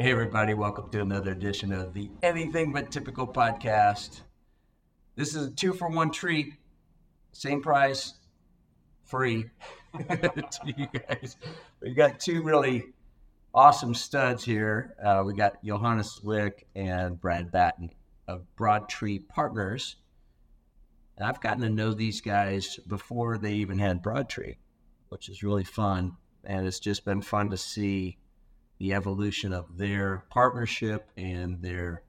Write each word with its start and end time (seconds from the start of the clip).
Hey, 0.00 0.12
everybody, 0.12 0.54
welcome 0.54 0.88
to 0.92 1.02
another 1.02 1.32
edition 1.32 1.74
of 1.74 1.92
the 1.92 2.08
Anything 2.22 2.72
But 2.72 2.90
Typical 2.90 3.28
podcast. 3.28 4.22
This 5.14 5.34
is 5.34 5.48
a 5.48 5.50
two 5.50 5.74
for 5.74 5.90
one 5.90 6.10
treat, 6.10 6.54
same 7.32 7.60
price, 7.60 8.14
free 9.04 9.50
to 9.98 10.48
you 10.64 10.86
guys. 10.86 11.36
We 11.82 11.92
got 11.92 12.18
two 12.18 12.42
really 12.42 12.94
awesome 13.52 13.92
studs 13.92 14.42
here. 14.42 14.94
Uh, 15.04 15.22
we 15.26 15.34
got 15.34 15.62
Johannes 15.62 16.18
Zwick 16.18 16.64
and 16.74 17.20
Brad 17.20 17.52
Batten 17.52 17.90
of 18.26 18.46
Broad 18.56 18.88
Tree 18.88 19.18
Partners. 19.18 19.96
And 21.18 21.28
I've 21.28 21.42
gotten 21.42 21.60
to 21.60 21.68
know 21.68 21.92
these 21.92 22.22
guys 22.22 22.80
before 22.88 23.36
they 23.36 23.52
even 23.52 23.78
had 23.78 24.00
Broad 24.00 24.30
Tree, 24.30 24.56
which 25.10 25.28
is 25.28 25.42
really 25.42 25.64
fun. 25.64 26.16
And 26.42 26.66
it's 26.66 26.80
just 26.80 27.04
been 27.04 27.20
fun 27.20 27.50
to 27.50 27.58
see 27.58 28.16
the 28.80 28.94
evolution 28.94 29.52
of 29.52 29.76
their 29.76 30.24
partnership 30.30 31.10
and 31.16 31.62
their 31.62 32.02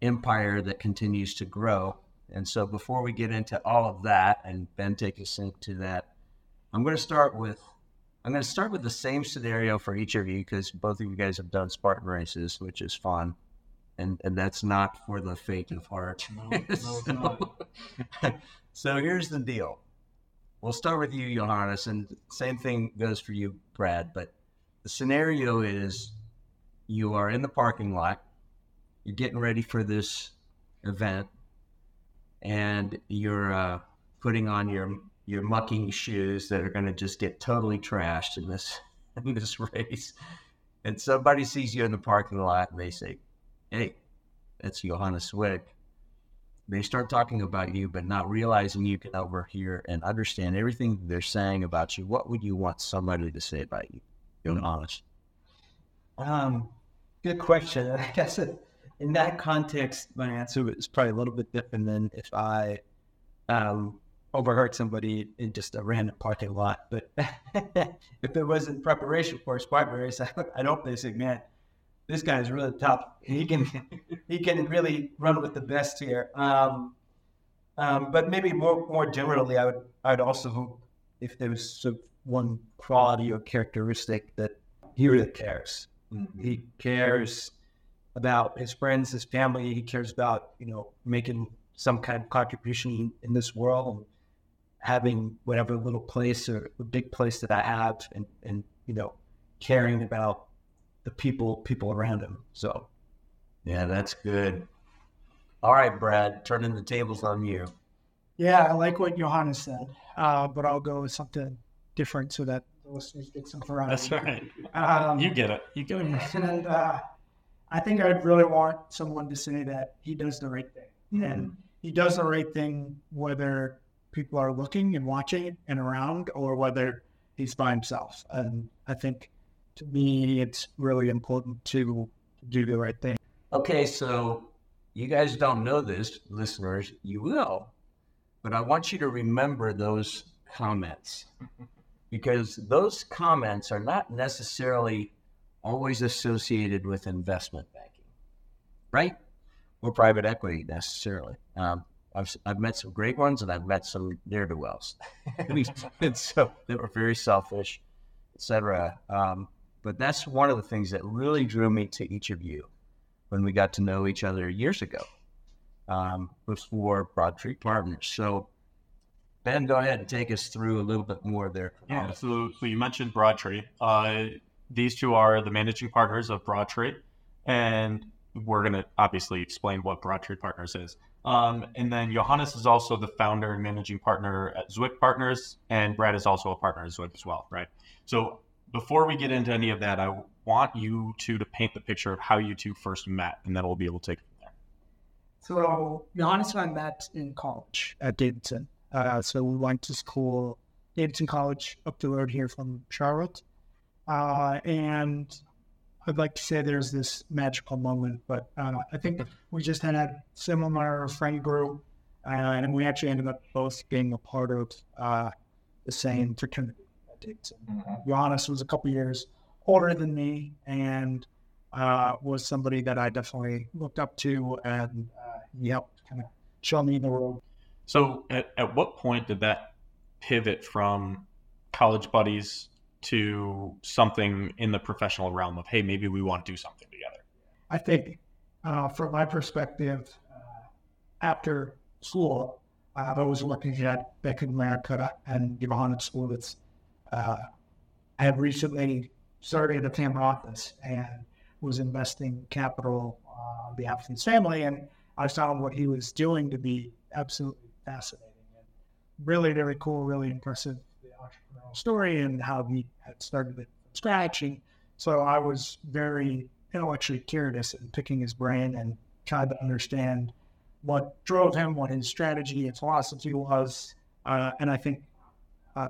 empire 0.00 0.60
that 0.62 0.80
continues 0.80 1.34
to 1.34 1.44
grow. 1.44 1.96
And 2.32 2.48
so, 2.48 2.66
before 2.66 3.02
we 3.02 3.12
get 3.12 3.30
into 3.30 3.60
all 3.64 3.84
of 3.84 4.02
that, 4.04 4.40
and 4.44 4.74
Ben 4.76 4.96
take 4.96 5.20
us 5.20 5.38
into 5.38 5.74
that, 5.76 6.06
I'm 6.72 6.82
going 6.82 6.96
to 6.96 7.02
start 7.02 7.36
with 7.36 7.60
I'm 8.24 8.32
going 8.32 8.42
to 8.42 8.48
start 8.48 8.72
with 8.72 8.82
the 8.82 8.90
same 8.90 9.22
scenario 9.22 9.78
for 9.78 9.94
each 9.94 10.14
of 10.14 10.26
you 10.26 10.38
because 10.38 10.70
both 10.70 11.00
of 11.00 11.06
you 11.06 11.14
guys 11.14 11.36
have 11.36 11.50
done 11.50 11.68
Spartan 11.68 12.08
races, 12.08 12.58
which 12.58 12.80
is 12.80 12.94
fun, 12.94 13.34
and 13.98 14.18
and 14.24 14.36
that's 14.36 14.64
not 14.64 15.04
for 15.04 15.20
the 15.20 15.36
faint 15.36 15.72
of 15.72 15.86
heart. 15.86 16.26
No, 16.34 17.04
no, 17.06 17.54
so, 18.22 18.32
so 18.72 18.96
here's 18.96 19.28
the 19.28 19.40
deal. 19.40 19.78
We'll 20.62 20.72
start 20.72 21.00
with 21.00 21.12
you, 21.12 21.34
Johannes, 21.34 21.86
and 21.86 22.16
same 22.30 22.56
thing 22.56 22.92
goes 22.96 23.20
for 23.20 23.32
you, 23.32 23.56
Brad. 23.74 24.14
But 24.14 24.32
the 24.82 24.88
scenario 24.88 25.60
is 25.60 26.12
you 26.86 27.14
are 27.14 27.30
in 27.30 27.42
the 27.42 27.48
parking 27.48 27.94
lot, 27.94 28.22
you're 29.04 29.14
getting 29.14 29.38
ready 29.38 29.62
for 29.62 29.84
this 29.84 30.30
event, 30.84 31.28
and 32.42 32.98
you're 33.08 33.52
uh, 33.52 33.78
putting 34.20 34.48
on 34.48 34.68
your 34.68 34.98
your 35.26 35.42
mucking 35.42 35.90
shoes 35.90 36.48
that 36.48 36.60
are 36.60 36.68
going 36.68 36.86
to 36.86 36.92
just 36.92 37.20
get 37.20 37.38
totally 37.38 37.78
trashed 37.78 38.36
in 38.36 38.48
this 38.48 38.80
in 39.24 39.34
this 39.34 39.60
race. 39.60 40.14
And 40.84 41.00
somebody 41.00 41.44
sees 41.44 41.74
you 41.74 41.84
in 41.84 41.92
the 41.92 41.98
parking 41.98 42.38
lot 42.38 42.72
and 42.72 42.80
they 42.80 42.90
say, 42.90 43.18
"Hey, 43.70 43.94
that's 44.60 44.80
Johannes 44.80 45.30
Zwick." 45.30 45.60
They 46.68 46.82
start 46.82 47.10
talking 47.10 47.42
about 47.42 47.74
you, 47.74 47.88
but 47.88 48.04
not 48.04 48.30
realizing 48.30 48.84
you 48.84 48.98
can 48.98 49.14
overhear 49.14 49.84
and 49.88 50.02
understand 50.02 50.56
everything 50.56 51.00
they're 51.04 51.20
saying 51.20 51.64
about 51.64 51.98
you. 51.98 52.06
What 52.06 52.30
would 52.30 52.42
you 52.42 52.56
want 52.56 52.80
somebody 52.80 53.30
to 53.30 53.40
say 53.40 53.62
about 53.62 53.92
you? 53.92 54.00
Johannes. 54.44 55.02
Um, 56.18 56.68
good 57.22 57.38
question. 57.38 57.90
I 57.90 58.10
guess 58.14 58.38
it, 58.38 58.56
in 59.00 59.12
that 59.14 59.38
context, 59.38 60.08
my 60.14 60.28
answer 60.28 60.68
is 60.70 60.88
probably 60.88 61.12
a 61.12 61.14
little 61.14 61.34
bit 61.34 61.52
different 61.52 61.86
than 61.86 62.10
if 62.14 62.32
I 62.32 62.80
um, 63.48 63.98
overheard 64.34 64.74
somebody 64.74 65.28
in 65.38 65.52
just 65.52 65.74
a 65.74 65.82
random 65.82 66.16
parking 66.18 66.54
lot. 66.54 66.86
But 66.90 67.10
if 67.54 68.36
it 68.36 68.44
was 68.44 68.68
in 68.68 68.80
preparation 68.82 69.40
for 69.44 69.56
a 69.56 69.96
race, 69.96 70.20
I, 70.20 70.30
I'd 70.56 70.66
hope 70.66 70.84
they 70.84 70.96
say, 70.96 71.12
"Man, 71.12 71.40
this 72.06 72.22
guy 72.22 72.40
is 72.40 72.50
really 72.50 72.72
tough. 72.78 73.04
He 73.22 73.44
can 73.44 73.66
he 74.28 74.38
can 74.38 74.66
really 74.66 75.10
run 75.18 75.40
with 75.40 75.54
the 75.54 75.60
best 75.60 75.98
here." 75.98 76.30
Um, 76.34 76.94
um, 77.76 78.10
but 78.12 78.30
maybe 78.30 78.52
more 78.52 78.86
more 78.86 79.10
generally, 79.10 79.56
I 79.56 79.66
would 79.66 79.80
I'd 80.04 80.20
also 80.20 80.48
hope 80.50 80.80
if 81.20 81.38
there 81.38 81.50
was 81.50 81.84
of 81.84 81.98
one 82.24 82.58
quality 82.76 83.32
or 83.32 83.38
characteristic 83.38 84.34
that 84.36 84.52
he 84.94 85.08
really 85.08 85.30
cares. 85.30 85.88
He 86.40 86.64
cares 86.78 87.50
about 88.14 88.58
his 88.58 88.72
friends, 88.72 89.10
his 89.10 89.24
family. 89.24 89.72
He 89.72 89.82
cares 89.82 90.12
about 90.12 90.50
you 90.58 90.66
know 90.66 90.88
making 91.04 91.46
some 91.74 91.98
kind 91.98 92.22
of 92.22 92.30
contribution 92.30 93.12
in 93.22 93.32
this 93.32 93.54
world 93.54 93.96
and 93.96 94.06
having 94.78 95.36
whatever 95.44 95.76
little 95.76 96.00
place 96.00 96.48
or 96.48 96.70
big 96.90 97.10
place 97.12 97.40
that 97.40 97.50
I 97.50 97.62
have 97.62 98.00
and, 98.12 98.26
and 98.42 98.64
you 98.86 98.94
know, 98.94 99.14
caring 99.60 100.02
about 100.02 100.46
the 101.04 101.10
people 101.10 101.56
people 101.56 101.92
around 101.92 102.20
him. 102.20 102.38
So 102.52 102.88
Yeah, 103.64 103.86
that's 103.86 104.14
good. 104.14 104.66
All 105.62 105.72
right, 105.72 105.98
Brad, 105.98 106.44
turning 106.44 106.74
the 106.74 106.82
tables 106.82 107.22
on 107.22 107.44
you. 107.44 107.66
Yeah, 108.36 108.64
I 108.64 108.72
like 108.72 108.98
what 108.98 109.16
Johannes 109.16 109.58
said, 109.58 109.86
uh, 110.16 110.48
but 110.48 110.66
I'll 110.66 110.80
go 110.80 111.02
with 111.02 111.12
something 111.12 111.56
different 111.94 112.32
so 112.32 112.44
that 112.44 112.64
the 112.84 112.90
listeners 112.90 113.30
get 113.30 113.46
some 113.48 113.60
variety. 113.60 113.90
That's 113.90 114.10
right. 114.10 114.42
Um, 114.74 115.18
You 115.18 115.30
get 115.30 115.50
it. 115.50 115.62
You 115.74 115.84
get 115.84 116.00
it. 116.00 116.34
And 116.34 116.66
uh, 116.66 117.00
I 117.70 117.80
think 117.80 118.00
I'd 118.00 118.24
really 118.24 118.44
want 118.44 118.78
someone 118.90 119.28
to 119.28 119.36
say 119.36 119.62
that 119.64 119.94
he 120.00 120.14
does 120.14 120.38
the 120.38 120.48
right 120.48 120.70
thing. 120.72 121.22
And 121.22 121.56
he 121.82 121.90
does 121.90 122.16
the 122.16 122.24
right 122.24 122.52
thing 122.54 122.96
whether 123.10 123.78
people 124.12 124.38
are 124.38 124.52
looking 124.52 124.96
and 124.96 125.04
watching 125.04 125.56
and 125.68 125.78
around 125.78 126.30
or 126.34 126.56
whether 126.56 127.02
he's 127.34 127.54
by 127.54 127.70
himself. 127.70 128.24
And 128.30 128.68
I 128.86 128.94
think 128.94 129.30
to 129.76 129.84
me, 129.86 130.40
it's 130.40 130.68
really 130.78 131.08
important 131.08 131.64
to 131.66 132.08
do 132.48 132.64
the 132.66 132.78
right 132.78 132.98
thing. 133.00 133.16
Okay, 133.52 133.84
so 133.86 134.48
you 134.94 135.06
guys 135.06 135.36
don't 135.36 135.64
know 135.64 135.80
this, 135.80 136.20
listeners. 136.30 136.92
You 137.02 137.22
will. 137.22 137.68
But 138.42 138.54
I 138.54 138.60
want 138.60 138.92
you 138.92 138.98
to 138.98 139.08
remember 139.08 139.72
those 139.72 140.24
comments 140.54 141.26
because 142.12 142.56
those 142.56 143.04
comments 143.04 143.72
are 143.72 143.80
not 143.80 144.10
necessarily 144.10 145.10
always 145.64 146.02
associated 146.02 146.86
with 146.86 147.06
investment 147.06 147.66
banking, 147.72 148.04
right? 148.90 149.16
Or 149.80 149.92
private 149.92 150.26
equity 150.26 150.62
necessarily. 150.68 151.36
Um, 151.56 151.86
I've, 152.14 152.36
I've 152.44 152.58
met 152.58 152.76
some 152.76 152.92
great 152.92 153.16
ones 153.16 153.40
and 153.40 153.50
I've 153.50 153.66
met 153.66 153.86
some 153.86 154.18
ne'er 154.26 154.46
do 154.46 154.58
wells. 154.58 154.96
and 156.02 156.14
so 156.14 156.52
they 156.66 156.74
were 156.74 156.90
very 156.92 157.14
selfish, 157.14 157.80
etc. 158.34 158.98
Um, 159.08 159.48
but 159.82 159.98
that's 159.98 160.26
one 160.26 160.50
of 160.50 160.58
the 160.58 160.62
things 160.62 160.90
that 160.90 161.02
really 161.02 161.46
drew 161.46 161.70
me 161.70 161.86
to 161.86 162.14
each 162.14 162.28
of 162.28 162.42
you 162.42 162.68
when 163.30 163.42
we 163.42 163.52
got 163.52 163.72
to 163.72 163.82
know 163.82 164.06
each 164.06 164.22
other 164.22 164.50
years 164.50 164.82
ago 164.82 165.02
um, 165.88 166.28
before 166.44 167.08
Broad 167.14 167.38
Tree 167.38 167.54
Partners. 167.54 168.12
So, 168.14 168.48
Ben, 169.44 169.66
go 169.66 169.76
ahead 169.76 169.98
and 169.98 170.08
take 170.08 170.30
us 170.30 170.48
through 170.48 170.80
a 170.80 170.82
little 170.82 171.02
bit 171.02 171.24
more 171.24 171.48
there. 171.48 171.72
Yeah. 171.88 172.12
So, 172.12 172.50
so 172.58 172.66
you 172.66 172.76
mentioned 172.76 173.12
Broadtree. 173.12 173.62
Uh, 173.80 174.24
these 174.70 174.94
two 174.94 175.14
are 175.14 175.42
the 175.42 175.50
managing 175.50 175.90
partners 175.90 176.30
of 176.30 176.44
Broadtree, 176.44 176.94
and 177.46 178.06
we're 178.34 178.62
going 178.62 178.74
to 178.74 178.84
obviously 178.96 179.42
explain 179.42 179.80
what 179.80 180.00
Broadtree 180.00 180.36
Partners 180.36 180.74
is. 180.74 180.96
Um, 181.24 181.66
and 181.76 181.92
then 181.92 182.12
Johannes 182.12 182.56
is 182.56 182.66
also 182.66 182.96
the 182.96 183.08
founder 183.08 183.52
and 183.52 183.62
managing 183.62 183.98
partner 183.98 184.52
at 184.56 184.70
Zwick 184.70 184.98
Partners, 184.98 185.58
and 185.70 185.96
Brad 185.96 186.14
is 186.14 186.26
also 186.26 186.50
a 186.50 186.56
partner 186.56 186.84
at 186.84 186.90
Zwick 186.90 187.14
as 187.14 187.24
well, 187.24 187.46
right? 187.50 187.68
So 188.06 188.40
before 188.72 189.06
we 189.06 189.16
get 189.16 189.30
into 189.30 189.52
any 189.52 189.70
of 189.70 189.80
that, 189.80 190.00
I 190.00 190.22
want 190.44 190.74
you 190.74 191.14
two 191.18 191.38
to 191.38 191.44
paint 191.44 191.74
the 191.74 191.80
picture 191.80 192.12
of 192.12 192.18
how 192.18 192.38
you 192.38 192.54
two 192.54 192.74
first 192.74 193.06
met, 193.06 193.38
and 193.44 193.56
then 193.56 193.64
we'll 193.64 193.76
be 193.76 193.84
able 193.84 194.00
to 194.00 194.12
take 194.12 194.18
it 194.18 194.24
from 194.24 194.36
there. 194.40 194.52
So 195.40 196.06
Johannes 196.16 196.52
and 196.52 196.60
I 196.60 196.66
met 196.66 197.08
in 197.14 197.34
college 197.34 197.96
at 198.00 198.16
Davidson. 198.16 198.66
Uh, 198.92 199.22
so 199.22 199.42
we 199.42 199.56
went 199.56 199.82
to 199.82 199.94
school, 199.94 200.58
Davidson 200.94 201.26
College, 201.26 201.78
up 201.86 201.98
the 201.98 202.08
road 202.08 202.30
here 202.30 202.48
from 202.48 202.84
Charlotte. 202.90 203.42
Uh, 204.06 204.60
and 204.64 205.34
I'd 206.06 206.18
like 206.18 206.34
to 206.34 206.42
say 206.42 206.62
there's 206.62 206.90
this 206.90 207.24
magical 207.30 207.76
moment, 207.76 208.20
but 208.26 208.50
uh, 208.56 208.74
I 208.92 208.96
think 208.98 209.22
we 209.50 209.62
just 209.62 209.82
had 209.82 209.94
a 209.94 210.22
similar 210.34 211.06
friend 211.08 211.42
group, 211.42 211.84
uh, 212.26 212.30
and 212.30 212.74
we 212.74 212.84
actually 212.84 213.10
ended 213.10 213.28
up 213.28 213.42
both 213.54 213.88
being 213.88 214.12
a 214.12 214.18
part 214.18 214.50
of 214.50 214.72
uh, 214.98 215.30
the 215.84 215.92
same 215.92 216.34
fraternity 216.34 216.82
at 217.10 217.20
Davidson. 217.20 217.58
Johannes 218.06 218.48
was 218.48 218.60
a 218.60 218.64
couple 218.64 218.90
years 218.90 219.26
older 219.66 219.94
than 219.94 220.12
me, 220.14 220.52
and 220.66 221.26
uh, 221.72 222.16
was 222.20 222.44
somebody 222.44 222.82
that 222.82 222.98
I 222.98 223.08
definitely 223.08 223.68
looked 223.72 224.00
up 224.00 224.16
to, 224.18 224.58
and 224.64 225.08
he 225.60 225.68
helped 225.68 226.02
kind 226.08 226.22
of 226.22 226.28
show 226.62 226.82
me 226.82 226.98
the 226.98 227.08
road. 227.08 227.40
So, 227.92 228.24
at, 228.30 228.54
at 228.56 228.74
what 228.74 228.96
point 228.96 229.26
did 229.26 229.40
that 229.40 229.74
pivot 230.20 230.64
from 230.64 231.26
college 231.74 232.10
buddies 232.10 232.70
to 233.02 233.74
something 233.82 234.54
in 234.56 234.72
the 234.72 234.78
professional 234.78 235.30
realm 235.30 235.58
of, 235.58 235.66
hey, 235.66 235.82
maybe 235.82 236.08
we 236.08 236.22
want 236.22 236.46
to 236.46 236.52
do 236.52 236.56
something 236.56 236.88
together? 236.90 237.22
I 237.68 237.76
think, 237.76 238.18
uh, 238.64 238.88
from 238.88 239.12
my 239.12 239.26
perspective, 239.26 240.08
uh, 240.34 240.68
after 241.20 241.74
school, 242.00 242.62
I 242.96 243.20
was 243.20 243.42
looking 243.42 243.76
at 243.84 244.22
Bank 244.22 244.40
of 244.40 244.48
America 244.48 245.10
and 245.26 245.60
Johannes 245.60 246.10
Schulitz. 246.10 246.56
Uh, 247.12 247.36
I 248.18 248.24
had 248.24 248.40
recently 248.40 249.10
started 249.42 249.84
a 249.84 249.90
family 249.90 250.22
office 250.22 250.72
and 250.82 251.26
was 251.60 251.78
investing 251.78 252.46
capital 252.48 253.18
on 253.26 253.76
behalf 253.76 254.04
of 254.04 254.06
his 254.06 254.24
family, 254.24 254.62
and 254.62 254.88
I 255.18 255.28
found 255.28 255.60
what 255.60 255.74
he 255.74 255.86
was 255.88 256.10
doing 256.10 256.48
to 256.52 256.56
be 256.56 256.90
absolutely 257.14 257.61
fascinating 257.84 258.28
and 258.56 259.26
really, 259.26 259.52
really 259.52 259.76
cool, 259.78 260.04
really 260.04 260.30
impressive 260.30 260.76
the 261.02 261.08
entrepreneurial 261.08 261.76
story 261.76 262.20
and 262.20 262.42
how 262.42 262.62
he 262.64 262.86
had 263.00 263.22
started 263.22 263.58
it 263.58 263.68
from 263.82 263.94
scratch. 263.94 264.42
And 264.42 264.60
so 264.96 265.20
I 265.20 265.38
was 265.38 265.78
very 265.90 266.48
intellectually 266.74 267.20
curious 267.20 267.74
and 267.74 267.92
picking 267.92 268.20
his 268.20 268.34
brain 268.34 268.74
and 268.76 268.96
trying 269.26 269.48
to 269.48 269.62
understand 269.62 270.32
what 270.82 271.22
drove 271.24 271.54
him, 271.54 271.74
what 271.74 271.90
his 271.90 272.08
strategy 272.08 272.66
and 272.66 272.76
philosophy 272.76 273.34
was. 273.34 273.94
Uh, 274.26 274.52
and 274.60 274.70
I 274.70 274.76
think 274.76 275.02
uh, 275.76 275.88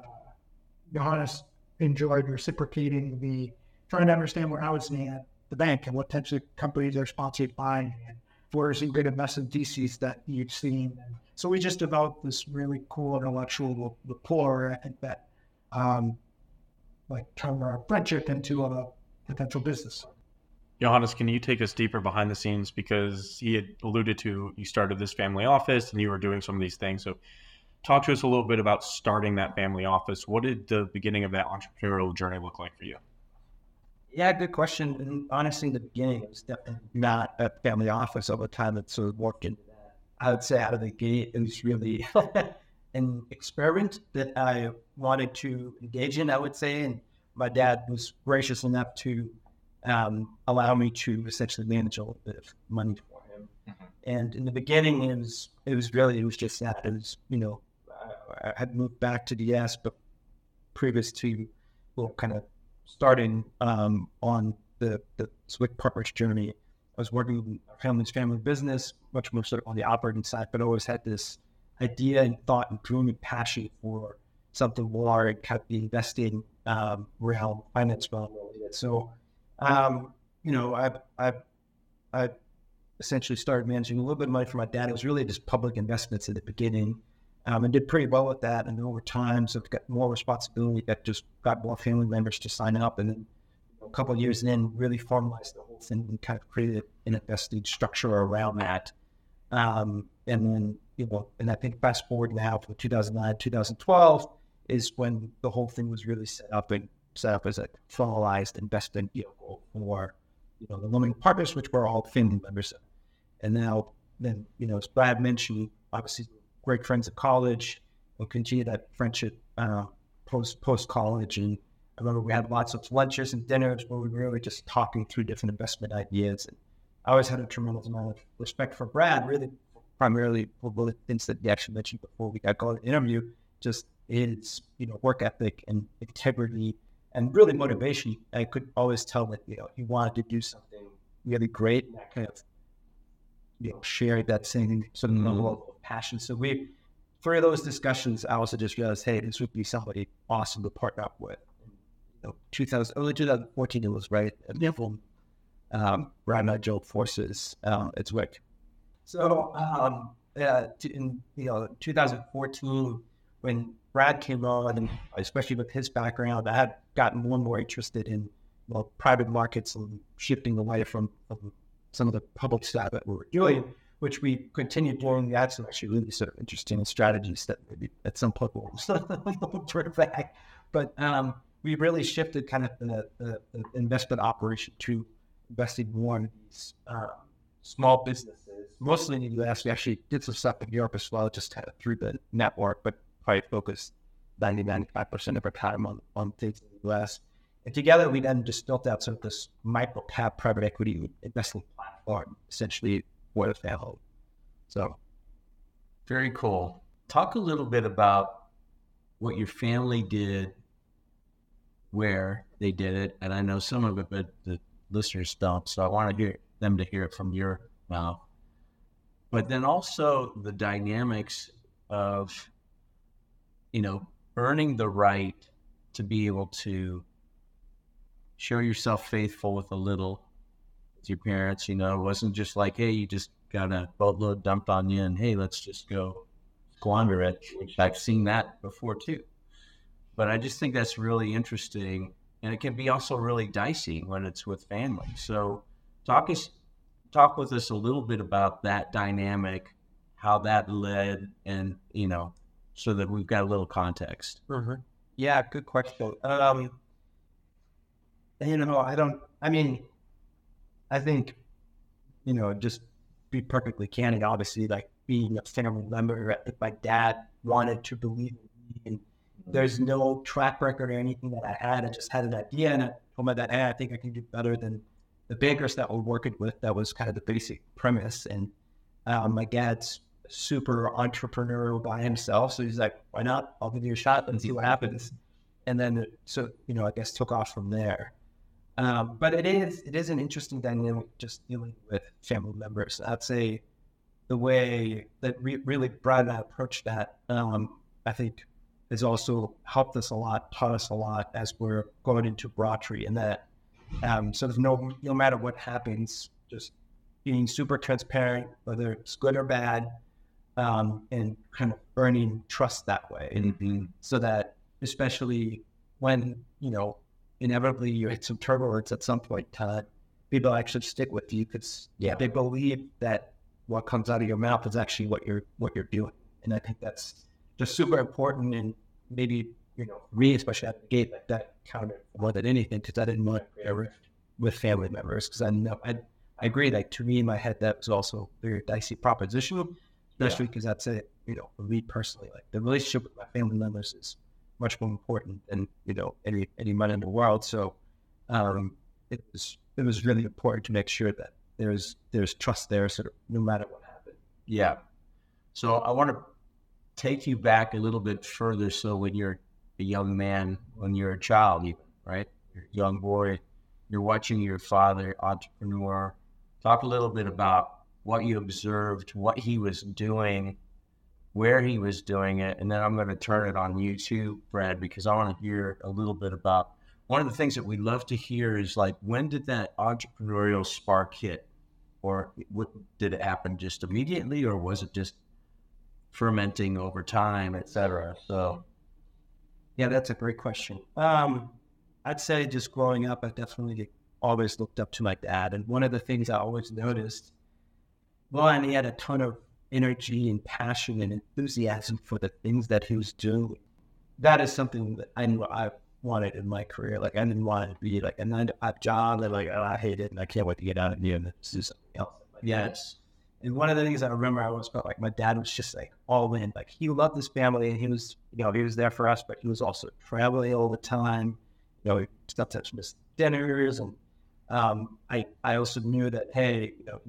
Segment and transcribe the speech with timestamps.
[0.92, 1.44] Johannes
[1.80, 3.52] enjoyed reciprocating the
[3.88, 7.04] trying to understand where I was at the bank and what types of companies are
[7.04, 8.16] sponsored by and
[8.52, 10.98] where some great investment theses that you've seen.
[11.34, 14.72] So we just developed this really cool intellectual rapport.
[14.72, 15.26] I think that
[15.72, 16.18] um,
[17.08, 18.86] like turn our friendship into a
[19.26, 20.06] potential business.
[20.80, 24.64] Johannes, can you take us deeper behind the scenes because he had alluded to you
[24.64, 27.04] started this family office and you were doing some of these things.
[27.04, 27.18] So
[27.84, 30.26] talk to us a little bit about starting that family office.
[30.26, 32.96] What did the beginning of that entrepreneurial journey look like for you?
[34.12, 34.96] Yeah, good question.
[35.00, 38.90] And honestly, in the beginning, it was definitely not a family office over time that
[38.90, 39.71] sort of worked into that.
[40.22, 42.06] I would say out of the gate, it was really
[42.94, 46.82] an experiment that I wanted to engage in, I would say.
[46.82, 47.00] And
[47.34, 49.28] my dad was gracious enough to
[49.84, 53.48] um, allow me to essentially manage a little bit of money for him.
[53.68, 53.84] Mm-hmm.
[54.04, 57.16] And in the beginning, it was it was really it was just that it was
[57.28, 57.60] you know
[58.42, 59.94] I, I had moved back to the US, but
[60.74, 61.48] previous to
[61.96, 62.44] well, kind of
[62.84, 66.54] starting um, on the the Zwick Partners journey,
[66.96, 70.60] I was working family's family business, much more sort of on the operating side, but
[70.60, 71.38] always had this
[71.80, 74.18] idea and thought and dream and passion for
[74.52, 78.28] something more and kind of the investing um, realm, finance realm.
[78.70, 79.10] So,
[79.58, 80.12] um,
[80.42, 81.32] you know, I, I,
[82.12, 82.30] I
[83.00, 84.88] essentially started managing a little bit of money for my dad.
[84.88, 87.00] It was really just public investments at the beginning.
[87.44, 88.66] Um, and did pretty well with that.
[88.66, 90.84] And over time, so I've got more responsibility.
[90.86, 93.26] That just got more family members to sign up, and then
[93.84, 97.14] a couple of years in, really formalized the whole thing and kind of created an
[97.14, 98.92] investing structure around that.
[99.50, 104.28] Um, and then you know, and I think fast forward now from 2009, 2012
[104.68, 108.58] is when the whole thing was really set up and set up as a formalized
[108.58, 110.14] investment vehicle for,
[110.60, 112.72] you know, the limited partners, which were all family members.
[113.40, 116.26] And now, then, you know, as Brad mentioned, obviously
[116.62, 117.82] great friends at college.
[118.18, 119.86] We'll continue that friendship uh,
[120.26, 121.38] post post college.
[121.38, 121.58] And
[121.98, 125.04] I remember we had lots of lunches and dinners where we were really just talking
[125.04, 126.46] through different investment ideas.
[126.46, 126.56] And
[127.04, 129.50] I always had a tremendous amount of respect for Brad, really
[129.98, 133.22] primarily for the things that he actually mentioned before we got going to the interview,
[133.60, 136.74] just his you know work ethic and integrity
[137.12, 138.16] and really motivation.
[138.32, 140.80] I could always tell that you know he wanted to do something
[141.24, 142.42] really great and that kind of
[143.60, 145.70] you know shared that same sort of level mm-hmm.
[145.70, 146.18] of passion.
[146.18, 146.68] So we
[147.22, 151.04] through those discussions, I also just realized, hey, this would be somebody awesome to partner
[151.04, 151.38] up with.
[152.22, 154.32] You know, 2000, early 2014, it was right.
[154.48, 154.60] And
[155.72, 158.34] um, Brad and I forces uh, at Zwick.
[159.04, 160.10] So um,
[160.40, 163.02] uh, in you know 2014,
[163.40, 167.58] when Brad came on, and especially with his background, I had gotten more and more
[167.58, 168.28] interested in
[168.68, 171.52] well, private markets and shifting away from, from
[171.90, 173.64] some of the public stuff that we were doing,
[173.98, 175.28] which we continued doing.
[175.30, 180.34] That's actually really sort of interesting strategies that maybe at some point we'll turn back.
[180.70, 185.06] But um, we really shifted kind of the, the, the, investment operation to
[185.50, 187.06] investing more in these uh,
[187.62, 189.64] small businesses, mostly in the US.
[189.64, 192.82] We actually did some stuff in Europe as well, just kind of through the network,
[192.82, 192.94] but
[193.24, 193.92] probably focused
[194.40, 197.20] 90, 95% of our time on, on things in the US.
[197.64, 201.62] And together, we then just built out sort of this micro cap private equity investing
[201.76, 203.98] platform, essentially for the family.
[204.66, 204.96] So,
[206.08, 206.82] very cool.
[207.06, 208.46] Talk a little bit about
[209.20, 210.52] what your family did,
[211.92, 214.58] where they did it, and I know some of it, but the
[214.90, 215.68] listeners don't.
[215.68, 218.20] So I want to hear them to hear it from your mouth.
[219.30, 221.50] But then also the dynamics
[221.88, 222.50] of,
[223.72, 224.06] you know,
[224.36, 225.36] earning the right
[225.94, 227.04] to be able to
[228.36, 230.22] show yourself faithful with a little
[230.96, 231.68] with your parents.
[231.68, 235.02] You know, it wasn't just like, hey, you just got a boatload dumped on you
[235.02, 236.26] and hey, let's just go
[236.76, 237.44] squander it.
[237.78, 239.22] I've seen that before too.
[240.16, 242.12] But I just think that's really interesting.
[242.42, 245.06] And it can be also really dicey when it's with family.
[245.16, 245.62] So
[246.04, 246.50] talk us
[247.12, 249.74] talk with us a little bit about that dynamic,
[250.16, 252.32] how that led, and you know,
[252.74, 254.40] so that we've got a little context.
[254.48, 254.74] Mm-hmm.
[255.16, 256.14] Yeah, good question.
[256.24, 256.70] Um,
[258.40, 259.20] you know, I don't.
[259.40, 259.84] I mean,
[260.90, 261.36] I think,
[262.24, 262.80] you know, just
[263.30, 264.22] be perfectly candid.
[264.22, 269.00] Obviously, like being a family member, if my dad wanted to believe in me, and
[269.46, 271.84] there's no track record or anything that I had.
[271.84, 274.12] I just had an idea, and I told my dad, "Hey, I think I can
[274.12, 274.82] do better than
[275.32, 276.60] the bankers that we're working with.
[276.60, 278.26] That was kind of the basic premise.
[278.26, 278.50] And
[279.06, 282.52] um, my dad's super entrepreneurial by himself.
[282.52, 283.56] So he's like, why not?
[283.62, 285.10] I'll give you a shot and see what happens.
[285.66, 288.12] And then, so, you know, I guess took off from there.
[288.76, 293.00] Um, but it is it is an interesting dynamic just dealing with family members.
[293.06, 293.62] I'd say
[294.28, 297.70] the way that re- really Brad and I approached that, um,
[298.04, 298.44] I think,
[298.92, 303.06] has also helped us a lot, taught us a lot as we're going into Broadtree,
[303.06, 303.46] and that
[304.02, 306.72] um, sort of no no matter what happens, just
[307.24, 309.88] being super transparent, whether it's good or bad,
[310.58, 313.84] um, and kind of earning trust that way, Mm-hmm.
[314.00, 315.62] so that especially
[316.00, 316.96] when you know
[317.40, 319.86] inevitably you hit some turbulence at some point in time,
[320.30, 322.14] people actually stick with you because Yeah.
[322.14, 323.32] they believe that
[323.68, 326.12] what comes out of your mouth is actually what you're what you're doing,
[326.44, 327.24] and I think that's
[327.58, 328.54] just super important.
[328.54, 328.74] And
[329.14, 332.98] maybe you know me, especially at the gate, like that counted more than anything because
[332.98, 333.94] I didn't want to rift
[334.38, 335.96] with family members because I know I
[336.38, 336.70] I agree.
[336.70, 339.76] Like to me in my head, that was also a very dicey proposition,
[340.12, 343.56] especially because I'd say you know for me personally, like the relationship with my family
[343.56, 344.16] members is
[344.58, 347.44] much more important than you know any any money in the world.
[347.44, 347.74] So
[348.28, 348.76] um,
[349.10, 353.06] it was it was really important to make sure that there's there's trust there, sort
[353.06, 354.16] of no matter what happened.
[354.46, 354.76] Yeah.
[355.54, 356.16] So I want to
[356.96, 358.70] take you back a little bit further.
[358.70, 359.38] So when you're
[359.78, 363.38] a young man, when you're a child, even right, you're a young boy,
[363.88, 366.14] you're watching your father, entrepreneur.
[366.62, 367.72] Talk a little bit about
[368.04, 370.56] what you observed, what he was doing,
[371.32, 374.40] where he was doing it, and then I'm going to turn it on you too,
[374.50, 376.72] Brad, because I want to hear a little bit about.
[377.08, 380.64] One of the things that we love to hear is like, when did that entrepreneurial
[380.64, 381.46] spark hit?
[382.02, 382.68] or what,
[382.98, 385.14] did it happen just immediately or was it just
[386.12, 388.64] fermenting over time et cetera so
[389.76, 390.80] Yeah, that's a great question.
[390.96, 391.50] Um,
[392.04, 393.90] I'd say just growing up, I definitely
[394.20, 397.32] always looked up to my dad, and one of the things I always noticed,
[398.30, 399.38] one, he had a ton of
[399.70, 403.56] energy and passion and enthusiasm for the things that he was doing.
[404.18, 405.70] That is something that I knew I
[406.02, 407.00] wanted in my career.
[407.00, 409.62] Like I didn't want to be like a nine to five job and like oh,
[409.62, 411.96] I hate it and I can't wait to get out of here and do something
[411.96, 412.12] else.
[412.34, 412.96] Like, yes
[413.42, 415.74] and one of the things I remember I always felt like my dad was just
[415.74, 416.52] like all in.
[416.54, 419.22] Like he loved his family and he was, you know, he was there for us,
[419.26, 421.38] but he was also traveling all the time.
[421.84, 423.94] You know, he sometimes missed dinners and
[424.48, 427.00] um, I, I also knew that, hey, you know,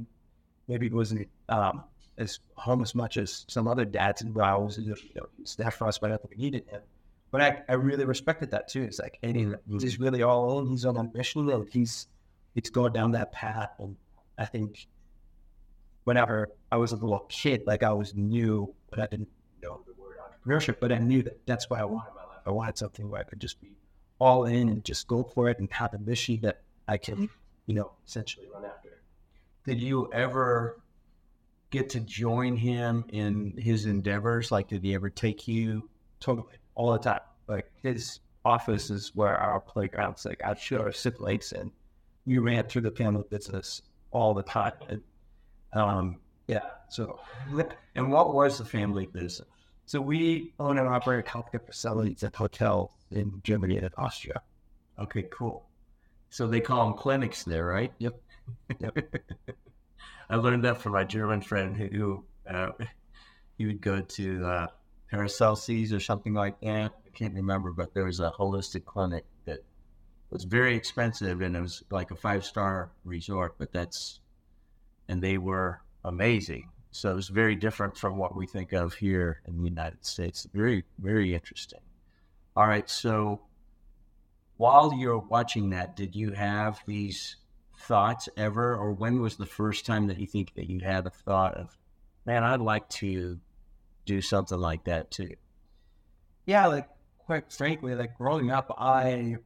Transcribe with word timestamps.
maybe 0.68 0.90
he 0.90 0.96
wasn't 0.96 1.28
um, 1.50 1.84
as 2.18 2.40
home 2.56 2.82
as 2.82 2.96
much 2.96 3.18
as 3.18 3.46
some 3.48 3.68
other 3.68 3.86
dads 3.86 4.22
and 4.22 4.40
I 4.42 4.56
was, 4.56 4.78
you 4.78 4.90
know, 4.90 4.96
he 4.96 5.20
was 5.40 5.56
there 5.56 5.72
for 5.72 5.88
us, 5.88 5.98
but 5.98 6.12
I 6.12 6.18
think 6.18 6.32
we 6.32 6.38
needed 6.38 6.68
him. 6.68 6.82
But 7.32 7.42
I, 7.42 7.62
I 7.68 7.74
really 7.74 8.06
respected 8.06 8.52
that 8.52 8.68
too. 8.68 8.84
It's 8.84 9.00
like, 9.00 9.18
hey, 9.22 9.48
he's 9.68 10.00
really 10.00 10.22
all 10.22 10.60
in. 10.60 10.68
He's 10.68 10.86
on 10.86 10.98
a 10.98 11.04
mission 11.04 11.50
and 11.50 11.68
he's 11.68 12.08
he's 12.54 12.70
going 12.70 12.94
down 12.94 13.12
that 13.12 13.32
path. 13.32 13.72
And 13.80 13.96
I 14.38 14.46
think 14.46 14.88
whenever 16.04 16.50
I 16.72 16.78
was 16.78 16.92
a 16.92 16.96
little 16.96 17.26
kid, 17.30 17.64
like 17.66 17.84
I 17.84 17.88
always 17.88 18.16
knew, 18.16 18.74
but 18.90 19.00
I 19.00 19.08
didn't 19.08 19.30
know 19.62 19.82
the 19.86 19.94
word 19.94 20.18
entrepreneurship, 20.20 20.78
but 20.80 20.92
I 20.92 20.98
knew 20.98 21.24
that 21.24 21.46
that's 21.46 21.70
what 21.70 21.80
I 21.80 21.86
wanted 21.86 22.14
my 22.16 22.24
life. 22.24 22.42
I 22.46 22.52
wanted 22.52 22.78
something 22.78 23.10
where 23.10 23.22
I 23.22 23.24
could 23.24 23.40
just 23.40 23.62
be 23.62 23.72
all 24.20 24.46
in 24.46 24.70
and 24.70 24.84
just 24.84 25.08
go 25.08 25.24
for 25.24 25.50
it 25.50 25.60
and 25.60 25.72
have 25.72 25.94
a 25.94 26.00
mission 26.00 26.40
that 26.44 26.62
I 26.88 26.98
can, 26.98 27.16
mm-hmm. 27.16 27.26
you 27.66 27.76
know, 27.76 27.92
essentially 28.06 28.48
run 28.54 28.66
after. 28.66 29.02
did 29.66 29.82
you 29.82 30.10
ever 30.14 30.82
get 31.72 31.90
to 31.90 32.00
join 32.00 32.56
him 32.56 33.04
in 33.10 33.56
his 33.58 33.86
endeavors 33.88 34.52
like 34.52 34.68
did 34.68 34.84
he 34.84 34.94
ever 34.94 35.10
take 35.10 35.48
you 35.48 35.90
Totally. 36.24 36.56
All 36.76 36.94
the 36.94 37.00
time. 37.00 37.20
Like 37.48 37.70
his 37.82 38.22
office 38.46 38.90
is 38.90 39.12
where 39.14 39.36
our 39.36 39.60
playground's 39.60 40.26
like 40.26 40.42
I'd 40.44 40.58
shoot 40.58 40.80
our 40.80 40.94
siblings 40.94 41.52
and 41.52 41.70
we 42.26 42.38
ran 42.38 42.64
through 42.64 42.84
the 42.84 42.92
family 42.92 43.26
business 43.30 43.82
all 44.12 44.34
the 44.34 44.44
time. 44.44 44.72
And 44.88 45.02
um 45.74 46.20
yeah. 46.48 46.62
So 46.90 47.20
and 47.96 48.12
what 48.12 48.34
was 48.34 48.58
the 48.58 48.66
family 48.66 49.06
business 49.08 49.48
so 49.86 50.00
we 50.00 50.54
own 50.60 50.78
and 50.78 50.88
operate 50.88 51.26
healthcare 51.26 51.66
facilities 51.66 52.24
and 52.24 52.36
hotels 52.36 52.92
in 53.12 53.42
Germany 53.44 53.78
and 53.78 53.90
Austria. 53.98 54.42
okay 55.00 55.24
cool 55.32 55.66
so 56.30 56.48
they 56.48 56.60
call 56.62 56.86
them 56.86 56.98
clinics 56.98 57.44
there 57.44 57.66
right 57.66 57.92
Yep. 58.00 58.16
yep. 58.80 58.98
i 60.30 60.36
learned 60.36 60.64
that 60.64 60.82
from 60.82 60.94
my 60.94 61.04
german 61.04 61.42
friend 61.42 61.76
who 61.78 62.24
uh, 62.50 62.70
he 63.58 63.66
would 63.66 63.82
go 63.82 64.02
to 64.02 64.46
uh, 64.46 64.68
Paracelsus 65.12 65.94
or 65.94 66.00
something 66.00 66.34
like 66.34 66.60
that. 66.62 66.92
I 67.06 67.10
can't 67.14 67.36
remember, 67.36 67.72
but 67.72 67.94
there 67.94 68.06
was 68.06 68.20
a 68.20 68.32
holistic 68.32 68.84
clinic 68.86 69.26
that 69.46 69.60
was 70.32 70.44
very 70.44 70.76
expensive 70.76 71.42
and 71.42 71.56
it 71.56 71.62
was 71.62 71.84
like 71.92 72.10
a 72.10 72.16
five 72.16 72.44
star 72.44 72.90
resort, 73.06 73.54
but 73.60 73.72
that's, 73.72 74.20
and 75.08 75.22
they 75.22 75.38
were 75.38 75.82
amazing. 76.04 76.70
So 76.92 77.12
it 77.12 77.16
was 77.16 77.30
very 77.30 77.56
different 77.56 77.98
from 77.98 78.18
what 78.18 78.36
we 78.36 78.46
think 78.46 78.72
of 78.72 78.94
here 78.94 79.42
in 79.48 79.58
the 79.58 79.64
United 79.64 80.06
States. 80.06 80.48
Very, 80.54 80.84
very 81.00 81.34
interesting. 81.34 81.80
All 82.56 82.68
right. 82.68 82.88
So 82.90 83.42
while 84.58 84.94
you're 84.94 85.18
watching 85.18 85.72
that, 85.72 85.96
did 85.96 86.16
you 86.16 86.32
have 86.32 86.80
these 86.86 87.38
thoughts 87.80 88.30
ever, 88.38 88.76
or 88.76 88.94
when 88.94 89.22
was 89.22 89.36
the 89.38 89.46
first 89.46 89.86
time 89.86 90.08
that 90.08 90.20
you 90.20 90.28
think 90.28 90.54
that 90.56 90.70
you 90.70 90.80
had 90.80 91.06
a 91.06 91.10
thought 91.10 91.56
of, 91.56 91.78
man, 92.26 92.44
I'd 92.44 92.62
like 92.62 92.88
to 92.90 93.40
do 94.06 94.22
something 94.22 94.58
like 94.58 94.86
that 94.86 95.12
too? 95.12 95.36
Yeah, 96.46 96.68
like 96.68 96.88
quite 97.26 97.52
frankly, 97.52 97.96
like 97.96 98.18
growing 98.18 98.52
up, 98.52 98.74
I 98.78 99.38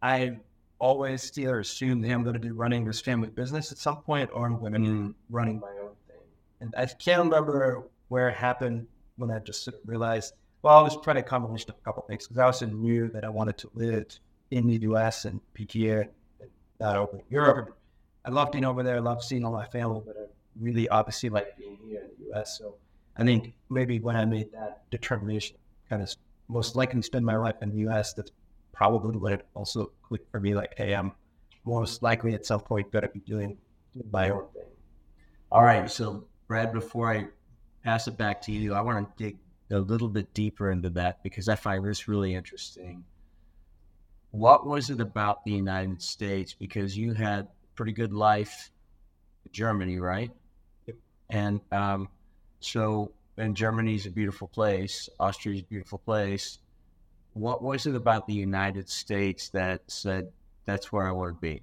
I 0.00 0.38
always 0.80 1.30
either 1.38 1.60
assumed 1.60 2.02
that 2.02 2.10
I'm 2.10 2.24
going 2.24 2.34
to 2.34 2.40
be 2.40 2.50
running 2.50 2.84
this 2.84 3.00
family 3.00 3.28
business 3.28 3.70
at 3.70 3.78
some 3.78 3.98
point, 3.98 4.30
or 4.32 4.46
I'm 4.46 4.58
going 4.58 4.72
to 4.72 4.78
be 4.80 5.14
running 5.28 5.60
my 5.60 5.68
own 5.80 5.94
thing. 6.08 6.16
And 6.60 6.74
I 6.76 6.86
can't 6.86 7.22
remember 7.22 7.84
where 8.08 8.28
it 8.28 8.34
happened 8.34 8.88
when 9.16 9.30
I 9.30 9.38
just 9.38 9.68
realized. 9.84 10.34
Well, 10.62 10.80
it 10.80 10.84
was 10.84 10.96
probably 10.96 11.20
a 11.20 11.24
combination 11.24 11.70
of 11.70 11.76
a 11.76 11.84
couple 11.84 12.02
of 12.02 12.08
things 12.08 12.26
because 12.26 12.38
I 12.38 12.44
also 12.44 12.66
knew 12.66 13.08
that 13.10 13.24
I 13.24 13.28
wanted 13.28 13.56
to 13.58 13.70
live 13.74 14.18
in 14.50 14.66
the 14.66 14.78
U.S. 14.78 15.24
and 15.24 15.40
be 15.54 15.66
here, 15.70 16.08
not 16.80 16.96
over 16.96 17.16
in 17.18 17.22
Europe. 17.30 17.76
I 18.24 18.30
love 18.30 18.52
being 18.52 18.64
over 18.64 18.82
there. 18.82 18.96
I 18.96 19.00
love 19.00 19.22
seeing 19.22 19.44
all 19.44 19.52
my 19.52 19.66
family, 19.66 20.02
but 20.04 20.16
I 20.18 20.24
really 20.60 20.88
obviously 20.88 21.28
like 21.30 21.56
being 21.56 21.78
here 21.86 22.00
in 22.00 22.08
the 22.18 22.24
U.S. 22.32 22.58
So 22.58 22.74
I 23.16 23.24
think 23.24 23.54
maybe 23.70 24.00
when 24.00 24.16
I 24.16 24.24
made 24.24 24.52
that 24.52 24.82
determination, 24.90 25.56
kind 25.88 26.02
of 26.02 26.14
most 26.48 26.76
likely 26.76 27.00
spend 27.02 27.24
my 27.24 27.36
life 27.36 27.56
in 27.62 27.70
the 27.70 27.78
U.S., 27.78 28.12
that's 28.12 28.32
probably 28.72 29.34
it 29.34 29.46
also 29.54 29.92
clicked 30.02 30.30
for 30.30 30.40
me. 30.40 30.54
Like, 30.54 30.74
hey, 30.76 30.94
I'm 30.94 31.12
most 31.64 32.02
likely 32.02 32.34
at 32.34 32.46
some 32.46 32.60
point 32.60 32.90
going 32.90 33.02
to 33.02 33.08
be 33.08 33.20
doing 33.20 33.56
my 34.10 34.30
own 34.30 34.46
thing. 34.54 34.64
All 35.52 35.62
right. 35.62 35.90
So, 35.90 36.24
Brad, 36.46 36.72
before 36.72 37.12
I 37.12 37.26
pass 37.84 38.06
it 38.08 38.16
back 38.16 38.40
to 38.42 38.52
you, 38.52 38.74
I 38.74 38.80
want 38.80 39.16
to 39.16 39.22
dig 39.22 39.38
a 39.70 39.78
little 39.78 40.08
bit 40.08 40.32
deeper 40.34 40.70
into 40.70 40.90
that 40.90 41.22
because 41.22 41.48
I 41.48 41.56
find 41.56 41.84
this 41.84 42.08
really 42.08 42.34
interesting. 42.34 43.04
What 44.32 44.66
was 44.66 44.90
it 44.90 45.00
about 45.00 45.44
the 45.44 45.52
United 45.52 46.00
States? 46.02 46.54
Because 46.54 46.96
you 46.96 47.14
had 47.14 47.44
a 47.44 47.48
pretty 47.74 47.92
good 47.92 48.12
life 48.12 48.70
in 49.44 49.52
Germany, 49.52 49.98
right? 49.98 50.30
Yep. 50.86 50.96
And 51.30 51.60
um, 51.72 52.08
so, 52.60 53.12
and 53.36 53.56
Germany's 53.56 54.06
a 54.06 54.10
beautiful 54.10 54.46
place, 54.48 55.08
Austria's 55.18 55.62
a 55.62 55.64
beautiful 55.64 55.98
place. 55.98 56.58
What 57.34 57.62
was 57.62 57.86
it 57.86 57.94
about 57.94 58.26
the 58.26 58.34
United 58.34 58.88
States 58.88 59.48
that 59.50 59.82
said, 59.86 60.32
that's 60.64 60.92
where 60.92 61.06
I 61.06 61.12
want 61.12 61.36
to 61.36 61.40
be? 61.40 61.62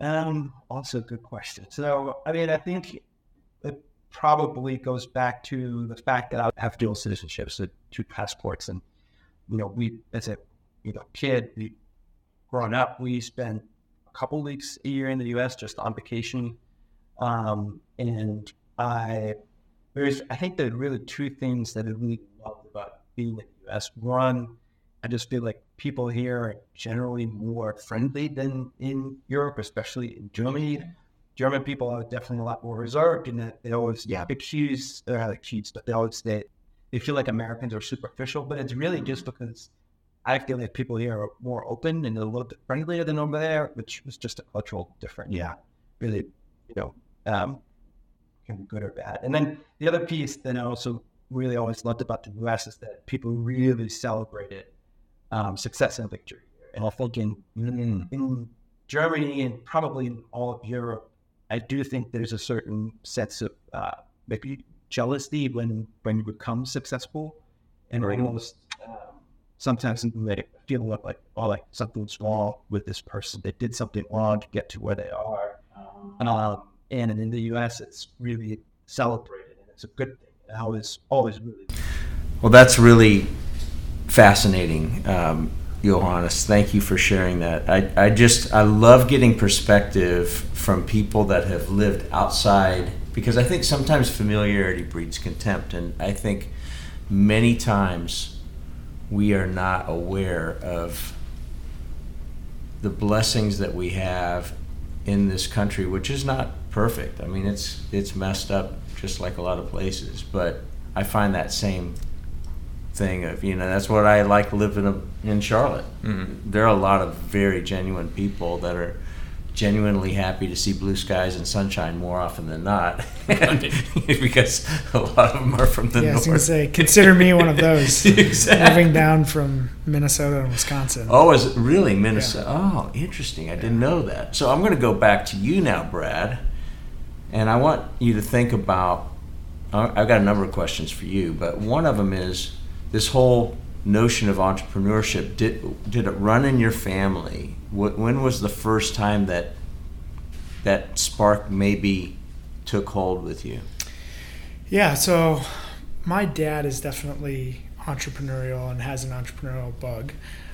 Um, 0.00 0.52
also 0.70 1.00
good 1.00 1.22
question. 1.22 1.66
So, 1.68 2.18
I 2.24 2.32
mean, 2.32 2.48
I 2.48 2.56
think 2.56 3.02
it 3.62 3.84
probably 4.10 4.76
goes 4.78 5.06
back 5.06 5.42
to 5.44 5.86
the 5.86 5.96
fact 5.96 6.30
that 6.30 6.40
I 6.40 6.50
have 6.56 6.78
dual 6.78 6.94
citizenship, 6.94 7.50
so 7.50 7.66
two 7.90 8.04
passports, 8.04 8.68
and 8.68 8.80
you 9.50 9.58
know, 9.58 9.66
we 9.66 9.98
as 10.12 10.28
a 10.28 10.38
you 10.84 10.92
know 10.94 11.04
kid, 11.12 11.50
we, 11.56 11.74
growing 12.48 12.72
up, 12.72 12.98
we 12.98 13.20
spent 13.20 13.62
a 14.06 14.18
couple 14.18 14.42
weeks 14.42 14.78
a 14.84 14.88
year 14.88 15.10
in 15.10 15.18
the 15.18 15.26
U.S. 15.26 15.54
just 15.54 15.78
on 15.78 15.94
vacation, 15.94 16.56
um, 17.18 17.80
and 17.98 18.50
I 18.78 19.34
there's 19.92 20.22
I 20.30 20.36
think 20.36 20.56
there 20.56 20.68
are 20.68 20.76
really 20.76 21.00
two 21.00 21.28
things 21.28 21.74
that 21.74 21.86
I 21.86 21.90
really 21.90 22.20
loved 22.44 22.66
about 22.70 23.00
being 23.16 23.38
U.S. 23.70 23.90
One, 23.94 24.56
I 25.02 25.08
just 25.08 25.30
feel 25.30 25.42
like 25.42 25.62
people 25.76 26.08
here 26.08 26.38
are 26.38 26.56
generally 26.74 27.26
more 27.26 27.74
friendly 27.74 28.28
than 28.28 28.70
in 28.78 29.16
Europe, 29.28 29.58
especially 29.58 30.16
in 30.16 30.30
Germany. 30.32 30.82
German 31.36 31.62
people 31.62 31.88
are 31.88 32.02
definitely 32.02 32.38
a 32.38 32.44
lot 32.44 32.62
more 32.62 32.76
reserved 32.76 33.28
in 33.28 33.36
that 33.38 33.62
they 33.62 33.72
always 33.72 34.04
yeah 34.04 34.26
accuse 34.28 35.02
or 35.08 35.16
not 35.16 35.30
accuse, 35.30 35.72
but 35.72 35.86
they 35.86 35.92
always 35.92 36.20
they 36.20 36.44
they 36.90 36.98
feel 36.98 37.14
like 37.14 37.28
Americans 37.28 37.72
are 37.72 37.80
superficial. 37.80 38.42
But 38.42 38.58
it's 38.58 38.74
really 38.74 39.00
just 39.00 39.24
because 39.24 39.70
I 40.26 40.38
feel 40.38 40.58
like 40.58 40.74
people 40.74 40.96
here 40.96 41.18
are 41.18 41.30
more 41.40 41.64
open 41.66 42.04
and 42.04 42.18
a 42.18 42.24
little 42.24 42.44
bit 42.44 42.58
friendlier 42.66 43.04
than 43.04 43.18
over 43.18 43.38
there, 43.38 43.70
which 43.74 44.04
was 44.04 44.18
just 44.18 44.38
a 44.38 44.42
cultural 44.52 44.94
difference. 45.00 45.32
Yeah, 45.34 45.54
really, 46.00 46.26
you 46.68 46.74
know, 46.76 46.94
um, 47.24 47.58
can 48.44 48.56
be 48.56 48.64
good 48.64 48.82
or 48.82 48.90
bad. 48.90 49.20
And 49.22 49.34
then 49.34 49.60
the 49.78 49.88
other 49.88 50.00
piece 50.00 50.36
that 50.36 50.56
I 50.56 50.60
also 50.60 51.02
really 51.30 51.56
always 51.56 51.84
loved 51.84 52.00
about 52.02 52.22
the 52.24 52.30
US 52.44 52.66
is 52.66 52.76
that 52.78 53.06
people 53.06 53.30
really 53.30 53.88
celebrated 53.88 54.66
um, 55.30 55.56
success 55.56 55.98
and 55.98 56.10
victory. 56.10 56.40
And 56.74 56.84
I 56.84 56.90
think 56.90 57.16
in, 57.16 57.36
in 57.56 58.48
Germany 58.88 59.42
and 59.42 59.64
probably 59.64 60.06
in 60.06 60.24
all 60.32 60.52
of 60.52 60.64
Europe, 60.64 61.10
I 61.50 61.58
do 61.58 61.82
think 61.84 62.12
there's 62.12 62.32
a 62.32 62.38
certain 62.38 62.92
sense 63.02 63.42
of 63.42 63.52
uh, 63.72 63.92
maybe 64.28 64.64
jealousy 64.88 65.48
when 65.48 65.86
when 66.02 66.18
you 66.18 66.24
become 66.24 66.64
successful, 66.66 67.36
and 67.90 68.04
Right. 68.04 68.20
almost 68.20 68.56
um, 68.86 68.96
sometimes 69.58 70.02
they 70.02 70.44
feel 70.66 70.86
like, 70.86 71.02
like 71.04 71.20
oh 71.36 71.48
like 71.48 71.64
something's 71.72 72.20
wrong 72.20 72.54
with 72.70 72.86
this 72.86 73.00
person. 73.00 73.40
They 73.42 73.52
did 73.52 73.74
something 73.74 74.04
wrong 74.10 74.40
to 74.40 74.48
get 74.52 74.68
to 74.70 74.80
where 74.80 74.94
they 74.94 75.10
are. 75.10 75.58
Um, 75.76 76.16
and 76.92 77.10
in 77.10 77.30
the 77.30 77.40
U.S., 77.52 77.80
it's 77.80 78.08
really 78.18 78.60
celebrated, 78.86 79.56
and 79.60 79.68
it's 79.70 79.84
a 79.84 79.88
good 79.88 80.18
thing. 80.20 80.29
And 80.50 80.58
I 80.60 80.64
was 80.64 80.98
always 81.08 81.40
really 81.40 81.66
Well, 82.42 82.50
that's 82.50 82.78
really 82.78 83.26
fascinating, 84.08 85.06
um, 85.06 85.52
Johannes. 85.84 86.44
Thank 86.44 86.74
you 86.74 86.80
for 86.80 86.98
sharing 86.98 87.38
that. 87.40 87.70
I, 87.70 88.06
I 88.06 88.10
just 88.10 88.52
I 88.52 88.62
love 88.62 89.06
getting 89.06 89.38
perspective 89.38 90.28
from 90.28 90.84
people 90.84 91.24
that 91.24 91.46
have 91.46 91.70
lived 91.70 92.10
outside 92.12 92.90
because 93.12 93.38
I 93.38 93.44
think 93.44 93.62
sometimes 93.62 94.10
familiarity 94.10 94.82
breeds 94.82 95.18
contempt, 95.18 95.72
and 95.72 95.94
I 96.02 96.12
think 96.12 96.48
many 97.08 97.56
times 97.56 98.40
we 99.08 99.32
are 99.34 99.46
not 99.46 99.88
aware 99.88 100.58
of 100.62 101.12
the 102.82 102.90
blessings 102.90 103.58
that 103.58 103.74
we 103.74 103.90
have 103.90 104.52
in 105.06 105.28
this 105.28 105.46
country, 105.46 105.86
which 105.86 106.10
is 106.10 106.24
not 106.24 106.50
perfect. 106.70 107.20
I 107.20 107.26
mean, 107.26 107.46
it's 107.46 107.82
it's 107.92 108.16
messed 108.16 108.50
up 108.50 108.74
just 109.00 109.20
like 109.20 109.38
a 109.38 109.42
lot 109.42 109.58
of 109.58 109.68
places, 109.68 110.22
but 110.22 110.62
I 110.94 111.02
find 111.04 111.34
that 111.34 111.52
same 111.52 111.94
thing 112.92 113.24
of 113.24 113.44
you 113.44 113.54
know 113.54 113.66
that's 113.66 113.88
what 113.88 114.04
I 114.04 114.22
like 114.22 114.52
living 114.52 115.08
in 115.24 115.40
Charlotte. 115.40 115.84
Mm-hmm. 116.02 116.50
There 116.50 116.64
are 116.64 116.74
a 116.74 116.80
lot 116.80 117.00
of 117.00 117.14
very 117.14 117.62
genuine 117.62 118.08
people 118.08 118.58
that 118.58 118.76
are 118.76 118.96
genuinely 119.52 120.12
happy 120.12 120.46
to 120.46 120.56
see 120.56 120.72
blue 120.72 120.96
skies 120.96 121.36
and 121.36 121.46
sunshine 121.46 121.98
more 121.98 122.18
often 122.20 122.46
than 122.46 122.64
not, 122.64 123.04
because 123.26 124.66
a 124.94 124.98
lot 124.98 125.34
of 125.34 125.40
them 125.40 125.54
are 125.54 125.66
from 125.66 125.90
the 125.90 126.02
yeah, 126.02 126.12
I 126.12 126.14
was 126.14 126.26
gonna 126.26 126.38
say, 126.38 126.66
consider 126.68 127.14
me 127.14 127.32
one 127.32 127.48
of 127.48 127.56
those. 127.56 128.06
Exactly. 128.20 128.68
Moving 128.68 128.92
down 128.92 129.24
from 129.24 129.70
Minnesota 129.86 130.40
and 130.42 130.50
Wisconsin. 130.50 131.08
Oh, 131.10 131.32
is 131.32 131.46
it 131.46 131.56
really 131.58 131.94
Minnesota? 131.94 132.44
Oh, 132.48 132.90
interesting. 132.94 133.50
I 133.50 133.54
didn't 133.54 133.80
know 133.80 134.02
that. 134.02 134.36
So 134.36 134.50
I'm 134.50 134.60
going 134.60 134.74
to 134.74 134.80
go 134.80 134.94
back 134.94 135.24
to 135.26 135.36
you 135.36 135.60
now, 135.60 135.84
Brad, 135.84 136.38
and 137.32 137.48
I 137.48 137.56
want 137.56 137.90
you 137.98 138.14
to 138.14 138.22
think 138.22 138.52
about. 138.52 139.08
I've 139.72 140.08
got 140.08 140.20
a 140.20 140.24
number 140.24 140.42
of 140.42 140.50
questions 140.50 140.90
for 140.90 141.04
you, 141.04 141.32
but 141.32 141.58
one 141.58 141.86
of 141.86 141.96
them 141.96 142.12
is 142.12 142.56
this 142.90 143.08
whole 143.08 143.56
notion 143.84 144.28
of 144.28 144.36
entrepreneurship. 144.36 145.36
Did 145.36 145.90
did 145.90 146.06
it 146.06 146.12
run 146.12 146.44
in 146.44 146.58
your 146.58 146.72
family? 146.72 147.54
When 147.70 148.22
was 148.22 148.40
the 148.40 148.48
first 148.48 148.94
time 148.94 149.26
that 149.26 149.52
that 150.64 150.98
spark 150.98 151.50
maybe 151.50 152.16
took 152.64 152.90
hold 152.90 153.22
with 153.22 153.44
you? 153.44 153.60
Yeah, 154.68 154.94
so 154.94 155.40
my 156.04 156.24
dad 156.24 156.66
is 156.66 156.80
definitely 156.80 157.62
entrepreneurial 157.80 158.70
and 158.70 158.82
has 158.82 159.04
an 159.04 159.10
entrepreneurial 159.10 159.78
bug. 159.80 160.12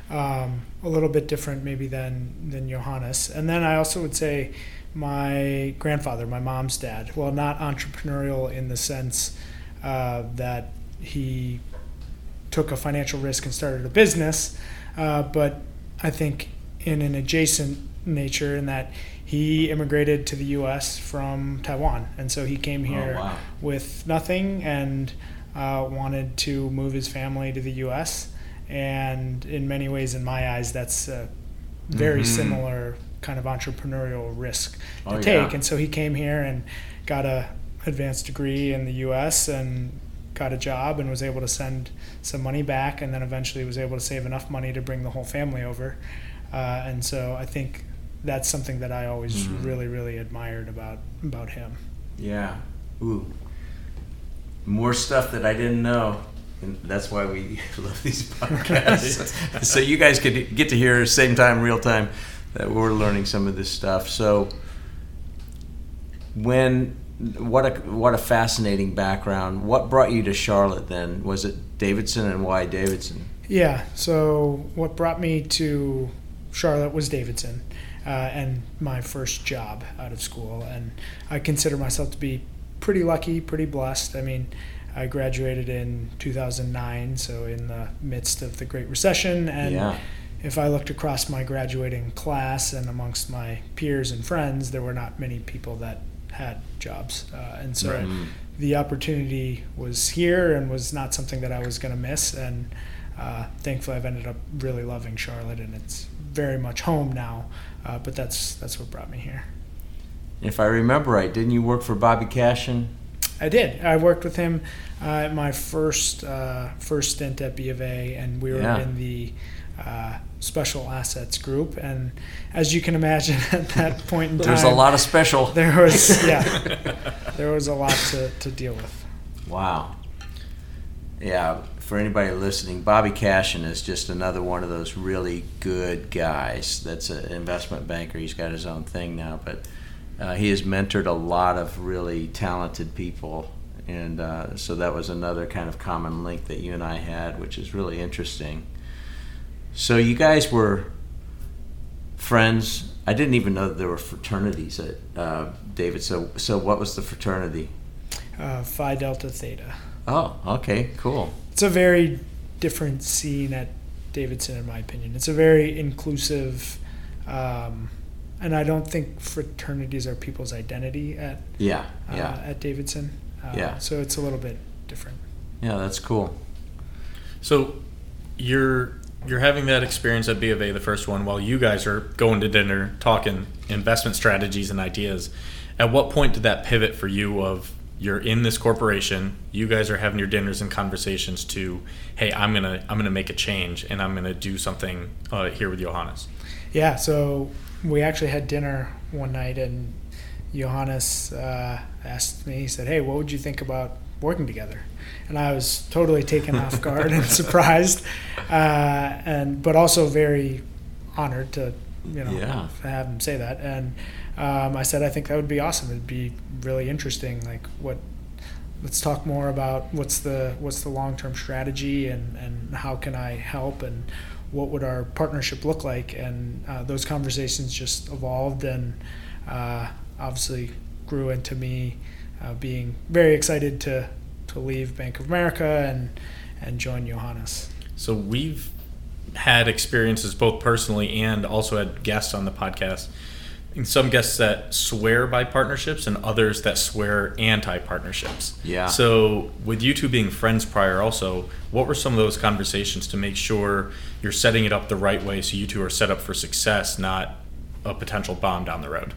Um, 0.08 0.62
a 0.84 0.88
little 0.88 1.08
bit 1.08 1.26
different 1.26 1.64
maybe 1.64 1.88
than 1.88 2.50
than 2.50 2.68
Johannes. 2.68 3.28
And 3.28 3.48
then 3.48 3.62
I 3.62 3.76
also 3.76 4.00
would 4.02 4.14
say 4.14 4.52
my 4.96 5.74
grandfather, 5.78 6.26
my 6.26 6.40
mom's 6.40 6.78
dad, 6.78 7.14
well, 7.14 7.30
not 7.30 7.58
entrepreneurial 7.58 8.50
in 8.50 8.68
the 8.68 8.76
sense 8.76 9.36
uh, 9.84 10.22
that 10.36 10.72
he 11.00 11.60
took 12.50 12.72
a 12.72 12.76
financial 12.76 13.20
risk 13.20 13.44
and 13.44 13.52
started 13.52 13.84
a 13.84 13.88
business, 13.90 14.58
uh, 14.96 15.22
but 15.22 15.60
I 16.02 16.10
think 16.10 16.48
in 16.80 17.02
an 17.02 17.14
adjacent 17.14 17.78
nature 18.06 18.56
in 18.56 18.66
that 18.66 18.90
he 19.24 19.70
immigrated 19.70 20.26
to 20.28 20.36
the 20.36 20.44
U.S. 20.60 20.98
from 20.98 21.60
Taiwan, 21.62 22.08
and 22.16 22.32
so 22.32 22.46
he 22.46 22.56
came 22.56 22.84
here 22.84 23.16
Oh, 23.18 23.22
wow. 23.22 23.36
with 23.60 24.06
nothing 24.06 24.62
and 24.62 25.12
uh, 25.54 25.86
wanted 25.90 26.36
to 26.38 26.70
move 26.70 26.92
his 26.94 27.08
family 27.08 27.52
to 27.52 27.60
the 27.60 27.72
U.S. 27.72 28.32
And 28.68 29.44
in 29.44 29.68
many 29.68 29.88
ways, 29.88 30.14
in 30.14 30.24
my 30.24 30.50
eyes, 30.52 30.72
that's 30.72 31.08
a 31.08 31.28
very 31.88 32.22
Mhm. 32.22 32.26
similar 32.26 32.96
kind 33.20 33.38
of 33.38 33.44
entrepreneurial 33.44 34.32
risk 34.36 34.78
to 34.78 35.14
Oh, 35.16 35.20
take. 35.20 35.26
yeah. 35.48 35.54
And 35.54 35.64
so 35.64 35.76
he 35.76 35.88
came 35.88 36.14
here 36.14 36.42
and 36.42 36.62
got 37.06 37.24
a 37.26 37.48
advanced 37.86 38.26
degree 38.26 38.72
in 38.74 38.84
the 38.84 38.92
U.S. 38.94 39.48
and 39.48 39.92
got 40.34 40.52
a 40.52 40.56
job 40.56 41.00
and 41.00 41.08
was 41.08 41.22
able 41.22 41.40
to 41.40 41.48
send 41.48 41.88
some 42.22 42.42
money 42.42 42.62
back, 42.62 43.00
and 43.00 43.14
then 43.14 43.22
eventually 43.22 43.64
was 43.64 43.78
able 43.78 43.96
to 43.96 44.02
save 44.02 44.26
enough 44.26 44.50
money 44.50 44.72
to 44.72 44.82
bring 44.82 45.02
the 45.02 45.10
whole 45.10 45.24
family 45.24 45.62
over. 45.62 45.96
Uh, 46.52 46.82
and 46.84 47.04
so 47.04 47.34
I 47.38 47.46
think 47.46 47.84
that's 48.24 48.48
something 48.48 48.80
that 48.80 48.90
I 48.92 49.06
always 49.06 49.46
Mhm. 49.46 49.64
really, 49.64 49.86
really 49.86 50.18
admired 50.18 50.68
about 50.68 50.98
about 51.22 51.50
him. 51.50 51.72
Yeah. 52.18 52.56
Ooh. 53.02 53.26
More 54.64 54.94
stuff 54.94 55.30
that 55.32 55.46
I 55.46 55.52
didn't 55.54 55.82
know. 55.82 56.20
And 56.62 56.78
that's 56.84 57.10
why 57.10 57.24
we 57.26 57.60
love 57.78 58.02
these 58.02 58.28
podcasts. 58.40 59.64
so 59.64 59.78
you 59.78 59.96
guys 59.96 60.18
could 60.18 60.54
get 60.56 60.70
to 60.70 60.76
hear 60.76 61.06
same 61.06 61.34
time, 61.34 61.60
real 61.60 61.78
time, 61.78 62.08
that 62.56 62.70
we're 62.70 62.92
learning 62.92 63.26
some 63.26 63.46
of 63.46 63.56
this 63.56 63.70
stuff. 63.70 64.08
So 64.08 64.48
when 66.34 66.96
what 67.18 67.64
a 67.64 67.80
what 67.90 68.14
a 68.14 68.18
fascinating 68.18 68.94
background. 68.94 69.64
What 69.64 69.88
brought 69.88 70.12
you 70.12 70.22
to 70.24 70.34
Charlotte 70.34 70.88
then? 70.88 71.22
Was 71.24 71.44
it 71.44 71.78
Davidson 71.78 72.26
and 72.30 72.44
why 72.44 72.66
Davidson? 72.66 73.24
Yeah. 73.48 73.84
So 73.94 74.68
what 74.74 74.96
brought 74.96 75.20
me 75.20 75.42
to 75.42 76.10
Charlotte 76.52 76.92
was 76.92 77.08
Davidson, 77.08 77.62
uh, 78.04 78.10
and 78.10 78.62
my 78.80 79.00
first 79.00 79.44
job 79.46 79.84
out 79.98 80.12
of 80.12 80.20
school, 80.20 80.62
and 80.62 80.92
I 81.30 81.38
consider 81.38 81.76
myself 81.76 82.10
to 82.12 82.18
be 82.18 82.42
pretty 82.80 83.02
lucky, 83.02 83.40
pretty 83.40 83.66
blessed. 83.66 84.14
I 84.14 84.20
mean, 84.20 84.48
I 84.94 85.06
graduated 85.06 85.68
in 85.68 86.10
2009, 86.18 87.16
so 87.16 87.44
in 87.44 87.68
the 87.68 87.88
midst 88.02 88.42
of 88.42 88.58
the 88.58 88.64
Great 88.66 88.88
Recession, 88.88 89.48
and 89.48 89.74
yeah. 89.74 89.98
If 90.42 90.58
I 90.58 90.68
looked 90.68 90.90
across 90.90 91.28
my 91.28 91.42
graduating 91.42 92.10
class 92.12 92.72
and 92.72 92.88
amongst 92.88 93.30
my 93.30 93.60
peers 93.74 94.10
and 94.10 94.24
friends, 94.24 94.70
there 94.70 94.82
were 94.82 94.92
not 94.94 95.18
many 95.18 95.38
people 95.40 95.76
that 95.76 96.02
had 96.32 96.60
jobs, 96.78 97.24
uh, 97.34 97.58
and 97.60 97.76
so 97.76 97.90
Mm. 98.02 98.26
the 98.58 98.76
opportunity 98.76 99.64
was 99.76 100.10
here 100.10 100.54
and 100.54 100.70
was 100.70 100.92
not 100.92 101.14
something 101.14 101.40
that 101.40 101.52
I 101.52 101.60
was 101.60 101.78
going 101.78 101.94
to 101.94 102.00
miss. 102.00 102.34
And 102.34 102.66
uh, 103.18 103.46
thankfully, 103.60 103.96
I've 103.96 104.04
ended 104.04 104.26
up 104.26 104.36
really 104.58 104.82
loving 104.82 105.16
Charlotte, 105.16 105.58
and 105.60 105.74
it's 105.74 106.06
very 106.32 106.58
much 106.58 106.82
home 106.82 107.12
now. 107.12 107.46
Uh, 107.84 107.98
but 107.98 108.14
that's 108.14 108.54
that's 108.56 108.78
what 108.78 108.90
brought 108.90 109.08
me 109.10 109.18
here. 109.18 109.44
If 110.42 110.60
I 110.60 110.66
remember 110.66 111.10
right, 111.12 111.32
didn't 111.32 111.52
you 111.52 111.62
work 111.62 111.82
for 111.82 111.94
Bobby 111.94 112.26
Cashin? 112.26 112.88
I 113.40 113.48
did. 113.48 113.82
I 113.84 113.96
worked 113.96 114.24
with 114.24 114.36
him 114.36 114.60
uh, 115.02 115.06
at 115.26 115.34
my 115.34 115.52
first 115.52 116.24
uh, 116.24 116.68
first 116.78 117.12
stint 117.12 117.40
at 117.40 117.56
B 117.56 117.70
of 117.70 117.80
A, 117.80 118.14
and 118.16 118.42
we 118.42 118.52
were 118.52 118.60
Yeah. 118.60 118.80
in 118.80 118.96
the 118.98 119.32
uh, 119.78 120.18
special 120.46 120.88
assets 120.90 121.38
group. 121.38 121.76
And 121.76 122.12
as 122.54 122.74
you 122.74 122.80
can 122.80 122.94
imagine, 122.94 123.36
at 123.52 123.68
that 123.70 124.06
point 124.06 124.32
in 124.32 124.38
time, 124.38 124.46
There's 124.46 124.62
a 124.62 124.70
lot 124.70 124.94
of 124.94 125.00
special. 125.00 125.46
There 125.46 125.82
was 125.82 126.26
yeah, 126.26 126.96
there 127.36 127.52
was 127.52 127.68
a 127.68 127.74
lot 127.74 127.96
to, 128.10 128.30
to 128.30 128.50
deal 128.50 128.74
with. 128.74 129.04
Wow. 129.48 129.96
Yeah, 131.20 131.62
for 131.78 131.98
anybody 131.98 132.32
listening, 132.32 132.82
Bobby 132.82 133.10
Cashin 133.10 133.64
is 133.64 133.80
just 133.80 134.08
another 134.08 134.42
one 134.42 134.62
of 134.62 134.68
those 134.68 134.96
really 134.96 135.44
good 135.60 136.10
guys. 136.10 136.82
That's 136.82 137.10
an 137.10 137.32
investment 137.32 137.86
banker. 137.86 138.18
He's 138.18 138.34
got 138.34 138.52
his 138.52 138.66
own 138.66 138.84
thing 138.84 139.16
now, 139.16 139.40
but 139.44 139.66
uh, 140.18 140.34
he 140.34 140.50
has 140.50 140.62
mentored 140.62 141.06
a 141.06 141.12
lot 141.12 141.56
of 141.56 141.78
really 141.78 142.26
talented 142.26 142.94
people. 142.94 143.50
And 143.88 144.20
uh, 144.20 144.56
so 144.56 144.74
that 144.74 144.94
was 144.94 145.10
another 145.10 145.46
kind 145.46 145.68
of 145.68 145.78
common 145.78 146.24
link 146.24 146.46
that 146.46 146.58
you 146.58 146.74
and 146.74 146.82
I 146.82 146.96
had, 146.96 147.38
which 147.38 147.56
is 147.56 147.72
really 147.72 148.00
interesting. 148.00 148.66
So 149.76 149.98
you 149.98 150.14
guys 150.14 150.50
were 150.50 150.84
friends. 152.16 152.92
I 153.06 153.12
didn't 153.12 153.34
even 153.34 153.52
know 153.54 153.68
that 153.68 153.74
there 153.78 153.88
were 153.88 153.98
fraternities 153.98 154.80
at 154.80 154.96
uh, 155.16 155.50
David. 155.74 156.02
So, 156.02 156.30
so 156.36 156.56
what 156.56 156.80
was 156.80 156.96
the 156.96 157.02
fraternity? 157.02 157.68
Uh, 158.38 158.62
Phi 158.62 158.94
Delta 158.94 159.28
Theta. 159.28 159.74
Oh, 160.08 160.40
okay, 160.46 160.90
cool. 160.96 161.32
It's 161.52 161.62
a 161.62 161.68
very 161.68 162.18
different 162.58 163.02
scene 163.02 163.52
at 163.52 163.68
Davidson, 164.14 164.56
in 164.56 164.66
my 164.66 164.78
opinion. 164.78 165.14
It's 165.14 165.28
a 165.28 165.32
very 165.34 165.78
inclusive, 165.78 166.78
um, 167.26 167.90
and 168.40 168.56
I 168.56 168.64
don't 168.64 168.90
think 168.90 169.20
fraternities 169.20 170.06
are 170.06 170.14
people's 170.14 170.54
identity 170.54 171.18
at 171.18 171.42
Yeah, 171.58 171.84
uh, 172.10 172.16
yeah, 172.16 172.42
at 172.46 172.60
Davidson. 172.60 173.10
Uh, 173.44 173.52
Yeah. 173.54 173.78
So 173.78 174.00
it's 174.00 174.16
a 174.16 174.22
little 174.22 174.38
bit 174.38 174.56
different. 174.88 175.18
yeah. 175.60 175.76
That's 175.76 175.98
cool. 175.98 176.34
So 177.42 177.76
you're 178.38 179.00
you're 179.26 179.40
having 179.40 179.66
that 179.66 179.82
experience 179.82 180.28
at 180.28 180.40
B 180.40 180.50
of 180.50 180.62
A, 180.62 180.70
the 180.72 180.80
first 180.80 181.08
one, 181.08 181.24
while 181.24 181.40
you 181.40 181.58
guys 181.58 181.86
are 181.86 182.00
going 182.00 182.40
to 182.40 182.48
dinner 182.48 182.96
talking 183.00 183.46
investment 183.68 184.16
strategies 184.16 184.70
and 184.70 184.80
ideas. 184.80 185.30
At 185.78 185.92
what 185.92 186.10
point 186.10 186.34
did 186.34 186.42
that 186.44 186.64
pivot 186.64 186.94
for 186.94 187.06
you 187.06 187.42
of 187.42 187.72
you're 187.98 188.18
in 188.18 188.42
this 188.42 188.58
corporation, 188.58 189.36
you 189.52 189.66
guys 189.66 189.90
are 189.90 189.96
having 189.96 190.18
your 190.18 190.28
dinners 190.28 190.60
and 190.60 190.70
conversations 190.70 191.44
to, 191.44 191.82
hey, 192.16 192.32
I'm 192.32 192.52
gonna 192.52 192.84
I'm 192.88 192.98
gonna 192.98 193.10
make 193.10 193.30
a 193.30 193.34
change 193.34 193.84
and 193.88 194.02
I'm 194.02 194.14
gonna 194.14 194.34
do 194.34 194.58
something 194.58 195.10
uh, 195.32 195.50
here 195.50 195.70
with 195.70 195.80
Johannes. 195.80 196.28
Yeah, 196.72 196.96
so 196.96 197.50
we 197.84 198.02
actually 198.02 198.28
had 198.28 198.48
dinner 198.48 198.92
one 199.12 199.32
night, 199.32 199.56
and 199.56 199.94
Johannes 200.54 201.32
uh, 201.32 201.80
asked 202.04 202.46
me. 202.46 202.56
He 202.56 202.68
said, 202.68 202.86
"Hey, 202.86 203.00
what 203.00 203.16
would 203.16 203.32
you 203.32 203.38
think 203.38 203.60
about 203.62 203.96
working 204.20 204.46
together?" 204.46 204.80
And 205.28 205.38
I 205.38 205.52
was 205.52 205.86
totally 205.90 206.22
taken 206.22 206.54
off 206.56 206.80
guard 206.80 207.12
and 207.12 207.24
surprised, 207.40 208.04
uh, 208.50 208.52
and 208.52 209.62
but 209.62 209.76
also 209.76 210.06
very 210.06 210.62
honored 211.16 211.52
to 211.52 211.72
you 212.04 212.24
know 212.24 212.30
Yeah. 212.30 212.68
have 212.82 213.06
him 213.06 213.20
say 213.20 213.36
that. 213.36 213.60
And 213.60 213.94
um, 214.36 214.76
I 214.76 214.82
said, 214.82 215.02
"I 215.02 215.08
think 215.08 215.28
that 215.28 215.36
would 215.36 215.48
be 215.48 215.60
awesome. 215.60 215.90
It'd 215.90 216.06
be 216.06 216.32
really 216.62 216.88
interesting. 216.90 217.40
Like 217.44 217.66
what." 217.80 217.98
Let's 218.82 219.00
talk 219.00 219.24
more 219.24 219.48
about 219.48 219.92
what's 219.94 220.18
the 220.18 220.54
what's 220.60 220.82
the 220.82 220.90
long 220.90 221.16
term 221.16 221.34
strategy 221.34 222.08
and, 222.08 222.36
and 222.36 222.74
how 222.74 222.94
can 222.94 223.14
I 223.14 223.30
help 223.30 223.82
and 223.82 224.04
what 224.52 224.68
would 224.68 224.84
our 224.84 225.04
partnership 225.04 225.64
look 225.64 225.82
like? 225.82 226.12
And 226.14 226.62
uh, 226.68 226.82
those 226.82 227.06
conversations 227.06 227.72
just 227.72 228.08
evolved 228.12 228.64
and 228.64 228.92
uh, 229.48 229.88
obviously 230.20 230.72
grew 231.06 231.30
into 231.30 231.54
me 231.56 231.96
uh, 232.42 232.54
being 232.54 232.94
very 233.08 233.34
excited 233.34 233.80
to, 233.82 234.08
to 234.48 234.60
leave 234.60 234.96
Bank 234.96 235.20
of 235.20 235.26
America 235.26 235.64
and, 235.64 236.18
and 236.60 236.78
join 236.78 237.06
Johannes. 237.06 237.70
So 237.96 238.14
we've 238.14 238.70
had 239.34 239.68
experiences 239.68 240.34
both 240.34 240.62
personally 240.62 241.20
and 241.22 241.44
also 241.44 241.76
had 241.78 242.02
guests 242.02 242.34
on 242.34 242.44
the 242.44 242.50
podcast. 242.50 243.08
And 243.74 243.86
some 243.86 244.08
guests 244.08 244.38
that 244.38 244.72
swear 244.72 245.26
by 245.26 245.44
partnerships 245.44 246.06
and 246.06 246.16
others 246.18 246.62
that 246.62 246.78
swear 246.78 247.34
anti 247.38 247.78
partnerships. 247.78 248.58
Yeah. 248.64 248.86
So 248.86 249.50
with 249.66 249.82
you 249.82 249.92
two 249.92 250.08
being 250.08 250.30
friends 250.30 250.64
prior 250.64 251.02
also, 251.02 251.50
what 251.70 251.86
were 251.86 251.94
some 251.94 252.14
of 252.14 252.18
those 252.18 252.38
conversations 252.38 253.06
to 253.08 253.18
make 253.18 253.36
sure 253.36 253.92
you're 254.22 254.32
setting 254.32 254.64
it 254.64 254.72
up 254.72 254.88
the 254.88 254.96
right 254.96 255.22
way 255.22 255.42
so 255.42 255.58
you 255.58 255.66
two 255.66 255.82
are 255.82 255.90
set 255.90 256.10
up 256.10 256.22
for 256.22 256.32
success, 256.32 256.98
not 256.98 257.36
a 257.84 257.92
potential 257.92 258.34
bomb 258.34 258.64
down 258.64 258.80
the 258.80 258.88
road? 258.88 259.12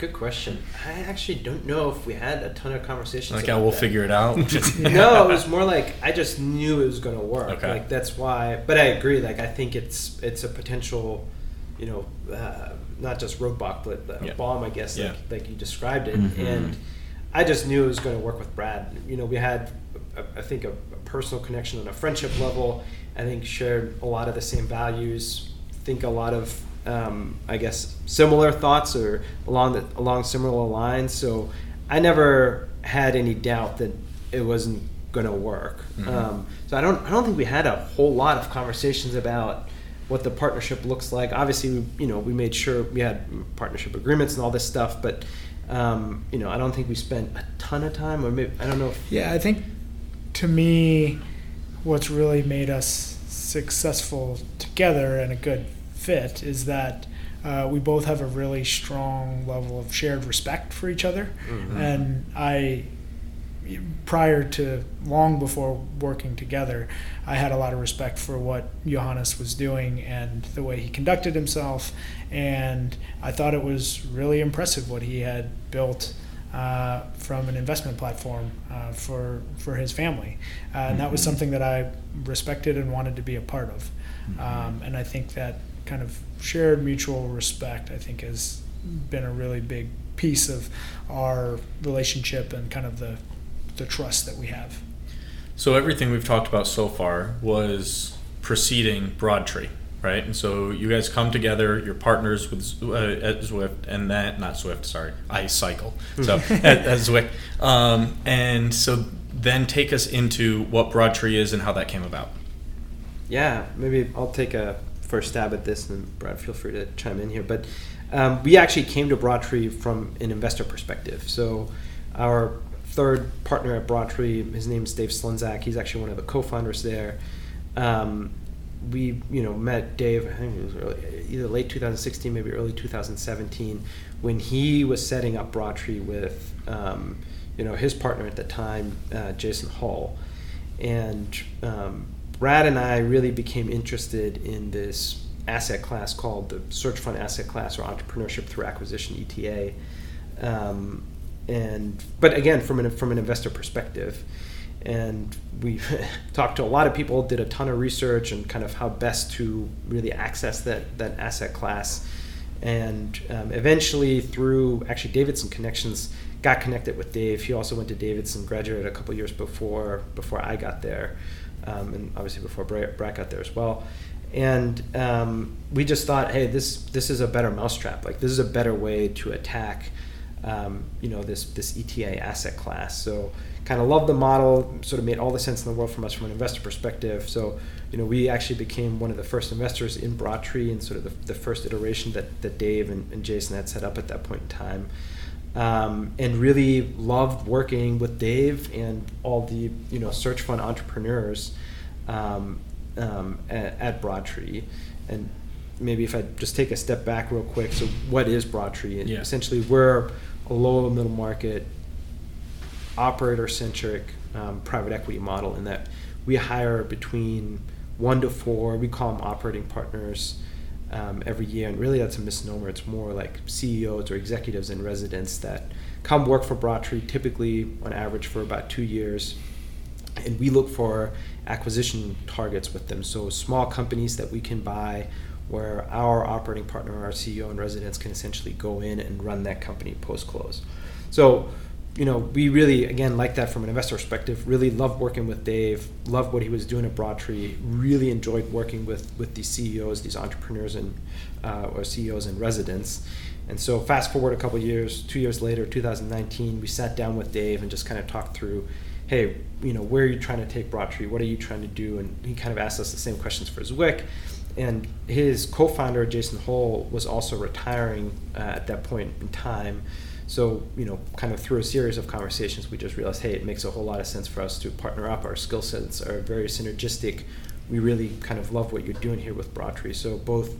Good 0.00 0.14
question. 0.14 0.62
I 0.86 0.92
actually 1.02 1.34
don't 1.40 1.66
know 1.66 1.90
if 1.90 2.06
we 2.06 2.14
had 2.14 2.42
a 2.42 2.54
ton 2.54 2.72
of 2.72 2.82
conversations. 2.84 3.36
Like, 3.36 3.46
yeah, 3.46 3.52
about 3.54 3.62
we'll 3.64 3.70
that. 3.72 3.80
figure 3.80 4.02
it 4.02 4.10
out. 4.10 4.36
no, 4.78 5.24
it 5.24 5.28
was 5.28 5.46
more 5.46 5.62
like 5.62 5.94
I 6.02 6.10
just 6.10 6.40
knew 6.40 6.80
it 6.80 6.86
was 6.86 7.00
going 7.00 7.18
to 7.18 7.22
work. 7.24 7.50
Okay. 7.58 7.68
Like 7.70 7.88
that's 7.90 8.16
why. 8.16 8.62
But 8.66 8.78
I 8.78 8.84
agree. 8.84 9.20
Like 9.20 9.38
I 9.40 9.46
think 9.46 9.76
it's 9.76 10.18
it's 10.22 10.42
a 10.42 10.48
potential, 10.48 11.28
you 11.78 11.84
know, 11.84 12.06
uh, 12.34 12.70
not 12.98 13.18
just 13.18 13.38
roadblock, 13.40 13.84
but 13.84 14.22
a 14.22 14.24
Yeah. 14.24 14.32
bomb. 14.32 14.64
I 14.64 14.70
guess 14.70 14.96
Yeah. 14.96 15.08
like 15.08 15.18
like 15.42 15.48
you 15.50 15.54
described 15.54 16.08
it. 16.08 16.18
Mhm. 16.18 16.38
And 16.38 16.76
I 17.34 17.44
just 17.44 17.66
knew 17.66 17.84
it 17.84 17.88
was 17.88 18.00
going 18.00 18.16
to 18.18 18.24
work 18.24 18.38
with 18.38 18.56
Brad. 18.56 18.96
You 19.06 19.18
know, 19.18 19.26
we 19.26 19.36
had, 19.36 19.70
a, 20.16 20.24
I 20.38 20.40
think, 20.42 20.64
a, 20.64 20.70
a 20.70 20.96
personal 21.04 21.44
connection 21.44 21.78
on 21.78 21.86
a 21.88 21.92
friendship 21.92 22.32
level. 22.40 22.82
I 23.16 23.22
think 23.24 23.44
shared 23.44 23.96
a 24.02 24.06
lot 24.06 24.28
of 24.28 24.34
the 24.34 24.40
same 24.40 24.66
values. 24.66 25.50
Think 25.84 26.02
a 26.04 26.08
lot 26.08 26.32
of, 26.34 26.58
um, 26.86 27.38
I 27.48 27.56
guess, 27.56 27.96
similar 28.06 28.52
thoughts 28.52 28.96
or 28.96 29.22
along 29.46 29.74
the 29.74 29.84
along 29.96 30.24
similar 30.24 30.66
lines. 30.66 31.12
So 31.12 31.50
I 31.88 32.00
never 32.00 32.68
had 32.82 33.16
any 33.16 33.34
doubt 33.34 33.78
that 33.78 33.92
it 34.32 34.40
wasn't 34.40 34.82
going 35.12 35.26
to 35.26 35.32
work. 35.32 35.84
Um, 36.06 36.46
so 36.68 36.76
I 36.76 36.80
don't 36.80 37.02
I 37.04 37.10
don't 37.10 37.24
think 37.24 37.36
we 37.36 37.44
had 37.44 37.66
a 37.66 37.76
whole 37.76 38.14
lot 38.14 38.38
of 38.38 38.50
conversations 38.50 39.14
about 39.14 39.68
what 40.08 40.24
the 40.24 40.30
partnership 40.30 40.84
looks 40.84 41.12
like. 41.12 41.32
Obviously, 41.32 41.70
we, 41.70 41.86
you 41.98 42.06
know, 42.06 42.18
we 42.18 42.32
made 42.32 42.54
sure 42.54 42.82
we 42.82 43.00
had 43.00 43.26
partnership 43.56 43.94
agreements 43.94 44.34
and 44.34 44.42
all 44.42 44.50
this 44.50 44.66
stuff, 44.66 45.00
but 45.00 45.24
um, 45.68 46.24
you 46.32 46.38
know, 46.38 46.50
I 46.50 46.58
don't 46.58 46.74
think 46.74 46.88
we 46.88 46.96
spent 46.96 47.36
a 47.36 47.44
ton 47.58 47.84
of 47.84 47.92
time, 47.92 48.24
or 48.24 48.30
maybe 48.30 48.50
I 48.58 48.66
don't 48.66 48.78
know. 48.78 48.88
If, 48.88 49.12
Yeah, 49.12 49.32
I 49.32 49.38
think 49.38 49.62
to 50.34 50.48
me, 50.48 51.20
what's 51.84 52.10
really 52.10 52.42
made 52.42 52.70
us 52.70 53.18
successful 53.28 54.38
together 54.58 55.18
and 55.18 55.32
a 55.32 55.36
good 55.36 55.66
fit 56.00 56.42
is 56.42 56.64
that 56.64 57.06
uh, 57.44 57.68
we 57.70 57.78
both 57.78 58.04
have 58.06 58.20
a 58.20 58.26
really 58.26 58.64
strong 58.64 59.46
level 59.46 59.78
of 59.78 59.94
shared 59.94 60.24
respect 60.24 60.72
for 60.72 60.88
each 60.88 61.04
other. 61.04 61.30
And 61.76 62.24
I, 62.36 62.84
prior 64.06 64.42
to 64.44 64.84
long 65.04 65.38
before 65.38 65.84
working 66.00 66.36
together, 66.36 66.88
I 67.26 67.36
had 67.36 67.52
a 67.52 67.56
lot 67.56 67.72
of 67.72 67.80
respect 67.80 68.18
for 68.18 68.38
what 68.38 68.64
Johannes 68.86 69.38
was 69.38 69.54
doing 69.54 70.00
and 70.02 70.42
the 70.54 70.62
way 70.62 70.80
he 70.80 70.88
conducted 70.88 71.34
himself. 71.34 71.92
And 72.30 72.96
I 73.22 73.30
thought 73.32 73.54
it 73.54 73.62
was 73.62 74.04
really 74.06 74.40
impressive 74.40 74.90
what 74.90 75.02
he 75.02 75.20
had 75.20 75.50
built 75.70 76.14
uh, 76.52 77.02
from 77.18 77.48
an 77.48 77.56
investment 77.56 77.96
platform 77.96 78.50
uh, 78.72 78.92
for 78.92 79.40
for 79.58 79.76
his 79.76 79.92
family, 79.92 80.36
uh, 80.74 80.78
and 80.78 80.98
that 80.98 81.12
was 81.12 81.22
something 81.22 81.52
that 81.52 81.62
I 81.62 81.92
respected 82.24 82.76
and 82.76 82.90
wanted 82.92 83.14
to 83.16 83.22
be 83.22 83.36
a 83.36 83.40
part 83.40 83.70
of. 83.70 83.88
Um, 84.38 84.82
and 84.84 84.96
I 84.96 85.04
think 85.04 85.34
that 85.34 85.60
kind 85.90 86.02
of 86.02 86.16
shared 86.40 86.84
mutual 86.84 87.26
respect, 87.26 87.90
I 87.90 87.98
think, 87.98 88.20
has 88.20 88.62
been 89.10 89.24
a 89.24 89.32
really 89.32 89.60
big 89.60 89.88
piece 90.14 90.48
of 90.48 90.70
our 91.10 91.58
relationship 91.82 92.52
and 92.52 92.70
kind 92.70 92.86
of 92.86 93.00
the 93.00 93.18
the 93.76 93.84
trust 93.86 94.24
that 94.26 94.36
we 94.36 94.46
have. 94.46 94.80
So 95.56 95.74
everything 95.74 96.12
we've 96.12 96.24
talked 96.24 96.46
about 96.46 96.66
so 96.66 96.88
far 96.88 97.34
was 97.42 98.16
preceding 98.40 99.14
Broadtree, 99.18 99.68
right? 100.00 100.22
And 100.22 100.36
so 100.36 100.70
you 100.70 100.88
guys 100.88 101.08
come 101.08 101.30
together, 101.32 101.78
you're 101.78 101.94
partners 101.94 102.50
with 102.50 102.82
uh, 102.82 102.94
at 102.94 103.40
Zwift, 103.40 103.88
and 103.88 104.10
that 104.10 104.38
not 104.38 104.56
Swift, 104.56 104.86
sorry, 104.86 105.12
I 105.28 105.46
cycle. 105.46 105.94
So 106.22 106.36
at, 106.50 106.64
at 106.64 106.98
Zwift, 106.98 107.30
um, 107.60 108.16
and 108.24 108.72
so 108.72 109.06
then 109.32 109.66
take 109.66 109.92
us 109.92 110.06
into 110.06 110.64
what 110.64 110.92
Broadtree 110.92 111.36
is 111.36 111.52
and 111.52 111.62
how 111.62 111.72
that 111.72 111.88
came 111.88 112.04
about. 112.04 112.28
yeah, 113.28 113.66
maybe 113.76 114.10
I'll 114.14 114.32
take 114.32 114.54
a 114.54 114.78
first 115.10 115.30
stab 115.30 115.52
at 115.52 115.64
this, 115.64 115.90
and 115.90 116.18
Brad, 116.18 116.38
feel 116.38 116.54
free 116.54 116.72
to 116.72 116.86
chime 116.96 117.20
in 117.20 117.30
here. 117.30 117.42
But 117.42 117.66
um, 118.12 118.42
we 118.44 118.56
actually 118.56 118.84
came 118.84 119.08
to 119.08 119.16
Broadtree 119.16 119.68
from 119.68 120.14
an 120.20 120.30
investor 120.30 120.64
perspective. 120.64 121.28
So 121.28 121.68
our 122.14 122.52
third 122.84 123.30
partner 123.44 123.74
at 123.74 123.86
Broadtree, 123.86 124.42
his 124.52 124.66
name 124.66 124.84
is 124.84 124.94
Dave 124.94 125.10
Slunzak. 125.10 125.64
He's 125.64 125.76
actually 125.76 126.02
one 126.02 126.10
of 126.10 126.16
the 126.16 126.22
co-founders 126.22 126.82
there. 126.82 127.18
Um, 127.76 128.30
we, 128.90 129.20
you 129.30 129.42
know, 129.42 129.52
met 129.52 129.96
Dave. 129.96 130.26
I 130.26 130.32
think 130.32 130.56
it 130.56 130.64
was 130.64 130.76
early, 130.76 131.26
either 131.28 131.48
late 131.48 131.68
2016, 131.68 132.32
maybe 132.32 132.52
early 132.52 132.72
2017, 132.72 133.84
when 134.22 134.38
he 134.38 134.84
was 134.84 135.06
setting 135.06 135.36
up 135.36 135.52
Broadtree 135.52 136.00
with, 136.00 136.54
um, 136.66 137.18
you 137.58 137.64
know, 137.64 137.74
his 137.74 137.94
partner 137.94 138.26
at 138.26 138.36
the 138.36 138.44
time, 138.44 138.96
uh, 139.12 139.32
Jason 139.32 139.68
Hall, 139.68 140.16
and 140.78 141.42
um, 141.62 142.06
Brad 142.40 142.66
and 142.66 142.78
I 142.78 142.98
really 142.98 143.30
became 143.30 143.70
interested 143.70 144.38
in 144.38 144.70
this 144.70 145.26
asset 145.46 145.82
class 145.82 146.14
called 146.14 146.48
the 146.48 146.60
search 146.70 146.98
fund 146.98 147.18
asset 147.18 147.46
class 147.46 147.78
or 147.78 147.82
entrepreneurship 147.82 148.44
through 148.44 148.64
acquisition 148.64 149.14
(ETA). 149.16 149.74
Um, 150.40 151.04
and 151.48 152.02
but 152.18 152.34
again, 152.34 152.62
from 152.62 152.80
an 152.80 152.90
from 152.90 153.12
an 153.12 153.18
investor 153.18 153.50
perspective, 153.50 154.24
and 154.82 155.36
we 155.60 155.80
talked 156.32 156.56
to 156.56 156.62
a 156.62 156.64
lot 156.64 156.86
of 156.86 156.94
people, 156.94 157.22
did 157.22 157.40
a 157.40 157.44
ton 157.44 157.68
of 157.68 157.78
research 157.78 158.32
and 158.32 158.48
kind 158.48 158.64
of 158.64 158.72
how 158.72 158.88
best 158.88 159.32
to 159.32 159.68
really 159.86 160.10
access 160.10 160.62
that 160.62 160.96
that 160.96 161.18
asset 161.18 161.52
class, 161.52 162.08
and 162.62 163.20
um, 163.28 163.52
eventually 163.52 164.22
through 164.22 164.82
actually 164.88 165.12
Davidson 165.12 165.50
connections 165.50 166.10
got 166.40 166.62
connected 166.62 166.96
with 166.96 167.12
Dave. 167.12 167.44
He 167.44 167.52
also 167.52 167.76
went 167.76 167.88
to 167.88 167.94
Davidson, 167.94 168.46
graduated 168.46 168.86
a 168.86 168.90
couple 168.90 169.12
years 169.12 169.30
before 169.30 170.02
before 170.14 170.42
I 170.42 170.56
got 170.56 170.80
there, 170.80 171.18
um, 171.66 171.94
and 171.94 172.12
obviously 172.16 172.42
before 172.42 172.64
Brad 172.64 172.96
got 172.96 173.30
there 173.30 173.40
as 173.40 173.54
well. 173.54 173.86
And 174.32 174.82
um, 174.94 175.56
we 175.72 175.84
just 175.84 176.06
thought, 176.06 176.30
hey, 176.30 176.46
this 176.46 176.82
this 176.84 177.10
is 177.10 177.20
a 177.20 177.26
better 177.26 177.50
mousetrap. 177.50 178.04
Like 178.04 178.20
this 178.20 178.30
is 178.30 178.38
a 178.38 178.44
better 178.44 178.72
way 178.72 179.08
to 179.08 179.32
attack, 179.32 179.90
um, 180.44 180.84
you 181.00 181.08
know, 181.08 181.22
this 181.22 181.44
this 181.44 181.76
ETA 181.76 182.22
asset 182.24 182.56
class. 182.56 183.02
So 183.02 183.32
kind 183.64 183.80
of 183.80 183.88
loved 183.88 184.06
the 184.06 184.14
model. 184.14 184.78
Sort 184.82 185.00
of 185.00 185.04
made 185.04 185.18
all 185.18 185.32
the 185.32 185.40
sense 185.40 185.66
in 185.66 185.72
the 185.72 185.76
world 185.76 185.90
from 185.90 186.04
us 186.04 186.12
from 186.12 186.26
an 186.26 186.32
investor 186.32 186.60
perspective. 186.60 187.28
So 187.28 187.58
you 187.90 187.98
know, 187.98 188.04
we 188.04 188.28
actually 188.28 188.56
became 188.56 189.00
one 189.00 189.10
of 189.10 189.16
the 189.16 189.24
first 189.24 189.50
investors 189.50 189.96
in 189.96 190.16
Broadtree 190.16 190.70
and 190.70 190.80
sort 190.80 190.98
of 190.98 191.04
the, 191.04 191.26
the 191.26 191.34
first 191.34 191.66
iteration 191.66 192.12
that, 192.12 192.40
that 192.42 192.56
Dave 192.56 192.88
and, 192.88 193.12
and 193.12 193.24
Jason 193.24 193.56
had 193.56 193.68
set 193.68 193.82
up 193.82 193.98
at 193.98 194.06
that 194.08 194.22
point 194.22 194.42
in 194.42 194.48
time 194.48 194.88
um, 195.54 196.12
and 196.18 196.36
really 196.36 196.82
loved 196.82 197.46
working 197.46 197.98
with 197.98 198.18
Dave 198.18 198.72
and 198.74 199.04
all 199.22 199.46
the 199.46 199.70
you 199.90 199.98
know 199.98 200.10
search 200.10 200.42
fund 200.42 200.60
entrepreneurs 200.60 201.54
um, 202.08 202.60
um, 202.96 203.38
at, 203.48 203.78
at, 203.80 204.00
Broadtree. 204.00 204.62
And 205.08 205.28
maybe 205.80 206.04
if 206.04 206.14
I 206.14 206.22
just 206.36 206.56
take 206.56 206.70
a 206.70 206.76
step 206.76 207.04
back 207.04 207.30
real 207.30 207.42
quick, 207.42 207.72
so 207.72 207.86
what 208.08 208.28
is 208.28 208.44
Broadtree? 208.44 209.02
Yeah. 209.02 209.20
Essentially, 209.20 209.60
we're 209.60 210.10
a 210.48 210.54
low 210.54 210.88
middle 210.90 211.10
market 211.10 211.66
operator 212.96 213.48
centric 213.48 214.02
um, 214.34 214.60
private 214.60 214.92
equity 214.92 215.18
model 215.18 215.56
in 215.56 215.64
that 215.64 215.88
we 216.26 216.36
hire 216.36 216.82
between 216.84 217.60
one 217.98 218.20
to 218.20 218.30
four. 218.30 218.76
We 218.76 218.88
call 218.88 219.14
them 219.14 219.22
operating 219.22 219.64
partners 219.64 220.40
um, 220.90 221.22
every 221.26 221.46
year. 221.46 221.68
And 221.68 221.78
really, 221.78 221.98
that's 221.98 222.18
a 222.18 222.20
misnomer. 222.20 222.68
It's 222.68 222.86
more 222.86 223.12
like 223.12 223.40
CEOs 223.46 224.10
or 224.10 224.16
executives 224.16 224.70
in 224.70 224.82
residence 224.82 225.38
that 225.38 225.70
come 226.02 226.26
work 226.26 226.44
for 226.44 226.54
Broadtree, 226.54 227.00
typically 227.02 227.70
on 227.82 227.92
average 227.92 228.26
for 228.26 228.42
about 228.42 228.70
two 228.70 228.82
years. 228.82 229.36
And 230.24 230.38
we 230.38 230.50
look 230.50 230.68
for 230.68 231.12
acquisition 231.46 232.16
targets 232.26 232.72
with 232.74 232.88
them. 232.88 233.02
So 233.02 233.30
small 233.30 233.66
companies 233.66 234.16
that 234.16 234.30
we 234.30 234.40
can 234.40 234.60
buy 234.60 235.08
where 235.48 235.88
our 235.90 236.24
operating 236.24 236.64
partner, 236.64 237.04
our 237.04 237.10
CEO 237.10 237.50
in 237.50 237.56
residence, 237.56 237.98
can 237.98 238.10
essentially 238.10 238.52
go 238.52 238.80
in 238.80 239.00
and 239.00 239.22
run 239.22 239.42
that 239.44 239.60
company 239.60 239.96
post 240.00 240.26
close. 240.26 240.62
So 241.10 241.48
you 241.96 242.04
know, 242.04 242.18
we 242.18 242.48
really, 242.48 242.84
again, 242.84 243.16
like 243.16 243.34
that 243.34 243.50
from 243.50 243.64
an 243.64 243.68
investor 243.68 243.96
perspective. 243.96 244.46
Really 244.46 244.70
loved 244.70 245.00
working 245.00 245.26
with 245.26 245.44
Dave. 245.44 245.88
Loved 246.06 246.32
what 246.32 246.42
he 246.42 246.48
was 246.48 246.64
doing 246.64 246.84
at 246.84 246.94
Broadtree. 246.94 247.56
Really 247.62 248.10
enjoyed 248.10 248.52
working 248.52 248.86
with 248.86 249.10
with 249.18 249.34
these 249.34 249.48
CEOs, 249.48 250.02
these 250.02 250.16
entrepreneurs, 250.16 250.76
and 250.76 250.94
uh, 251.42 251.70
or 251.74 251.84
CEOs 251.84 252.26
in 252.26 252.38
residence. 252.38 253.06
And 253.48 253.58
so, 253.58 253.80
fast 253.80 254.12
forward 254.12 254.32
a 254.32 254.36
couple 254.36 254.58
years, 254.60 255.02
two 255.02 255.18
years 255.18 255.42
later, 255.42 255.66
2019, 255.66 256.60
we 256.60 256.68
sat 256.68 256.96
down 256.96 257.16
with 257.16 257.32
Dave 257.32 257.62
and 257.62 257.70
just 257.70 257.84
kind 257.84 257.98
of 257.98 258.06
talked 258.06 258.36
through, 258.36 258.68
hey, 259.08 259.38
you 259.60 259.72
know, 259.72 259.82
where 259.82 260.04
are 260.04 260.06
you 260.06 260.20
trying 260.20 260.38
to 260.38 260.46
take 260.46 260.70
Broadtree? 260.70 261.06
What 261.06 261.20
are 261.20 261.24
you 261.24 261.36
trying 261.36 261.62
to 261.62 261.66
do? 261.66 261.98
And 261.98 262.14
he 262.24 262.34
kind 262.34 262.52
of 262.52 262.58
asked 262.58 262.78
us 262.78 262.92
the 262.92 262.98
same 262.98 263.16
questions 263.16 263.48
for 263.48 263.62
Zwick. 263.62 264.04
And 264.56 264.86
his 265.08 265.46
co-founder, 265.46 266.06
Jason 266.06 266.38
Hall, 266.38 266.88
was 266.92 267.06
also 267.06 267.36
retiring 267.36 268.12
uh, 268.36 268.38
at 268.38 268.68
that 268.68 268.84
point 268.84 269.14
in 269.20 269.28
time. 269.28 269.82
So, 270.30 270.62
you 270.76 270.84
know, 270.84 271.00
kind 271.16 271.34
of 271.34 271.40
through 271.40 271.58
a 271.58 271.64
series 271.64 271.98
of 271.98 272.06
conversations, 272.06 272.70
we 272.70 272.78
just 272.78 272.96
realized, 272.96 273.22
hey, 273.22 273.32
it 273.32 273.44
makes 273.44 273.64
a 273.64 273.70
whole 273.72 273.82
lot 273.82 273.98
of 273.98 274.06
sense 274.06 274.28
for 274.28 274.42
us 274.42 274.60
to 274.60 274.70
partner 274.70 275.10
up. 275.10 275.24
Our 275.24 275.34
skill 275.34 275.60
sets 275.60 276.00
are 276.00 276.20
very 276.20 276.44
synergistic. 276.44 277.24
We 277.68 277.80
really 277.80 278.12
kind 278.20 278.38
of 278.38 278.52
love 278.52 278.72
what 278.72 278.84
you're 278.84 278.94
doing 278.94 279.18
here 279.18 279.34
with 279.34 279.52
Broadtree. 279.52 279.92
So 279.92 280.18
both 280.18 280.54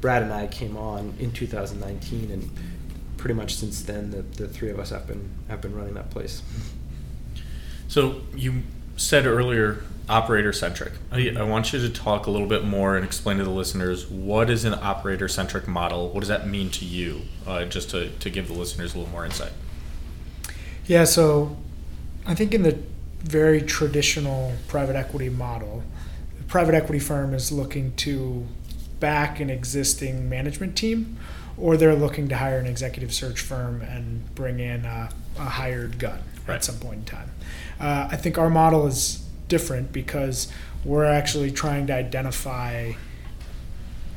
Brad 0.00 0.22
and 0.22 0.32
I 0.32 0.46
came 0.46 0.74
on 0.74 1.12
in 1.18 1.32
2019, 1.32 2.30
and 2.30 2.50
pretty 3.18 3.34
much 3.34 3.56
since 3.56 3.82
then, 3.82 4.10
the, 4.10 4.22
the 4.22 4.48
three 4.48 4.70
of 4.70 4.78
us 4.78 4.88
have 4.88 5.06
been 5.06 5.28
have 5.48 5.60
been 5.60 5.76
running 5.76 5.92
that 5.92 6.08
place. 6.08 6.40
So 7.88 8.22
you 8.34 8.62
said 8.96 9.26
earlier 9.26 9.82
operator 10.10 10.52
centric. 10.52 10.92
I, 11.12 11.34
I, 11.38 11.42
want 11.44 11.72
you 11.72 11.78
to 11.78 11.88
talk 11.88 12.26
a 12.26 12.30
little 12.30 12.48
bit 12.48 12.64
more 12.64 12.96
and 12.96 13.04
explain 13.04 13.38
to 13.38 13.44
the 13.44 13.50
listeners 13.50 14.08
what 14.08 14.50
is 14.50 14.64
an 14.64 14.74
operator 14.74 15.28
centric 15.28 15.68
model? 15.68 16.08
What 16.10 16.20
does 16.20 16.28
that 16.28 16.48
mean 16.48 16.68
to 16.70 16.84
you? 16.84 17.22
Uh, 17.46 17.64
just 17.64 17.90
to, 17.90 18.10
to 18.10 18.28
give 18.28 18.48
the 18.48 18.54
listeners 18.54 18.94
a 18.94 18.98
little 18.98 19.12
more 19.12 19.24
insight. 19.24 19.52
Yeah, 20.86 21.04
so 21.04 21.56
I 22.26 22.34
think 22.34 22.52
in 22.52 22.64
the 22.64 22.76
very 23.20 23.62
traditional 23.62 24.54
private 24.66 24.96
equity 24.96 25.28
model, 25.28 25.84
the 26.36 26.44
private 26.44 26.74
equity 26.74 26.98
firm 26.98 27.32
is 27.32 27.52
looking 27.52 27.94
to 27.96 28.46
back 28.98 29.38
an 29.38 29.48
existing 29.48 30.28
management 30.28 30.76
team 30.76 31.18
or 31.56 31.76
they're 31.76 31.94
looking 31.94 32.28
to 32.28 32.36
hire 32.36 32.58
an 32.58 32.66
executive 32.66 33.14
search 33.14 33.40
firm 33.40 33.80
and 33.82 34.34
bring 34.34 34.58
in 34.58 34.84
a, 34.84 35.08
a 35.38 35.44
hired 35.44 35.98
gun 35.98 36.20
right. 36.48 36.56
at 36.56 36.64
some 36.64 36.78
point 36.78 36.98
in 36.98 37.04
time. 37.04 37.30
Uh, 37.78 38.08
I 38.10 38.16
think 38.16 38.38
our 38.38 38.50
model 38.50 38.86
is 38.86 39.24
different 39.50 39.92
because 39.92 40.50
we're 40.82 41.04
actually 41.04 41.50
trying 41.50 41.86
to 41.88 41.92
identify 41.92 42.92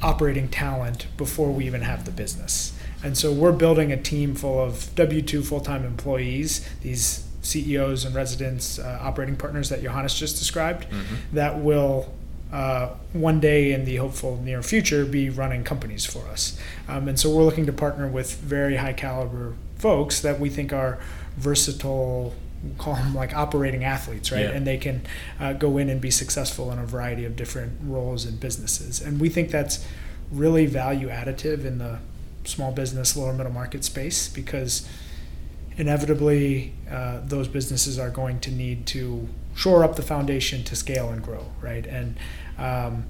operating 0.02 0.48
talent 0.48 1.08
before 1.18 1.52
we 1.52 1.66
even 1.66 1.82
have 1.82 2.06
the 2.06 2.12
business. 2.12 2.74
And 3.04 3.18
so 3.18 3.34
we're 3.34 3.52
building 3.52 3.92
a 3.92 4.02
team 4.02 4.36
full 4.36 4.60
of 4.60 4.94
W 4.96 5.22
2 5.22 5.44
full 5.44 5.60
time 5.60 5.84
employees, 5.84 6.68
these 6.82 7.28
CEOs 7.42 8.06
and 8.06 8.16
residents, 8.16 8.80
uh, 8.80 9.00
operating 9.02 9.36
partners 9.36 9.70
that 9.70 9.84
Johannes 9.84 10.18
just 10.18 10.40
described, 10.40 10.90
mm-hmm. 10.90 11.36
that 11.36 11.60
will 11.60 12.14
uh, 12.54 12.90
one 13.14 13.40
day 13.40 13.74
in 13.74 13.84
the 13.84 13.98
hopeful 13.98 14.40
near 14.44 14.62
future 14.62 15.06
be 15.06 15.30
running 15.30 15.64
companies 15.64 16.06
for 16.06 16.26
us. 16.28 16.58
Um, 16.88 17.08
and 17.08 17.20
so 17.20 17.36
we're 17.36 17.44
looking 17.44 17.66
to 17.66 17.74
partner 17.74 18.08
with 18.08 18.36
very 18.36 18.78
high 18.78 18.94
caliber 18.94 19.56
folks 19.78 20.22
that 20.22 20.40
we 20.40 20.50
think 20.50 20.72
are 20.72 21.00
versatile 21.36 22.34
call 22.78 22.96
them 22.96 23.14
like 23.14 23.36
operating 23.36 23.84
athletes, 23.84 24.32
right? 24.32 24.42
Yeah. 24.42 24.52
And 24.52 24.66
they 24.66 24.78
can 24.78 25.02
uh, 25.40 25.54
go 25.54 25.78
in 25.78 25.90
and 25.90 26.00
be 26.00 26.12
successful 26.12 26.72
in 26.72 26.80
a 26.80 26.86
variety 26.86 27.26
of 27.26 27.36
different 27.36 27.74
roles 27.84 28.26
and 28.26 28.40
businesses. 28.40 29.02
And 29.02 29.20
we 29.20 29.30
think 29.30 29.52
that's 29.52 29.86
really 30.32 30.66
value 30.66 31.10
additive 31.10 31.66
in 31.66 31.78
the 31.78 32.00
small 32.46 32.72
business, 32.72 33.16
lower 33.16 33.34
middle 33.34 33.52
market 33.52 33.84
space 33.84 34.28
because 34.28 34.88
inevitably 35.78 36.74
uh, 36.90 37.20
those 37.24 37.48
businesses 37.48 37.98
are 37.98 38.10
going 38.10 38.40
to 38.42 38.52
need 38.52 38.86
to 38.88 39.28
shore 39.56 39.84
up 39.84 39.96
the 39.96 40.02
foundation 40.02 40.64
to 40.64 40.76
scale 40.76 41.10
and 41.10 41.24
grow, 41.24 41.46
right? 41.62 41.86
And 41.86 42.18
um, 42.58 43.06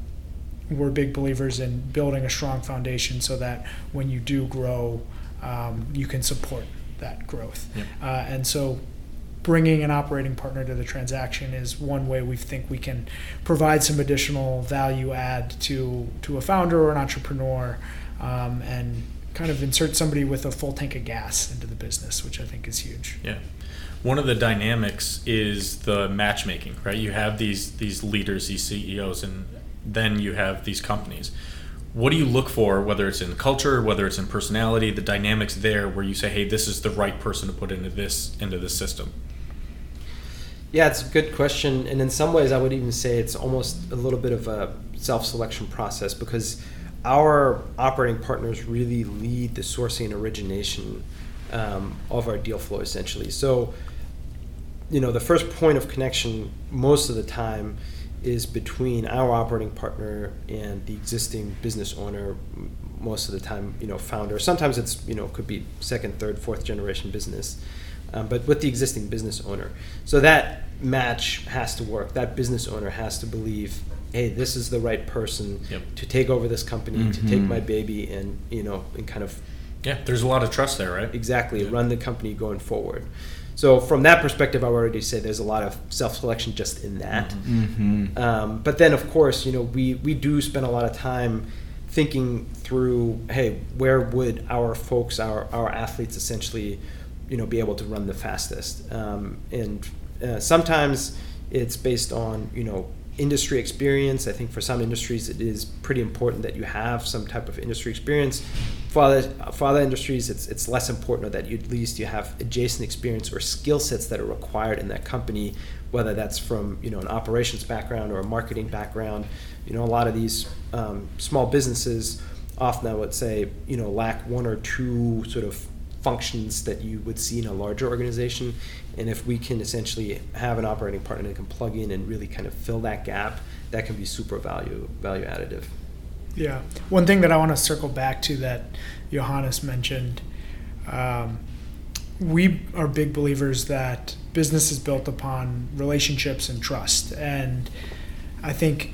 we're 0.69 0.89
big 0.89 1.13
believers 1.13 1.59
in 1.59 1.79
building 1.91 2.25
a 2.25 2.29
strong 2.29 2.61
foundation 2.61 3.21
so 3.21 3.37
that 3.37 3.65
when 3.91 4.09
you 4.09 4.19
do 4.19 4.47
grow, 4.47 5.01
um, 5.41 5.87
you 5.93 6.07
can 6.07 6.21
support 6.21 6.65
that 6.99 7.27
growth. 7.27 7.69
Yep. 7.75 7.87
Uh, 8.01 8.05
and 8.05 8.47
so 8.47 8.79
bringing 9.43 9.83
an 9.83 9.91
operating 9.91 10.35
partner 10.35 10.63
to 10.63 10.73
the 10.73 10.85
transaction 10.85 11.53
is 11.53 11.79
one 11.79 12.07
way 12.07 12.21
we 12.21 12.37
think 12.37 12.69
we 12.69 12.77
can 12.77 13.07
provide 13.43 13.83
some 13.83 13.99
additional 13.99 14.61
value 14.63 15.11
add 15.11 15.51
to 15.59 16.07
to 16.21 16.37
a 16.37 16.41
founder 16.41 16.81
or 16.81 16.91
an 16.91 16.97
entrepreneur 16.97 17.77
um, 18.21 18.61
and 18.63 19.03
kind 19.33 19.51
of 19.51 19.61
insert 19.61 19.95
somebody 19.95 20.23
with 20.23 20.45
a 20.45 20.51
full 20.51 20.71
tank 20.71 20.95
of 20.95 21.03
gas 21.03 21.51
into 21.51 21.67
the 21.67 21.75
business 21.75 22.23
which 22.23 22.39
i 22.39 22.45
think 22.45 22.67
is 22.67 22.79
huge. 22.79 23.17
Yeah. 23.23 23.39
One 24.01 24.19
of 24.19 24.25
the 24.25 24.35
dynamics 24.35 25.21
is 25.25 25.79
the 25.79 26.09
matchmaking 26.09 26.77
right? 26.83 26.97
You 26.97 27.11
have 27.11 27.37
these 27.37 27.73
these 27.73 28.03
leaders 28.03 28.47
these 28.47 28.63
ceos 28.63 29.23
and 29.23 29.45
then 29.85 30.19
you 30.19 30.33
have 30.33 30.63
these 30.63 30.79
companies. 30.79 31.31
What 31.93 32.11
do 32.11 32.17
you 32.17 32.25
look 32.25 32.49
for 32.49 32.81
whether 32.81 33.07
it's 33.09 33.21
in 33.21 33.35
culture 33.35 33.81
whether 33.81 34.07
it's 34.07 34.17
in 34.17 34.27
personality 34.27 34.89
the 34.91 35.01
dynamics 35.01 35.55
there 35.55 35.89
where 35.89 36.05
you 36.05 36.13
say 36.13 36.29
hey 36.29 36.47
this 36.47 36.67
is 36.67 36.81
the 36.81 36.89
right 36.89 37.19
person 37.19 37.49
to 37.49 37.53
put 37.53 37.71
into 37.71 37.89
this 37.89 38.37
into 38.39 38.57
this 38.57 38.77
system 38.77 39.13
yeah, 40.73 40.87
it's 40.87 41.07
a 41.07 41.09
good 41.09 41.35
question, 41.35 41.85
and 41.85 42.01
in 42.01 42.09
some 42.09 42.33
ways, 42.33 42.51
I 42.51 42.57
would 42.57 42.73
even 42.73 42.91
say 42.91 43.19
it's 43.19 43.35
almost 43.35 43.91
a 43.91 43.95
little 43.95 44.17
bit 44.17 44.31
of 44.31 44.47
a 44.47 44.73
self-selection 44.95 45.67
process 45.67 46.15
because 46.15 46.59
our 47.05 47.61
operating 47.77 48.19
partners 48.19 48.65
really 48.65 49.03
lead 49.03 49.53
the 49.53 49.61
sourcing 49.61 50.05
and 50.05 50.15
origination 50.15 51.03
um, 51.51 51.95
of 52.09 52.27
our 52.27 52.39
deal 52.39 52.57
flow, 52.57 52.79
essentially. 52.79 53.29
So, 53.29 53.75
you 54.89 54.99
know, 54.99 55.11
the 55.11 55.19
first 55.19 55.47
point 55.51 55.77
of 55.77 55.87
connection 55.89 56.51
most 56.71 57.07
of 57.07 57.15
the 57.17 57.23
time 57.23 57.77
is 58.23 58.47
between 58.47 59.05
our 59.05 59.31
operating 59.31 59.69
partner 59.69 60.33
and 60.49 60.83
the 60.87 60.93
existing 60.93 61.55
business 61.61 61.95
owner. 61.95 62.35
Most 62.99 63.27
of 63.27 63.35
the 63.35 63.41
time, 63.41 63.75
you 63.79 63.85
know, 63.85 63.99
founder. 63.99 64.39
Sometimes 64.39 64.77
it's 64.77 65.05
you 65.05 65.13
know 65.13 65.27
could 65.27 65.45
be 65.45 65.65
second, 65.81 66.17
third, 66.19 66.39
fourth 66.39 66.63
generation 66.63 67.11
business 67.11 67.61
um, 68.13 68.27
but 68.27 68.45
with 68.47 68.61
the 68.61 68.67
existing 68.67 69.07
business 69.07 69.45
owner. 69.45 69.71
So 70.05 70.19
that 70.19 70.63
match 70.81 71.45
has 71.45 71.75
to 71.75 71.83
work. 71.83 72.13
That 72.13 72.35
business 72.35 72.67
owner 72.67 72.89
has 72.89 73.19
to 73.19 73.25
believe, 73.25 73.79
hey, 74.11 74.29
this 74.29 74.55
is 74.55 74.69
the 74.69 74.79
right 74.79 75.05
person 75.07 75.61
yep. 75.69 75.81
to 75.95 76.05
take 76.05 76.29
over 76.29 76.47
this 76.47 76.63
company, 76.63 76.99
mm-hmm. 76.99 77.11
to 77.11 77.27
take 77.27 77.41
my 77.41 77.59
baby, 77.59 78.11
and 78.11 78.37
you 78.49 78.63
know, 78.63 78.85
and 78.95 79.07
kind 79.07 79.23
of 79.23 79.41
yeah, 79.83 79.97
there's 80.05 80.21
a 80.21 80.27
lot 80.27 80.43
of 80.43 80.51
trust 80.51 80.77
there, 80.77 80.93
right? 80.93 81.13
Exactly, 81.13 81.63
yeah. 81.63 81.69
run 81.69 81.89
the 81.89 81.97
company 81.97 82.33
going 82.33 82.59
forward. 82.59 83.05
So 83.55 83.79
from 83.79 84.03
that 84.03 84.21
perspective, 84.21 84.63
I 84.63 84.69
would 84.69 84.75
already 84.75 85.01
say 85.01 85.19
there's 85.19 85.39
a 85.39 85.43
lot 85.43 85.61
of 85.63 85.77
self-selection 85.89 86.55
just 86.55 86.83
in 86.83 86.99
that. 86.99 87.29
Mm-hmm. 87.29 87.63
mm-hmm. 87.63 88.17
Um, 88.17 88.63
but 88.63 88.77
then, 88.77 88.93
of 88.93 89.09
course, 89.11 89.45
you 89.45 89.51
know, 89.51 89.61
we 89.61 89.95
we 89.95 90.13
do 90.13 90.41
spend 90.41 90.65
a 90.65 90.69
lot 90.69 90.85
of 90.85 90.95
time 90.95 91.47
thinking 91.87 92.45
through, 92.55 93.19
hey, 93.29 93.59
where 93.77 94.01
would 94.01 94.45
our 94.49 94.73
folks, 94.73 95.19
our 95.19 95.47
our 95.53 95.69
athletes, 95.69 96.15
essentially 96.17 96.79
you 97.29 97.37
know 97.37 97.45
be 97.45 97.59
able 97.59 97.75
to 97.75 97.85
run 97.85 98.07
the 98.07 98.13
fastest. 98.13 98.91
Um, 98.91 99.37
and 99.51 99.87
uh, 100.23 100.39
sometimes 100.39 101.17
it's 101.51 101.77
based 101.77 102.11
on 102.11 102.49
you 102.53 102.63
know 102.63 102.87
industry 103.17 103.59
experience. 103.59 104.27
I 104.27 104.31
think 104.31 104.51
for 104.51 104.61
some 104.61 104.81
industries 104.81 105.29
it 105.29 105.39
is 105.39 105.65
pretty 105.65 106.01
important 106.01 106.43
that 106.43 106.55
you 106.55 106.63
have 106.63 107.05
some 107.07 107.27
type 107.27 107.47
of 107.47 107.59
industry 107.59 107.91
experience. 107.91 108.45
For 108.89 109.03
other, 109.03 109.21
for 109.51 109.65
other 109.65 109.81
industries, 109.81 110.29
it's 110.29 110.47
it's 110.47 110.67
less 110.67 110.89
important 110.89 111.31
that 111.31 111.47
you 111.47 111.57
at 111.57 111.69
least 111.69 111.99
you 111.99 112.05
have 112.05 112.39
adjacent 112.39 112.83
experience 112.83 113.31
or 113.33 113.39
skill 113.39 113.79
sets 113.79 114.07
that 114.07 114.19
are 114.19 114.25
required 114.25 114.79
in 114.79 114.87
that 114.89 115.03
company, 115.03 115.55
whether 115.91 116.13
that's 116.13 116.37
from 116.37 116.77
you 116.81 116.89
know 116.89 116.99
an 116.99 117.07
operations 117.07 117.63
background 117.63 118.11
or 118.11 118.19
a 118.19 118.23
marketing 118.23 118.67
background. 118.67 119.25
You 119.65 119.73
know, 119.73 119.83
a 119.83 119.85
lot 119.85 120.07
of 120.07 120.13
these 120.13 120.47
um, 120.73 121.07
small 121.17 121.47
businesses 121.47 122.21
often 122.57 122.87
I 122.87 122.93
would 122.93 123.13
say 123.13 123.49
you 123.67 123.77
know 123.77 123.89
lack 123.89 124.27
one 124.27 124.45
or 124.45 124.57
two 124.57 125.23
sort 125.25 125.45
of 125.45 125.65
functions 126.03 126.65
that 126.65 126.81
you 126.81 126.99
would 126.99 127.17
see 127.17 127.39
in 127.39 127.47
a 127.47 127.53
larger 127.53 127.87
organization. 127.87 128.53
And 128.97 129.09
if 129.09 129.25
we 129.25 129.37
can 129.37 129.61
essentially 129.61 130.21
have 130.33 130.59
an 130.59 130.65
operating 130.65 131.01
partner 131.01 131.29
that 131.29 131.35
can 131.35 131.45
plug 131.45 131.75
in 131.75 131.91
and 131.91 132.07
really 132.07 132.27
kind 132.27 132.45
of 132.45 132.53
fill 132.53 132.81
that 132.81 133.05
gap, 133.05 133.39
that 133.71 133.85
can 133.85 133.95
be 133.95 134.05
super 134.05 134.37
value 134.37 134.87
value 135.01 135.25
additive. 135.25 135.63
Yeah. 136.35 136.61
One 136.89 137.05
thing 137.05 137.21
that 137.21 137.31
I 137.31 137.37
want 137.37 137.51
to 137.51 137.57
circle 137.57 137.89
back 137.89 138.21
to 138.23 138.37
that 138.37 138.63
Johannes 139.11 139.63
mentioned, 139.63 140.21
um, 140.87 141.39
we 142.19 142.61
are 142.75 142.87
big 142.87 143.13
believers 143.13 143.65
that 143.65 144.15
business 144.33 144.71
is 144.71 144.79
built 144.79 145.07
upon 145.07 145.69
relationships 145.75 146.49
and 146.49 146.61
trust. 146.61 147.13
And 147.13 147.69
I 148.41 148.51
think 148.51 148.91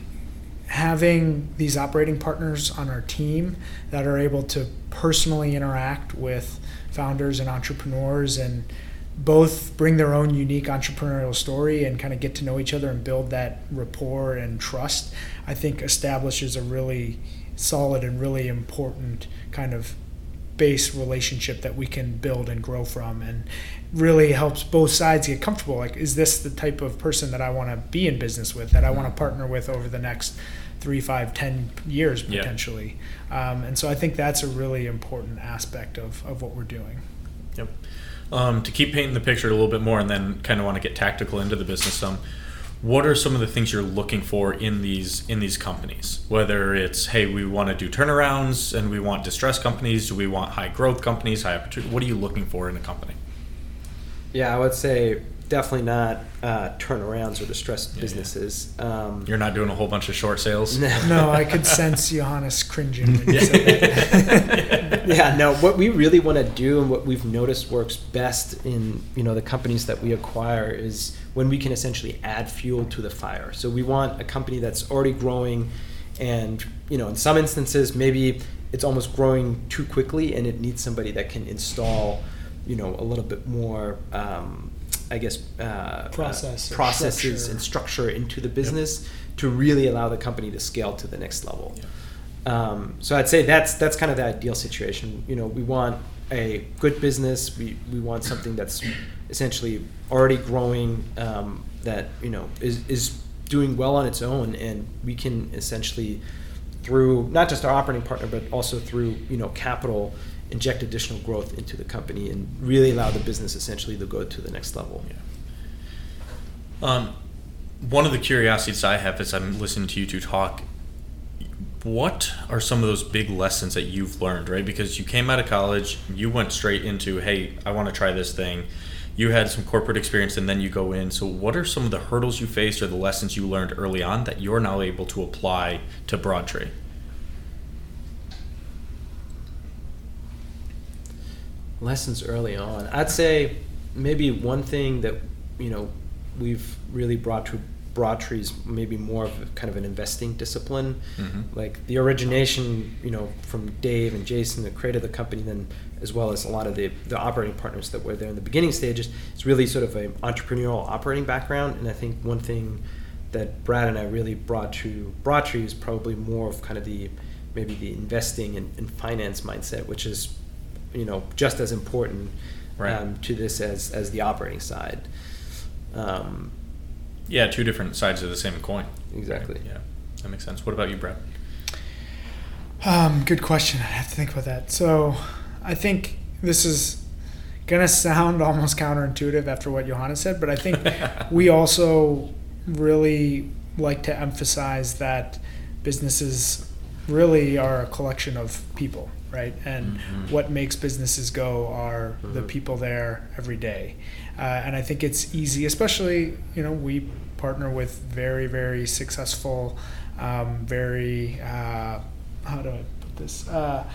having 0.67 1.53
these 1.57 1.75
operating 1.75 2.19
partners 2.19 2.71
on 2.77 2.89
our 2.89 3.01
team 3.01 3.55
that 3.89 4.05
are 4.05 4.17
able 4.17 4.43
to 4.43 4.67
personally 4.89 5.55
interact 5.55 6.13
with 6.13 6.59
founders 6.91 7.39
and 7.39 7.49
entrepreneurs 7.49 8.38
and 8.38 8.63
both 9.17 9.75
bring 9.75 9.97
their 9.97 10.13
own 10.13 10.34
unique 10.34 10.65
entrepreneurial 10.65 11.36
story 11.36 11.84
and 11.84 11.99
kind 11.99 12.13
of 12.13 12.19
get 12.19 12.36
to 12.36 12.45
know 12.45 12.58
each 12.60 12.73
other 12.73 12.89
and 12.89 13.04
build 13.04 13.30
that 13.32 13.60
rapport 13.69 14.36
and 14.36 14.62
trust, 14.62 15.13
I 15.45 15.54
think 15.54 15.82
establishes 15.82 16.56
a 16.56 16.62
really 16.62 17.19
solid 17.56 18.04
and 18.04 18.21
really 18.21 18.47
important 18.47 19.28
kind 19.52 19.73
of 19.73 19.95
base 20.56 20.93
relationship 20.95 21.62
that 21.62 21.75
we 21.75 21.88
can 21.88 22.17
build 22.17 22.49
and 22.49 22.62
grow 22.62 22.84
from 22.84 23.21
and 23.21 23.45
really 23.93 24.34
helps 24.34 24.63
both 24.63 24.91
sides 24.91 25.28
get 25.28 25.41
comfortable. 25.41 25.78
Like 25.78 25.97
is 25.97 26.15
this 26.15 26.41
the 26.41 26.49
type 26.49 26.82
of 26.82 26.97
person 26.97 27.32
that 27.32 27.41
i 27.41 27.49
want 27.49 27.69
to 27.69 27.78
be 27.89 28.08
in 28.08 28.19
business 28.19 28.54
with 28.54 28.71
that 28.71 28.84
i 28.84 28.91
want 28.91 29.06
to 29.06 29.10
mm-hmm. 29.10 29.17
partner 29.17 29.47
with 29.47 29.69
over 29.69 29.88
the 29.88 29.99
next 29.99 30.38
three 30.79 31.01
five 31.01 31.33
ten 31.33 31.71
years 31.87 32.23
potentially. 32.23 32.97
Yeah. 33.29 33.51
um, 33.51 33.63
and 33.63 33.77
so 33.77 33.89
i 33.89 33.95
think 33.95 34.15
that's 34.15 34.43
a 34.43 34.47
really 34.47 34.85
important 34.85 35.39
aspect 35.39 35.97
of, 35.97 36.25
of 36.25 36.41
what 36.41 36.55
we're 36.55 36.63
doing. 36.63 37.01
Yep. 37.55 37.69
Um, 38.31 38.63
to 38.63 38.71
keep 38.71 38.93
painting 38.93 39.15
the 39.15 39.19
picture 39.19 39.47
a 39.47 39.51
little 39.51 39.67
bit 39.67 39.81
more 39.81 39.99
and 39.99 40.09
then 40.09 40.41
kind 40.41 40.59
of 40.59 40.65
want 40.65 40.75
to 40.75 40.81
get 40.81 40.95
tactical 40.95 41.39
into 41.39 41.55
the 41.55 41.65
business 41.65 41.95
some 41.95 42.19
what 42.81 43.05
are 43.05 43.15
some 43.15 43.33
of 43.33 43.41
the 43.41 43.47
things 43.47 43.73
you're 43.73 43.81
looking 43.81 44.21
for 44.21 44.53
in 44.53 44.81
these 44.81 45.27
in 45.27 45.39
these 45.39 45.57
companies? 45.57 46.25
Whether 46.29 46.73
it's 46.75 47.07
hey 47.07 47.25
we 47.25 47.45
want 47.45 47.69
to 47.69 47.75
do 47.75 47.89
turnarounds 47.89 48.77
and 48.77 48.89
we 48.89 48.99
want 48.99 49.23
distressed 49.23 49.61
companies 49.61 50.07
do 50.07 50.15
we 50.15 50.27
want 50.27 50.51
high 50.51 50.69
growth 50.69 51.01
companies 51.01 51.43
high 51.43 51.55
opportunity 51.55 51.93
what 51.93 52.01
are 52.03 52.05
you 52.05 52.15
looking 52.15 52.45
for 52.45 52.69
in 52.69 52.77
a 52.77 52.79
company? 52.79 53.13
Yeah 54.31 54.55
i 54.55 54.59
would 54.59 54.73
say 54.73 55.23
definitely 55.49 55.85
not 55.85 56.19
uh, 56.43 56.69
turnarounds 56.77 57.41
or 57.41 57.45
distressed 57.45 57.95
yeah, 57.95 58.01
businesses. 58.01 58.73
Yeah. 58.77 59.05
Um, 59.05 59.25
You're 59.27 59.38
not 59.38 59.55
doing 59.55 59.69
a 59.69 59.75
whole 59.75 59.88
bunch 59.88 60.07
of 60.07 60.15
short 60.15 60.39
sales. 60.39 60.77
No, 60.77 61.07
no 61.07 61.29
I 61.31 61.43
could 61.43 61.65
sense 61.65 62.12
Johannes 62.12 62.63
cringing. 62.63 63.17
When 63.17 63.33
you 63.33 63.41
said 63.41 65.07
yeah, 65.07 65.35
no. 65.35 65.55
What 65.55 65.77
we 65.77 65.89
really 65.89 66.19
want 66.19 66.38
to 66.38 66.43
do 66.43 66.81
and 66.81 66.89
what 66.89 67.05
we've 67.05 67.25
noticed 67.25 67.71
works 67.71 67.97
best 67.97 68.65
in 68.65 69.01
you 69.15 69.23
know 69.23 69.33
the 69.33 69.41
companies 69.41 69.88
that 69.88 70.01
we 70.01 70.13
acquire 70.13 70.69
is 70.69 71.17
when 71.33 71.49
we 71.49 71.57
can 71.57 71.71
essentially 71.71 72.19
add 72.23 72.49
fuel 72.49 72.85
to 72.85 73.01
the 73.01 73.09
fire. 73.09 73.51
So 73.51 73.69
we 73.69 73.83
want 73.83 74.21
a 74.21 74.23
company 74.23 74.59
that's 74.59 74.89
already 74.89 75.13
growing, 75.13 75.69
and 76.19 76.63
you 76.89 76.97
know 76.97 77.07
in 77.07 77.15
some 77.15 77.38
instances 77.38 77.95
maybe 77.95 78.41
it's 78.71 78.83
almost 78.83 79.15
growing 79.15 79.67
too 79.69 79.85
quickly, 79.85 80.35
and 80.35 80.45
it 80.45 80.62
needs 80.62 80.81
somebody 80.83 81.12
that 81.12 81.29
can 81.29 81.47
install 81.47 82.23
you 82.67 82.75
know 82.75 82.95
a 82.99 83.03
little 83.03 83.23
bit 83.23 83.47
more. 83.47 83.97
Um, 84.13 84.68
I 85.11 85.17
guess, 85.17 85.39
uh, 85.59 86.09
Process 86.11 86.71
uh, 86.71 86.75
processes 86.75 87.43
structure. 87.43 87.51
and 87.51 87.61
structure 87.61 88.09
into 88.09 88.41
the 88.41 88.49
business 88.49 89.03
yep. 89.03 89.37
to 89.37 89.49
really 89.49 89.87
allow 89.87 90.09
the 90.09 90.17
company 90.17 90.51
to 90.51 90.59
scale 90.59 90.95
to 90.97 91.07
the 91.07 91.17
next 91.17 91.45
level. 91.45 91.75
Um, 92.45 92.95
so 92.99 93.15
I'd 93.15 93.29
say 93.29 93.43
that's 93.43 93.73
that's 93.75 93.95
kind 93.95 94.11
of 94.11 94.17
the 94.17 94.25
ideal 94.25 94.55
situation. 94.55 95.23
You 95.27 95.35
know, 95.35 95.47
we 95.47 95.63
want 95.63 95.97
a 96.31 96.65
good 96.79 97.01
business. 97.01 97.57
We 97.57 97.77
we 97.91 97.99
want 97.99 98.23
something 98.23 98.55
that's 98.55 98.83
essentially 99.29 99.85
already 100.11 100.37
growing. 100.37 101.03
Um, 101.17 101.65
that 101.83 102.09
you 102.21 102.29
know 102.29 102.49
is 102.61 102.87
is 102.87 103.21
doing 103.45 103.77
well 103.77 103.95
on 103.95 104.05
its 104.05 104.21
own, 104.21 104.55
and 104.55 104.87
we 105.03 105.15
can 105.15 105.51
essentially 105.53 106.21
through 106.83 107.27
not 107.29 107.49
just 107.49 107.65
our 107.65 107.71
operating 107.71 108.03
partner, 108.03 108.27
but 108.27 108.43
also 108.51 108.79
through 108.79 109.15
you 109.29 109.37
know 109.37 109.49
capital 109.49 110.13
inject 110.51 110.81
additional 110.83 111.19
growth 111.19 111.57
into 111.57 111.77
the 111.77 111.83
company 111.83 112.29
and 112.29 112.47
really 112.62 112.91
allow 112.91 113.12
the 113.12 113.19
business 113.19 113.55
essentially 113.55 113.97
to 113.97 114.05
go 114.05 114.23
to 114.23 114.41
the 114.41 114.51
next 114.51 114.75
level. 114.75 115.05
Yeah. 115.07 115.15
Um, 116.81 117.13
one 117.88 118.05
of 118.05 118.12
the 118.12 118.17
curiosities 118.17 118.83
I 118.83 118.97
have 118.97 119.19
as 119.21 119.33
I'm 119.33 119.59
listening 119.59 119.88
to 119.89 119.99
you 119.99 120.05
two 120.05 120.19
talk, 120.19 120.63
what 121.83 122.33
are 122.49 122.59
some 122.59 122.83
of 122.83 122.89
those 122.89 123.03
big 123.03 123.29
lessons 123.29 123.73
that 123.73 123.83
you've 123.83 124.21
learned, 124.21 124.49
right? 124.49 124.65
Because 124.65 124.99
you 124.99 125.05
came 125.05 125.29
out 125.29 125.39
of 125.39 125.45
college, 125.45 125.97
you 126.13 126.29
went 126.29 126.51
straight 126.51 126.83
into, 126.83 127.19
hey, 127.19 127.57
I 127.65 127.71
want 127.71 127.88
to 127.88 127.93
try 127.93 128.12
this 128.12 128.33
thing. 128.33 128.65
You 129.15 129.31
had 129.31 129.49
some 129.49 129.63
corporate 129.63 129.97
experience 129.97 130.38
and 130.38 130.47
then 130.47 130.62
you 130.62 130.69
go 130.69 130.93
in. 130.93 131.12
So, 131.12 131.25
what 131.25 131.55
are 131.55 131.65
some 131.65 131.83
of 131.83 131.91
the 131.91 131.99
hurdles 131.99 132.39
you 132.39 132.47
faced 132.47 132.81
or 132.81 132.88
the 132.88 132.95
lessons 132.95 133.35
you 133.35 133.47
learned 133.47 133.73
early 133.77 134.01
on 134.01 134.23
that 134.25 134.41
you're 134.41 134.62
now 134.62 134.81
able 134.81 135.05
to 135.07 135.23
apply 135.23 135.81
to 136.07 136.17
Broadtree? 136.17 136.69
Lessons 141.81 142.23
early 142.23 142.55
on. 142.55 142.87
I'd 142.87 143.09
say 143.09 143.57
maybe 143.95 144.31
one 144.31 144.63
thing 144.63 145.01
that 145.01 145.15
you 145.57 145.69
know 145.69 145.89
we've 146.39 146.75
really 146.91 147.15
brought 147.15 147.45
to 147.47 147.59
Broadtree's 147.93 148.53
maybe 148.65 148.97
more 148.97 149.25
of 149.25 149.55
kind 149.55 149.69
of 149.69 149.75
an 149.75 149.83
investing 149.83 150.33
discipline, 150.35 151.01
mm-hmm. 151.17 151.41
like 151.53 151.85
the 151.87 151.97
origination, 151.97 152.95
you 153.03 153.11
know, 153.11 153.29
from 153.41 153.71
Dave 153.81 154.13
and 154.13 154.25
Jason 154.25 154.63
that 154.63 154.75
created 154.75 155.01
the 155.01 155.09
company, 155.09 155.41
then 155.41 155.67
as 156.01 156.13
well 156.13 156.31
as 156.31 156.45
a 156.45 156.49
lot 156.49 156.65
of 156.65 156.75
the, 156.75 156.87
the 157.07 157.17
operating 157.17 157.55
partners 157.55 157.89
that 157.89 158.03
were 158.03 158.15
there 158.15 158.29
in 158.29 158.35
the 158.35 158.41
beginning 158.41 158.71
stages. 158.71 159.09
It's 159.33 159.45
really 159.45 159.67
sort 159.67 159.83
of 159.83 159.95
an 159.95 160.13
entrepreneurial 160.23 160.87
operating 160.87 161.25
background, 161.25 161.75
and 161.77 161.89
I 161.89 161.93
think 161.93 162.23
one 162.23 162.39
thing 162.39 162.81
that 163.31 163.63
Brad 163.63 163.87
and 163.87 163.97
I 163.97 164.03
really 164.03 164.33
brought 164.33 164.71
to 164.73 165.13
Broadtree 165.23 165.65
is 165.65 165.73
probably 165.73 166.15
more 166.15 166.47
of 166.47 166.61
kind 166.61 166.77
of 166.77 166.85
the 166.85 167.09
maybe 167.55 167.73
the 167.75 167.91
investing 167.91 168.55
and, 168.55 168.71
and 168.77 168.89
finance 168.89 169.41
mindset, 169.41 169.87
which 169.87 170.05
is 170.05 170.37
you 170.93 171.06
know 171.06 171.23
just 171.36 171.60
as 171.60 171.71
important 171.71 172.30
right. 172.78 172.93
um, 172.93 173.17
to 173.17 173.36
this 173.36 173.62
as 173.62 173.91
as 173.91 174.12
the 174.12 174.21
operating 174.21 174.60
side. 174.60 175.08
Um, 175.93 176.52
yeah, 177.28 177.47
two 177.47 177.63
different 177.63 177.95
sides 177.95 178.23
of 178.23 178.30
the 178.30 178.38
same 178.38 178.60
coin. 178.62 178.86
Exactly. 179.15 179.56
Right? 179.56 179.65
Yeah, 179.65 179.78
that 180.23 180.30
makes 180.30 180.45
sense. 180.45 180.65
What 180.65 180.73
about 180.73 180.89
you, 180.89 180.97
Brad? 180.97 181.17
Um, 182.86 183.23
good 183.25 183.41
question. 183.41 183.82
I 183.82 183.84
have 183.84 184.10
to 184.10 184.15
think 184.15 184.32
about 184.32 184.45
that. 184.45 184.71
So, 184.71 185.15
I 185.63 185.75
think 185.75 186.17
this 186.41 186.65
is 186.65 187.06
gonna 187.67 187.88
sound 187.88 188.41
almost 188.41 188.78
counterintuitive 188.78 189.45
after 189.45 189.69
what 189.69 189.86
Johannes 189.86 190.21
said, 190.21 190.39
but 190.39 190.49
I 190.49 190.56
think 190.56 190.80
we 191.32 191.49
also 191.49 192.34
really 192.65 193.49
like 193.78 194.04
to 194.04 194.17
emphasize 194.17 194.95
that 194.95 195.39
businesses 195.84 196.69
really 197.08 197.58
are 197.58 197.82
a 197.82 197.88
collection 197.88 198.38
of 198.38 198.62
people 198.75 199.10
right? 199.31 199.53
And 199.65 199.97
mm-hmm. 199.97 200.31
what 200.33 200.49
makes 200.49 200.75
businesses 200.75 201.29
go 201.29 201.67
are 201.67 202.17
mm-hmm. 202.17 202.33
the 202.33 202.41
people 202.41 202.77
there 202.77 203.29
every 203.37 203.57
day. 203.57 203.95
Uh, 204.37 204.41
and 204.41 204.75
I 204.75 204.81
think 204.81 205.03
it's 205.03 205.33
easy, 205.35 205.65
especially, 205.65 206.37
you 206.55 206.63
know, 206.63 206.71
we 206.71 207.07
partner 207.37 207.69
with 207.69 207.99
very, 207.99 208.47
very 208.47 208.87
successful, 208.87 209.77
um, 210.19 210.65
very, 210.65 211.39
uh, 211.41 211.99
how 212.45 212.62
do 212.62 212.69
I 212.69 212.83
put 213.01 213.15
this? 213.17 213.47
Uh, 213.47 213.85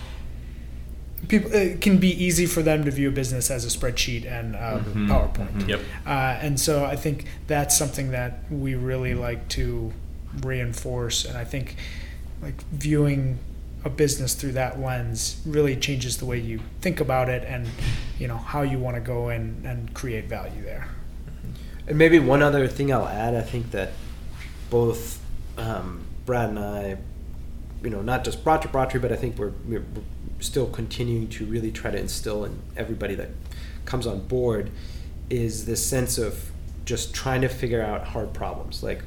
people 1.28 1.52
it 1.54 1.80
can 1.80 1.98
be 1.98 2.10
easy 2.22 2.46
for 2.46 2.62
them 2.62 2.84
to 2.84 2.90
view 2.90 3.08
a 3.08 3.12
business 3.12 3.50
as 3.50 3.64
a 3.64 3.68
spreadsheet 3.68 4.26
and 4.26 4.54
um, 4.56 4.84
mm-hmm. 4.84 5.10
PowerPoint. 5.10 5.52
Mm-hmm. 5.52 5.70
Yep. 5.70 5.80
Uh, 6.06 6.10
and 6.10 6.60
so 6.60 6.84
I 6.84 6.96
think 6.96 7.26
that's 7.46 7.76
something 7.76 8.10
that 8.10 8.44
we 8.50 8.74
really 8.74 9.14
like 9.14 9.48
to 9.50 9.92
reinforce. 10.42 11.24
And 11.24 11.36
I 11.38 11.44
think 11.44 11.76
like 12.42 12.60
viewing 12.72 13.38
a 13.84 13.90
business 13.90 14.34
through 14.34 14.52
that 14.52 14.80
lens 14.80 15.40
really 15.44 15.76
changes 15.76 16.16
the 16.16 16.24
way 16.24 16.38
you 16.38 16.60
think 16.80 17.00
about 17.00 17.28
it 17.28 17.44
and 17.44 17.68
you 18.18 18.26
know 18.26 18.36
how 18.36 18.62
you 18.62 18.78
want 18.78 18.96
to 18.96 19.00
go 19.00 19.28
in 19.28 19.62
and 19.64 19.92
create 19.94 20.24
value 20.24 20.62
there 20.62 20.88
and 21.86 21.98
maybe 21.98 22.18
one 22.18 22.42
other 22.42 22.66
thing 22.66 22.92
i'll 22.92 23.08
add 23.08 23.34
i 23.34 23.42
think 23.42 23.70
that 23.70 23.92
both 24.70 25.20
um, 25.58 26.04
brad 26.24 26.48
and 26.48 26.58
i 26.58 26.96
you 27.82 27.90
know 27.90 28.00
not 28.00 28.24
just 28.24 28.42
Broadtree, 28.42 28.70
Broadtree, 28.70 29.00
but 29.00 29.12
i 29.12 29.16
think 29.16 29.38
we're, 29.38 29.52
we're 29.66 29.84
still 30.40 30.66
continuing 30.66 31.28
to 31.28 31.44
really 31.44 31.70
try 31.70 31.90
to 31.90 31.98
instill 31.98 32.44
in 32.44 32.58
everybody 32.76 33.14
that 33.14 33.28
comes 33.84 34.06
on 34.06 34.26
board 34.26 34.70
is 35.30 35.66
this 35.66 35.84
sense 35.84 36.18
of 36.18 36.50
just 36.84 37.14
trying 37.14 37.40
to 37.40 37.48
figure 37.48 37.82
out 37.82 38.04
hard 38.04 38.32
problems. 38.32 38.82
Like, 38.82 39.02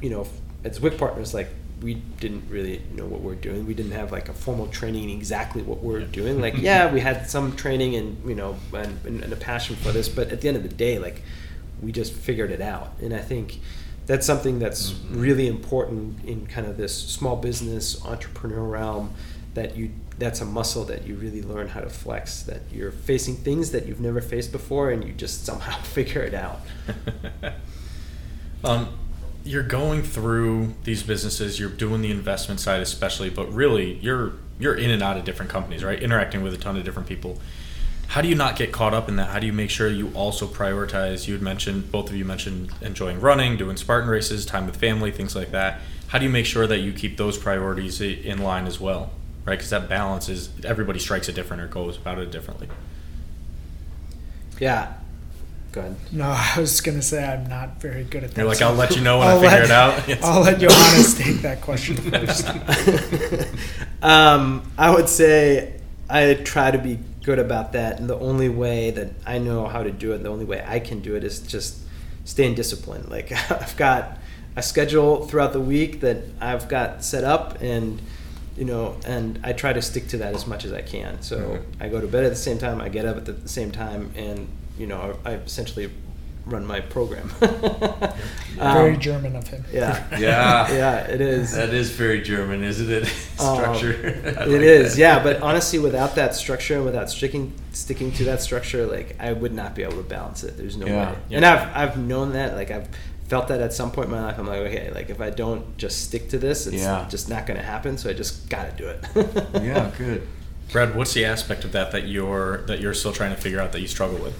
you 0.00 0.10
know, 0.10 0.26
as 0.64 0.78
Zwick 0.78 0.98
partners, 0.98 1.34
like 1.34 1.48
we 1.82 1.94
didn't 1.94 2.44
really 2.50 2.82
know 2.94 3.06
what 3.06 3.20
we're 3.22 3.34
doing. 3.34 3.66
We 3.66 3.74
didn't 3.74 3.92
have 3.92 4.12
like 4.12 4.28
a 4.28 4.34
formal 4.34 4.66
training 4.68 5.04
in 5.04 5.16
exactly 5.16 5.62
what 5.62 5.82
we're 5.82 6.04
doing. 6.04 6.40
Like, 6.40 6.56
yeah, 6.58 6.92
we 6.92 7.00
had 7.00 7.28
some 7.30 7.56
training 7.56 7.94
and 7.94 8.22
you 8.28 8.34
know 8.34 8.56
and, 8.72 9.04
and 9.04 9.32
a 9.32 9.36
passion 9.36 9.76
for 9.76 9.92
this, 9.92 10.08
but 10.08 10.28
at 10.30 10.40
the 10.40 10.48
end 10.48 10.56
of 10.56 10.62
the 10.62 10.68
day, 10.68 10.98
like 10.98 11.22
we 11.80 11.92
just 11.92 12.12
figured 12.12 12.50
it 12.50 12.60
out. 12.60 12.92
And 13.00 13.14
I 13.14 13.18
think 13.20 13.60
that's 14.06 14.26
something 14.26 14.58
that's 14.58 14.92
Mm-hmm. 14.92 15.20
really 15.20 15.46
important 15.46 16.24
in 16.24 16.46
kind 16.46 16.66
of 16.66 16.76
this 16.76 16.94
small 16.96 17.36
business 17.36 18.04
entrepreneur 18.04 18.62
realm 18.64 19.14
that 19.54 19.76
you 19.76 19.90
that's 20.18 20.40
a 20.40 20.44
muscle 20.44 20.84
that 20.84 21.06
you 21.06 21.16
really 21.16 21.42
learn 21.42 21.68
how 21.68 21.80
to 21.80 21.88
flex 21.88 22.42
that 22.42 22.60
you're 22.70 22.92
facing 22.92 23.36
things 23.36 23.70
that 23.72 23.86
you've 23.86 24.00
never 24.00 24.20
faced 24.20 24.52
before 24.52 24.90
and 24.90 25.02
you 25.04 25.12
just 25.12 25.44
somehow 25.46 25.76
figure 25.82 26.22
it 26.22 26.34
out 26.34 26.60
um, 28.64 28.88
you're 29.44 29.62
going 29.62 30.02
through 30.02 30.74
these 30.84 31.02
businesses. 31.02 31.58
You're 31.58 31.70
doing 31.70 32.02
the 32.02 32.10
investment 32.10 32.60
side, 32.60 32.80
especially, 32.80 33.30
but 33.30 33.52
really, 33.52 33.94
you're 33.94 34.32
you're 34.58 34.74
in 34.74 34.90
and 34.90 35.02
out 35.02 35.16
of 35.16 35.24
different 35.24 35.50
companies, 35.50 35.82
right? 35.82 36.00
Interacting 36.00 36.42
with 36.42 36.52
a 36.52 36.58
ton 36.58 36.76
of 36.76 36.84
different 36.84 37.08
people. 37.08 37.38
How 38.08 38.20
do 38.20 38.28
you 38.28 38.34
not 38.34 38.56
get 38.56 38.72
caught 38.72 38.92
up 38.92 39.08
in 39.08 39.16
that? 39.16 39.28
How 39.28 39.38
do 39.38 39.46
you 39.46 39.52
make 39.52 39.70
sure 39.70 39.88
you 39.88 40.10
also 40.14 40.46
prioritize? 40.46 41.28
You 41.28 41.34
had 41.34 41.42
mentioned 41.42 41.92
both 41.92 42.10
of 42.10 42.16
you 42.16 42.24
mentioned 42.24 42.70
enjoying 42.80 43.20
running, 43.20 43.56
doing 43.56 43.76
Spartan 43.76 44.10
races, 44.10 44.44
time 44.44 44.66
with 44.66 44.76
family, 44.76 45.12
things 45.12 45.36
like 45.36 45.52
that. 45.52 45.80
How 46.08 46.18
do 46.18 46.24
you 46.24 46.30
make 46.30 46.44
sure 46.44 46.66
that 46.66 46.78
you 46.78 46.92
keep 46.92 47.16
those 47.16 47.38
priorities 47.38 48.00
in 48.00 48.38
line 48.38 48.66
as 48.66 48.80
well, 48.80 49.12
right? 49.46 49.56
Because 49.56 49.70
that 49.70 49.88
balance 49.88 50.28
is 50.28 50.50
everybody 50.64 50.98
strikes 50.98 51.28
it 51.28 51.34
different 51.34 51.62
or 51.62 51.68
goes 51.68 51.96
about 51.96 52.18
it 52.18 52.32
differently. 52.32 52.68
yeah 54.58 54.94
go 55.72 55.80
ahead 55.80 55.96
No, 56.12 56.24
I 56.36 56.54
was 56.58 56.80
gonna 56.80 57.02
say 57.02 57.24
I'm 57.24 57.48
not 57.48 57.80
very 57.80 58.04
good 58.04 58.24
at 58.24 58.30
that. 58.32 58.36
You're 58.40 58.48
like, 58.48 58.58
so 58.58 58.68
I'll 58.68 58.74
let 58.74 58.96
you 58.96 59.02
know 59.02 59.18
when 59.18 59.28
I'll 59.28 59.38
I 59.38 59.42
figure 59.42 59.56
let- 59.58 59.64
it 59.64 59.70
out. 59.70 59.90
Yes. 60.08 60.22
I'll 60.24 60.40
let 60.42 60.58
Johannes 60.64 61.14
take 61.18 61.36
that 61.42 61.60
question 61.60 61.96
first. 61.96 62.46
um, 64.02 64.70
I 64.78 64.90
would 64.94 65.08
say 65.08 65.80
I 66.08 66.34
try 66.34 66.70
to 66.70 66.78
be 66.78 66.98
good 67.22 67.38
about 67.38 67.72
that, 67.72 68.00
and 68.00 68.08
the 68.08 68.18
only 68.18 68.48
way 68.48 68.90
that 68.90 69.10
I 69.26 69.38
know 69.38 69.66
how 69.66 69.82
to 69.82 69.90
do 69.90 70.12
it, 70.12 70.22
the 70.22 70.28
only 70.30 70.44
way 70.44 70.64
I 70.66 70.80
can 70.80 71.00
do 71.00 71.14
it, 71.16 71.24
is 71.24 71.40
just 71.40 71.78
staying 72.24 72.54
disciplined. 72.54 73.08
Like 73.10 73.30
I've 73.50 73.76
got 73.76 74.18
a 74.56 74.62
schedule 74.62 75.26
throughout 75.26 75.52
the 75.52 75.60
week 75.60 76.00
that 76.00 76.18
I've 76.40 76.68
got 76.68 77.04
set 77.04 77.24
up, 77.24 77.60
and 77.60 78.00
you 78.56 78.64
know, 78.64 78.96
and 79.06 79.38
I 79.44 79.52
try 79.52 79.72
to 79.72 79.80
stick 79.82 80.08
to 80.08 80.18
that 80.18 80.34
as 80.34 80.46
much 80.46 80.64
as 80.64 80.72
I 80.72 80.82
can. 80.82 81.22
So 81.22 81.60
I 81.78 81.88
go 81.88 82.00
to 82.00 82.06
bed 82.06 82.24
at 82.24 82.30
the 82.30 82.36
same 82.36 82.58
time, 82.58 82.80
I 82.80 82.88
get 82.88 83.04
up 83.06 83.16
at 83.16 83.24
the 83.26 83.48
same 83.48 83.70
time, 83.70 84.12
and 84.16 84.48
you 84.80 84.86
know, 84.86 85.16
I 85.24 85.32
essentially 85.34 85.90
run 86.46 86.64
my 86.66 86.80
program. 86.80 87.28
Very 88.56 88.94
Um, 88.94 89.00
German 89.00 89.36
of 89.36 89.46
him. 89.46 89.64
yeah, 89.72 90.04
Yeah. 90.18 90.72
yeah, 90.72 90.96
it 91.06 91.20
is. 91.20 91.52
That 91.52 91.70
is 91.70 91.90
very 91.90 92.20
German, 92.22 92.64
isn't 92.64 92.90
it? 92.90 93.04
Um, 93.38 93.56
Structure. 93.56 93.94
I 94.38 94.44
It 94.44 94.48
like 94.48 94.60
is, 94.62 94.94
that. 94.96 95.00
yeah. 95.00 95.22
But 95.22 95.42
honestly, 95.42 95.78
without 95.78 96.14
that 96.16 96.34
structure 96.34 96.76
and 96.76 96.84
without 96.84 97.10
sticking 97.10 97.52
sticking 97.72 98.10
to 98.12 98.24
that 98.24 98.40
structure, 98.42 98.86
like 98.86 99.16
I 99.20 99.32
would 99.32 99.52
not 99.54 99.74
be 99.74 99.82
able 99.82 99.98
to 99.98 100.02
balance 100.08 100.42
it. 100.44 100.56
There's 100.56 100.76
no 100.76 100.86
Yeah. 100.86 101.10
way. 101.12 101.18
Yeah. 101.28 101.36
And 101.38 101.46
I've 101.46 101.76
I've 101.76 101.98
known 101.98 102.32
that. 102.32 102.54
Like 102.56 102.70
I've 102.70 102.88
felt 103.28 103.48
that 103.48 103.60
at 103.60 103.72
some 103.72 103.92
point 103.92 104.06
in 104.06 104.12
my 104.12 104.22
life. 104.24 104.38
I'm 104.38 104.46
like, 104.46 104.60
okay, 104.62 104.90
like 104.92 105.08
if 105.10 105.20
I 105.20 105.30
don't 105.30 105.76
just 105.78 106.02
stick 106.04 106.28
to 106.30 106.38
this, 106.38 106.66
it's 106.66 106.82
Yeah. 106.82 107.06
just 107.08 107.28
not 107.28 107.46
going 107.46 107.58
to 107.60 107.64
happen. 107.66 107.96
So 107.98 108.10
I 108.10 108.12
just 108.14 108.48
got 108.48 108.64
to 108.70 108.82
do 108.82 108.88
it. 108.88 109.62
Yeah, 109.62 109.90
good. 109.96 110.26
Brad, 110.72 110.94
what's 110.96 111.14
the 111.14 111.24
aspect 111.24 111.64
of 111.64 111.72
that 111.72 111.92
that 111.92 112.08
you're 112.08 112.62
that 112.66 112.80
you're 112.80 112.94
still 112.94 113.12
trying 113.12 113.34
to 113.34 113.40
figure 113.40 113.60
out 113.60 113.72
that 113.72 113.80
you 113.80 113.88
struggle 113.88 114.18
with? 114.18 114.34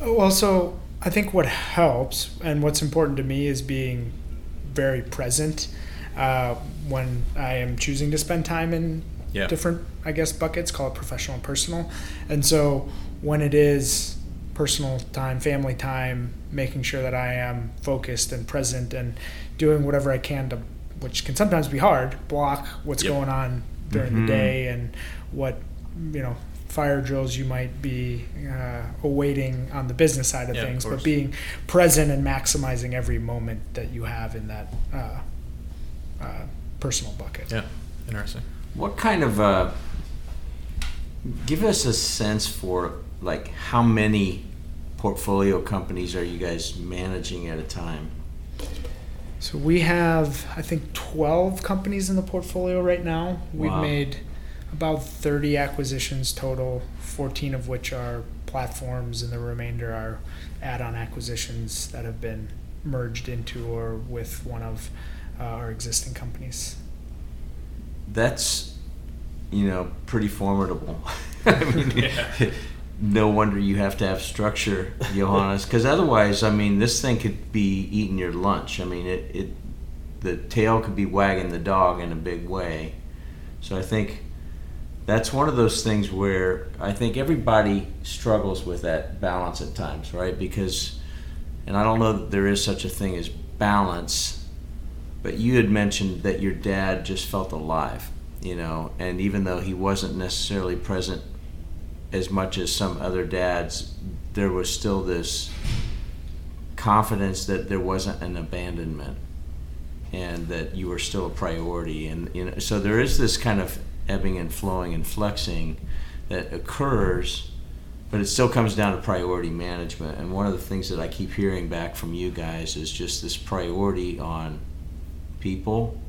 Well, 0.00 0.30
so 0.30 0.78
I 1.02 1.10
think 1.10 1.32
what 1.34 1.46
helps 1.46 2.36
and 2.42 2.62
what's 2.62 2.82
important 2.82 3.16
to 3.18 3.22
me 3.22 3.46
is 3.46 3.62
being 3.62 4.12
very 4.72 5.02
present 5.02 5.68
uh, 6.16 6.54
when 6.88 7.22
I 7.36 7.54
am 7.54 7.76
choosing 7.76 8.10
to 8.10 8.18
spend 8.18 8.44
time 8.44 8.72
in 8.74 9.02
Yeah. 9.32 9.46
different, 9.48 9.80
I 10.04 10.12
guess, 10.12 10.32
buckets, 10.32 10.70
call 10.70 10.88
it 10.88 10.94
professional 10.94 11.34
and 11.36 11.42
personal. 11.42 11.90
And 12.28 12.44
so 12.46 12.88
when 13.20 13.42
it 13.42 13.52
is 13.54 14.16
personal 14.54 15.00
time, 15.12 15.40
family 15.40 15.74
time, 15.74 16.32
making 16.52 16.82
sure 16.82 17.02
that 17.02 17.14
I 17.14 17.34
am 17.34 17.72
focused 17.82 18.30
and 18.30 18.46
present 18.46 18.94
and 18.94 19.14
doing 19.58 19.84
whatever 19.84 20.12
I 20.12 20.18
can 20.18 20.48
to, 20.50 20.58
which 21.00 21.24
can 21.24 21.34
sometimes 21.34 21.66
be 21.66 21.78
hard, 21.78 22.16
block 22.28 22.66
what's 22.84 23.02
Yep. 23.02 23.12
going 23.12 23.28
on 23.28 23.62
during 23.90 24.12
Mhm. 24.12 24.20
the 24.20 24.26
day 24.26 24.68
and 24.68 24.90
what, 25.32 25.58
you 26.12 26.22
know, 26.22 26.36
fire 26.74 27.00
drills 27.00 27.36
you 27.36 27.44
might 27.44 27.80
be 27.80 28.24
uh, 28.50 28.82
awaiting 29.04 29.70
on 29.72 29.86
the 29.86 29.94
business 29.94 30.28
side 30.28 30.50
of 30.50 30.56
Yeah, 30.56 30.64
things, 30.66 30.84
course. 30.84 30.96
but 30.96 31.04
being 31.04 31.32
present 31.68 32.10
and 32.10 32.26
maximizing 32.26 32.92
every 32.94 33.18
moment 33.18 33.60
that 33.74 33.90
you 33.90 34.04
have 34.04 34.34
in 34.34 34.48
that 34.48 34.66
uh, 34.92 35.18
uh, 36.20 36.26
personal 36.80 37.12
bucket. 37.14 37.50
Yeah, 37.52 37.62
interesting. 38.08 38.42
What 38.74 38.96
kind 38.96 39.22
of 39.22 39.38
uh, 39.40 39.70
give 41.46 41.62
us 41.64 41.84
a 41.86 41.92
sense 41.92 42.46
for 42.46 42.94
like 43.22 43.48
how 43.70 43.82
many 43.82 44.44
portfolio 44.98 45.60
companies 45.62 46.16
are 46.16 46.24
you 46.24 46.38
guys 46.38 46.76
managing 46.76 47.48
at 47.48 47.58
a 47.58 47.62
time? 47.62 48.10
So 49.38 49.58
we 49.58 49.80
have, 49.80 50.46
I 50.56 50.62
think, 50.62 50.92
12 50.94 51.62
companies 51.62 52.08
in 52.10 52.16
the 52.16 52.22
portfolio 52.22 52.80
right 52.80 53.04
now. 53.04 53.38
We've 53.52 53.70
Wow. 53.70 53.82
made 53.82 54.16
about 54.74 55.04
30 55.04 55.56
acquisitions 55.56 56.32
total, 56.32 56.82
14 56.98 57.54
of 57.54 57.68
which 57.68 57.92
are 57.92 58.24
platforms, 58.46 59.22
and 59.22 59.32
the 59.32 59.38
remainder 59.38 59.92
are 59.92 60.18
add 60.60 60.80
on 60.80 60.96
acquisitions 60.96 61.88
that 61.92 62.04
have 62.04 62.20
been 62.20 62.48
merged 62.84 63.28
into 63.28 63.66
or 63.66 63.94
with 63.94 64.44
one 64.44 64.62
of 64.62 64.90
uh, 65.38 65.44
our 65.44 65.70
existing 65.70 66.12
companies. 66.12 66.76
That's 68.12 68.76
you 69.52 69.68
know 69.68 69.92
pretty 70.06 70.28
formidable. 70.28 71.00
I 71.46 71.64
mean, 72.40 72.52
no 73.00 73.28
wonder 73.28 73.58
you 73.58 73.76
have 73.76 73.96
to 73.98 74.06
have 74.06 74.22
structure, 74.22 74.92
Johannes, 75.14 75.64
because 75.64 75.84
otherwise, 75.84 76.42
I 76.42 76.50
mean, 76.50 76.80
this 76.80 77.00
thing 77.00 77.18
could 77.18 77.52
be 77.52 77.88
eating 77.92 78.18
your 78.18 78.32
lunch. 78.32 78.80
I 78.80 78.84
mean, 78.84 79.06
it, 79.06 79.36
it 79.36 79.50
the 80.20 80.36
tail 80.36 80.80
could 80.80 80.96
be 80.96 81.06
wagging 81.06 81.50
the 81.50 81.58
dog 81.58 82.00
in 82.00 82.10
a 82.10 82.16
big 82.16 82.48
way. 82.48 82.94
So 83.60 83.76
I 83.76 83.82
think 83.82 84.23
that's 85.06 85.32
one 85.32 85.48
of 85.48 85.56
those 85.56 85.82
things 85.82 86.10
where 86.10 86.68
I 86.80 86.92
think 86.92 87.16
everybody 87.16 87.86
struggles 88.02 88.64
with 88.64 88.82
that 88.82 89.20
balance 89.20 89.60
at 89.60 89.74
times, 89.74 90.14
right? 90.14 90.38
Because, 90.38 90.98
and 91.66 91.76
I 91.76 91.82
don't 91.82 91.98
know 91.98 92.12
that 92.14 92.30
there 92.30 92.46
is 92.46 92.64
such 92.64 92.84
a 92.84 92.88
thing 92.88 93.16
as 93.16 93.28
balance, 93.28 94.46
but 95.22 95.34
you 95.34 95.56
had 95.56 95.70
mentioned 95.70 96.22
that 96.22 96.40
your 96.40 96.52
dad 96.52 97.04
just 97.04 97.26
felt 97.26 97.52
alive, 97.52 98.10
you 98.40 98.56
know, 98.56 98.92
and 98.98 99.20
even 99.20 99.44
though 99.44 99.60
he 99.60 99.74
wasn't 99.74 100.16
necessarily 100.16 100.76
present 100.76 101.22
as 102.12 102.30
much 102.30 102.56
as 102.56 102.74
some 102.74 103.00
other 103.02 103.24
dads, 103.26 103.94
there 104.32 104.50
was 104.50 104.72
still 104.72 105.02
this 105.02 105.50
confidence 106.76 107.46
that 107.46 107.68
there 107.68 107.80
wasn't 107.80 108.22
an 108.22 108.36
abandonment 108.36 109.16
and 110.12 110.48
that 110.48 110.74
you 110.74 110.88
were 110.88 110.98
still 110.98 111.26
a 111.26 111.30
priority 111.30 112.06
and 112.06 112.30
you 112.34 112.44
know 112.44 112.58
so 112.58 112.78
there 112.78 113.00
is 113.00 113.16
this 113.16 113.36
kind 113.36 113.58
of 113.60 113.78
ebbing 114.08 114.38
and 114.38 114.52
flowing 114.52 114.94
and 114.94 115.06
flexing 115.06 115.76
that 116.28 116.52
occurs 116.52 117.50
but 118.10 118.20
it 118.20 118.26
still 118.26 118.48
comes 118.48 118.76
down 118.76 118.94
to 118.94 119.02
priority 119.02 119.50
management 119.50 120.18
and 120.18 120.32
one 120.32 120.46
of 120.46 120.52
the 120.52 120.58
things 120.58 120.88
that 120.88 121.00
I 121.00 121.08
keep 121.08 121.32
hearing 121.32 121.68
back 121.68 121.96
from 121.96 122.14
you 122.14 122.30
guys 122.30 122.76
is 122.76 122.90
just 122.90 123.22
this 123.22 123.36
priority 123.36 124.18
on 124.18 124.60
people 125.40 126.00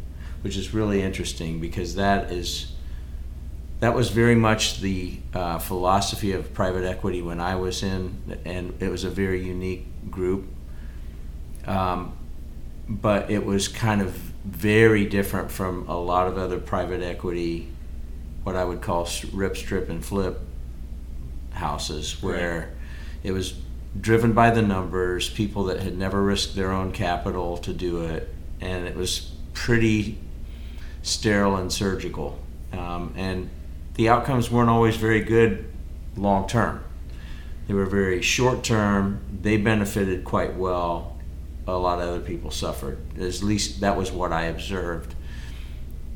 which 0.42 0.58
is 0.58 0.74
really 0.74 1.02
interesting 1.02 1.60
because 1.60 1.96
that 1.96 2.32
is 2.32 2.76
that 3.80 3.94
was 3.94 4.10
very 4.10 4.36
much 4.36 4.80
the 4.80 5.18
uh, 5.34 5.60
philosophy 5.60 6.32
of 6.32 6.54
private 6.54 6.86
equity 6.86 7.22
when 7.22 7.40
I 7.40 7.56
was 7.56 7.84
in, 7.84 8.40
and 8.46 8.74
it 8.80 8.90
was 8.90 9.04
a 9.04 9.10
very 9.10 9.44
unique 9.44 9.86
group. 10.10 10.46
Um, 11.68 12.14
but 12.88 13.30
it 13.30 13.46
was 13.46 13.68
kind 13.68 14.02
of 14.02 14.12
very 14.46 15.06
different 15.06 15.52
from 15.52 15.88
a 15.90 16.00
lot 16.00 16.28
of 16.28 16.38
other 16.38 16.60
private 16.60 17.02
equity, 17.02 17.68
what 18.46 18.56
I 18.56 18.64
would 18.64 18.80
call 18.80 19.10
rip, 19.34 19.58
strip, 19.58 19.90
and 19.90 20.06
flip 20.06 20.40
houses, 21.50 22.22
where 22.22 22.76
it 23.24 23.32
was 23.32 23.56
driven 24.00 24.34
by 24.34 24.52
the 24.52 24.62
numbers, 24.62 25.32
people 25.32 25.64
that 25.66 25.80
had 25.80 25.98
never 25.98 26.22
risked 26.22 26.56
their 26.56 26.72
own 26.72 26.92
capital 26.92 27.58
to 27.58 27.74
do 27.74 28.04
it, 28.04 28.32
and 28.62 28.86
it 28.86 28.96
was 28.96 29.32
pretty 29.54 30.20
sterile 31.02 31.56
and 31.56 31.74
surgical. 31.74 32.38
Um, 32.72 33.16
and 33.18 33.50
the 33.96 34.10
outcomes 34.10 34.52
weren't 34.52 34.70
always 34.70 34.96
very 34.96 35.22
good 35.22 35.66
long 36.16 36.48
term. 36.48 36.84
They 37.68 37.74
were 37.74 37.88
very 37.88 38.22
short 38.22 38.64
term. 38.64 39.22
They 39.42 39.58
benefited 39.58 40.24
quite 40.24 40.56
well. 40.56 41.18
A 41.66 41.76
lot 41.76 42.00
of 42.00 42.10
other 42.10 42.20
people 42.20 42.52
suffered. 42.52 43.00
At 43.20 43.42
least 43.42 43.82
that 43.82 43.98
was 43.98 44.12
what 44.12 44.32
I 44.32 44.44
observed. 44.44 45.15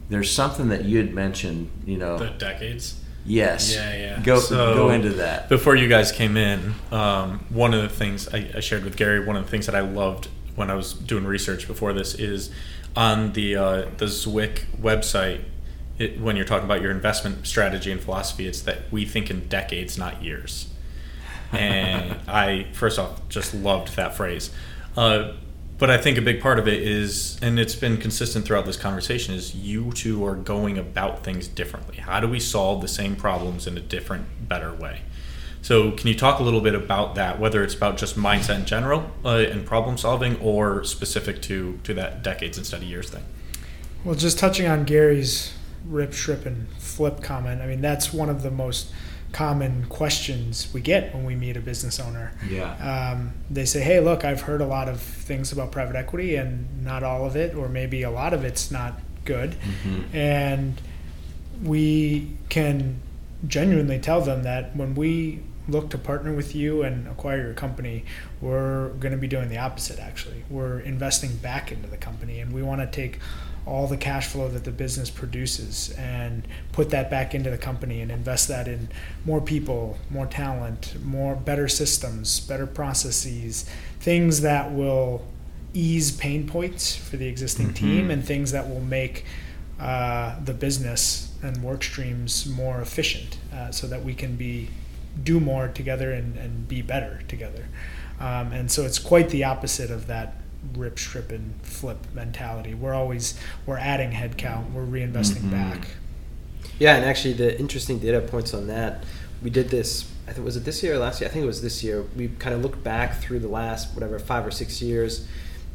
There's 0.09 0.31
something 0.31 0.69
that 0.69 0.85
you 0.85 0.97
had 0.97 1.13
mentioned, 1.13 1.69
you 1.85 1.97
know. 1.97 2.17
The 2.17 2.29
decades. 2.31 2.99
Yes. 3.25 3.73
Yeah, 3.73 3.95
yeah. 3.95 4.19
Go 4.23 4.39
So- 4.39 4.73
go 4.75 4.89
into 4.89 5.09
that. 5.09 5.49
Before 5.49 5.75
you 5.75 5.87
guys 5.87 6.11
came 6.11 6.35
in, 6.35 6.73
um, 6.91 7.45
one 7.49 7.73
of 7.73 7.81
the 7.83 7.89
things 7.89 8.27
I, 8.33 8.49
I 8.55 8.59
shared 8.59 8.83
with 8.83 8.95
Gary, 8.97 9.23
one 9.23 9.35
of 9.35 9.45
the 9.45 9.51
things 9.51 9.65
that 9.67 9.75
I 9.75 9.81
loved 9.81 10.29
when 10.55 10.69
I 10.71 10.73
was 10.73 10.93
doing 10.93 11.25
research 11.25 11.67
before 11.67 11.93
this 11.93 12.15
is 12.15 12.49
on 12.95 13.33
the 13.33 13.55
uh, 13.55 13.85
the 13.97 14.05
Zwick 14.05 14.65
website. 14.81 15.41
It, 15.99 16.19
when 16.19 16.37
you're 16.37 16.45
talking 16.45 16.63
about 16.65 16.81
your 16.81 16.91
investment 16.91 17.45
strategy 17.45 17.91
and 17.91 17.99
philosophy, 18.01 18.47
it's 18.47 18.61
that 18.61 18.89
we 18.91 19.05
think 19.05 19.29
in 19.29 19.47
decades, 19.49 19.97
not 19.97 20.23
years. 20.23 20.69
And 21.51 22.15
I, 22.27 22.67
first 22.73 22.97
off, 22.97 23.27
just 23.29 23.53
loved 23.53 23.95
that 23.97 24.15
phrase. 24.15 24.49
Uh, 24.95 25.33
but 25.79 25.89
I 25.89 25.97
think 25.97 26.17
a 26.17 26.21
big 26.21 26.41
part 26.41 26.59
of 26.59 26.67
it 26.67 26.83
is, 26.83 27.39
and 27.41 27.57
it's 27.57 27.73
been 27.73 27.97
consistent 27.97 28.45
throughout 28.45 28.65
this 28.65 28.75
conversation, 28.75 29.33
is 29.33 29.55
you 29.55 29.91
two 29.93 30.25
are 30.25 30.35
going 30.35 30.77
about 30.77 31.23
things 31.23 31.47
differently. 31.47 31.97
How 31.97 32.19
do 32.19 32.27
we 32.27 32.39
solve 32.39 32.81
the 32.81 32.87
same 32.87 33.15
problems 33.15 33.65
in 33.65 33.77
a 33.77 33.81
different, 33.81 34.47
better 34.47 34.73
way? 34.73 35.01
So, 35.61 35.91
can 35.91 36.07
you 36.07 36.15
talk 36.15 36.39
a 36.39 36.43
little 36.43 36.61
bit 36.61 36.75
about 36.75 37.15
that, 37.15 37.39
whether 37.39 37.63
it's 37.63 37.73
about 37.73 37.97
just 37.97 38.17
mindset 38.17 38.55
in 38.55 38.65
general 38.65 39.11
uh, 39.23 39.37
and 39.37 39.65
problem 39.65 39.97
solving, 39.97 40.37
or 40.39 40.83
specific 40.83 41.41
to 41.43 41.79
to 41.83 41.93
that 41.95 42.23
decades 42.23 42.57
instead 42.57 42.81
of 42.81 42.87
years 42.87 43.09
thing? 43.09 43.23
Well, 44.03 44.15
just 44.15 44.37
touching 44.37 44.67
on 44.67 44.85
Gary's 44.85 45.53
rip, 45.85 46.13
strip, 46.13 46.45
and 46.45 46.69
flip 46.77 47.21
comment, 47.21 47.61
I 47.61 47.67
mean, 47.67 47.81
that's 47.81 48.13
one 48.13 48.29
of 48.29 48.43
the 48.43 48.51
most 48.51 48.91
common 49.31 49.85
questions 49.85 50.69
we 50.73 50.81
get 50.81 51.13
when 51.13 51.23
we 51.23 51.35
meet 51.35 51.55
a 51.55 51.61
business 51.61 51.99
owner. 51.99 52.33
Yeah. 52.49 53.11
Um, 53.11 53.33
they 53.49 53.65
say, 53.65 53.81
hey, 53.81 53.99
look, 53.99 54.25
I've 54.25 54.41
heard 54.41 54.61
a 54.61 54.65
lot 54.65 54.89
of 54.89 54.99
things 54.99 55.51
about 55.51 55.71
private 55.71 55.95
equity, 55.95 56.35
and 56.35 56.83
not 56.83 57.03
all 57.03 57.25
of 57.25 57.35
it, 57.35 57.55
or 57.55 57.69
maybe 57.69 58.03
a 58.03 58.11
lot 58.11 58.33
of 58.33 58.43
it's 58.43 58.71
not 58.71 58.99
good. 59.25 59.51
Mm-hmm. 59.51 60.15
And 60.15 60.81
we 61.63 62.31
can 62.49 63.01
genuinely 63.47 63.99
tell 63.99 64.21
them 64.21 64.43
that 64.43 64.75
when 64.75 64.95
we 64.95 65.39
look 65.67 65.89
to 65.91 65.97
partner 65.97 66.33
with 66.33 66.55
you 66.55 66.81
and 66.81 67.07
acquire 67.07 67.41
your 67.41 67.53
company, 67.53 68.05
we're 68.41 68.89
going 68.93 69.11
to 69.11 69.17
be 69.17 69.27
doing 69.27 69.49
the 69.49 69.57
opposite 69.57 69.99
actually. 69.99 70.43
We're 70.49 70.79
investing 70.79 71.35
back 71.37 71.71
into 71.71 71.87
the 71.87 71.97
company 71.97 72.39
and 72.39 72.51
we 72.51 72.63
want 72.63 72.81
to 72.81 72.87
take 72.87 73.19
all 73.65 73.87
the 73.87 73.97
cash 73.97 74.27
flow 74.27 74.47
that 74.49 74.63
the 74.63 74.71
business 74.71 75.09
produces 75.09 75.91
and 75.97 76.47
put 76.71 76.89
that 76.89 77.09
back 77.09 77.35
into 77.35 77.49
the 77.49 77.57
company 77.57 78.01
and 78.01 78.11
invest 78.11 78.47
that 78.47 78.67
in 78.67 78.89
more 79.25 79.41
people, 79.41 79.97
more 80.09 80.25
talent, 80.25 80.95
more 81.03 81.35
better 81.35 81.67
systems, 81.67 82.39
better 82.39 82.65
processes, 82.65 83.69
things 83.99 84.41
that 84.41 84.71
will 84.71 85.25
ease 85.73 86.11
pain 86.11 86.47
points 86.47 86.95
for 86.95 87.17
the 87.17 87.27
existing 87.27 87.73
team 87.73 88.09
and 88.09 88.25
things 88.25 88.51
that 88.51 88.67
will 88.67 88.81
make 88.81 89.25
uh, 89.79 90.35
the 90.43 90.53
business 90.53 91.31
and 91.43 91.63
work 91.63 91.83
streams 91.83 92.47
more 92.47 92.81
efficient 92.81 93.37
uh, 93.53 93.71
so 93.71 93.87
that 93.87 94.03
we 94.03 94.13
can 94.13 94.35
be 94.35 94.69
do 95.23 95.39
more 95.39 95.67
together 95.67 96.11
and, 96.11 96.37
and 96.37 96.67
be 96.67 96.81
better 96.81 97.21
together. 97.27 97.65
Um, 98.19 98.51
and 98.51 98.69
so 98.71 98.83
it's 98.83 98.99
quite 98.99 99.29
the 99.29 99.43
opposite 99.45 99.91
of 99.91 100.07
that 100.07 100.38
rip, 100.75 100.99
strip, 100.99 101.31
and 101.31 101.59
flip 101.61 101.97
mentality. 102.13 102.73
We're 102.73 102.93
always 102.93 103.39
we're 103.65 103.77
adding 103.77 104.11
headcount, 104.11 104.71
we're 104.71 104.85
reinvesting 104.85 105.49
back. 105.51 105.87
Yeah, 106.77 106.95
and 106.95 107.05
actually, 107.05 107.33
the 107.33 107.57
interesting 107.59 107.99
data 107.99 108.21
points 108.21 108.53
on 108.53 108.67
that, 108.67 109.03
we 109.41 109.49
did 109.49 109.69
this. 109.69 110.09
I 110.27 110.31
think 110.33 110.45
was 110.45 110.55
it 110.55 110.65
this 110.65 110.83
year 110.83 110.95
or 110.95 110.97
last 110.99 111.21
year? 111.21 111.29
I 111.29 111.33
think 111.33 111.43
it 111.43 111.47
was 111.47 111.61
this 111.61 111.83
year. 111.83 112.03
We 112.15 112.29
kind 112.39 112.55
of 112.55 112.61
looked 112.61 112.83
back 112.83 113.19
through 113.21 113.39
the 113.39 113.47
last 113.47 113.93
whatever 113.95 114.19
five 114.19 114.45
or 114.45 114.51
six 114.51 114.81
years, 114.81 115.27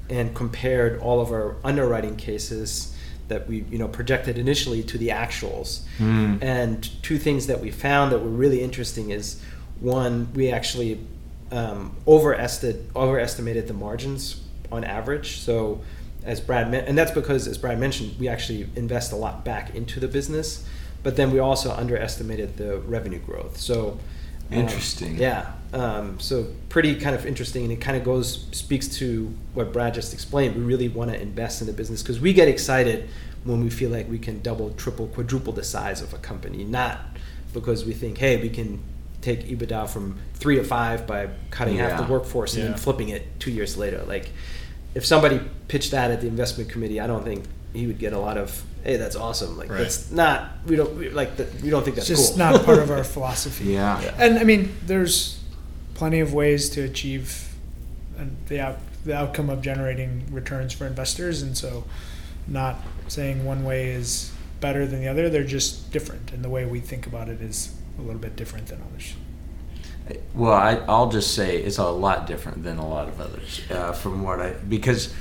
and 0.08 0.34
compared 0.34 1.00
all 1.00 1.20
of 1.20 1.30
our 1.30 1.56
underwriting 1.64 2.16
cases 2.16 2.94
that 3.28 3.48
we 3.48 3.64
you 3.70 3.78
know 3.78 3.88
projected 3.88 4.38
initially 4.38 4.82
to 4.82 4.98
the 4.98 5.08
actuals. 5.08 5.82
And 6.42 7.02
two 7.02 7.18
things 7.18 7.46
that 7.46 7.60
we 7.60 7.70
found 7.70 8.12
that 8.12 8.18
were 8.18 8.28
really 8.28 8.60
interesting 8.62 9.10
is 9.10 9.40
one, 9.80 10.32
we 10.34 10.50
actually 10.50 11.00
um, 11.50 11.96
overestimated 12.06 12.90
overestimated 12.94 13.66
the 13.66 13.74
margins 13.74 14.43
on 14.74 14.84
average. 14.84 15.38
So 15.38 15.80
as 16.24 16.40
Brad 16.40 16.70
men- 16.70 16.84
and 16.86 16.96
that's 16.96 17.10
because 17.10 17.46
as 17.46 17.58
Brad 17.58 17.78
mentioned, 17.78 18.16
we 18.18 18.28
actually 18.28 18.68
invest 18.76 19.12
a 19.12 19.16
lot 19.16 19.44
back 19.44 19.74
into 19.74 20.00
the 20.00 20.08
business, 20.08 20.66
but 21.02 21.16
then 21.16 21.30
we 21.32 21.38
also 21.38 21.70
underestimated 21.72 22.56
the 22.56 22.78
revenue 22.80 23.18
growth. 23.18 23.58
So 23.58 23.98
um, 24.50 24.58
Interesting. 24.58 25.16
yeah. 25.16 25.52
Um, 25.72 26.20
so 26.20 26.46
pretty 26.68 26.94
kind 26.96 27.16
of 27.16 27.26
interesting, 27.26 27.64
and 27.64 27.72
it 27.72 27.80
kind 27.80 27.96
of 27.96 28.04
goes 28.04 28.46
speaks 28.52 28.88
to 28.98 29.32
what 29.54 29.72
Brad 29.72 29.94
just 29.94 30.12
explained. 30.12 30.54
We 30.54 30.62
really 30.62 30.88
want 30.88 31.10
to 31.10 31.20
invest 31.20 31.60
in 31.60 31.66
the 31.66 31.72
business 31.72 32.02
because 32.02 32.20
we 32.20 32.32
get 32.32 32.46
excited 32.48 33.08
when 33.44 33.62
we 33.62 33.68
feel 33.70 33.90
like 33.90 34.08
we 34.08 34.18
can 34.18 34.40
double, 34.42 34.70
triple, 34.74 35.06
quadruple 35.08 35.52
the 35.52 35.64
size 35.64 36.00
of 36.00 36.14
a 36.14 36.18
company, 36.18 36.62
not 36.64 37.00
because 37.52 37.84
we 37.84 37.92
think, 37.92 38.18
hey, 38.18 38.40
we 38.40 38.48
can 38.48 38.80
take 39.20 39.46
EBITDA 39.48 39.88
from 39.88 40.18
three 40.34 40.56
to 40.56 40.64
five 40.64 41.06
by 41.06 41.28
cutting 41.50 41.76
half 41.76 41.98
the 42.06 42.10
workforce 42.12 42.54
and 42.54 42.62
Yeah. 42.64 42.68
then 42.70 42.78
flipping 42.78 43.08
it 43.10 43.40
two 43.40 43.50
years 43.50 43.76
later. 43.76 44.02
Like, 44.06 44.30
if 44.94 45.04
somebody 45.04 45.40
pitched 45.68 45.90
that 45.92 46.10
at 46.10 46.20
the 46.20 46.26
investment 46.28 46.70
committee, 46.70 47.00
I 47.00 47.06
don't 47.06 47.24
think 47.24 47.44
he 47.72 47.86
would 47.86 47.98
get 47.98 48.12
a 48.12 48.18
lot 48.18 48.36
of, 48.38 48.62
hey, 48.84 48.96
that's 48.96 49.16
awesome. 49.16 49.56
Like, 49.58 49.70
Right. 49.70 49.78
that's 49.78 50.10
not, 50.12 50.52
we 50.66 50.76
don't, 50.76 50.96
we, 50.96 51.08
like, 51.10 51.36
that, 51.36 51.60
we 51.62 51.70
don't 51.70 51.84
think 51.84 51.96
It's 51.98 52.06
that's 52.08 52.20
just 52.20 52.32
cool. 52.32 52.38
not 52.38 52.64
part 52.64 52.78
of 52.78 52.90
our 52.90 53.02
philosophy. 53.14 53.64
Yeah. 53.72 53.98
And 54.18 54.38
I 54.38 54.44
mean, 54.44 54.74
there's 54.86 55.40
plenty 55.94 56.20
of 56.20 56.32
ways 56.32 56.70
to 56.70 56.82
achieve 56.82 57.54
and 58.18 58.36
the 58.46 58.60
out, 58.60 58.78
the 59.04 59.16
outcome 59.16 59.50
of 59.50 59.60
generating 59.62 60.24
returns 60.32 60.72
for 60.72 60.86
investors, 60.86 61.42
and 61.42 61.56
so 61.58 61.84
not 62.46 62.76
saying 63.08 63.44
one 63.44 63.64
way 63.64 63.88
is 63.90 64.30
better 64.60 64.86
than 64.86 65.00
the 65.00 65.08
other. 65.08 65.28
They're 65.28 65.42
just 65.44 65.90
different, 65.92 66.32
and 66.32 66.44
the 66.44 66.48
way 66.48 66.64
we 66.64 66.78
think 66.80 67.06
about 67.06 67.28
it 67.28 67.40
is 67.42 67.74
a 67.98 68.02
little 68.02 68.20
bit 68.20 68.36
different 68.36 68.68
than 68.68 68.80
others. 68.88 69.14
Well, 70.34 70.52
I, 70.52 70.74
I'll 70.88 71.10
just 71.10 71.34
say 71.34 71.58
it's 71.58 71.78
a 71.78 71.88
lot 71.88 72.26
different 72.26 72.62
than 72.62 72.78
a 72.78 72.86
lot 72.86 73.08
of 73.08 73.20
others 73.20 73.62
uh, 73.70 73.92
from 73.92 74.22
what 74.22 74.40
I 74.40 74.50
because 74.50 75.14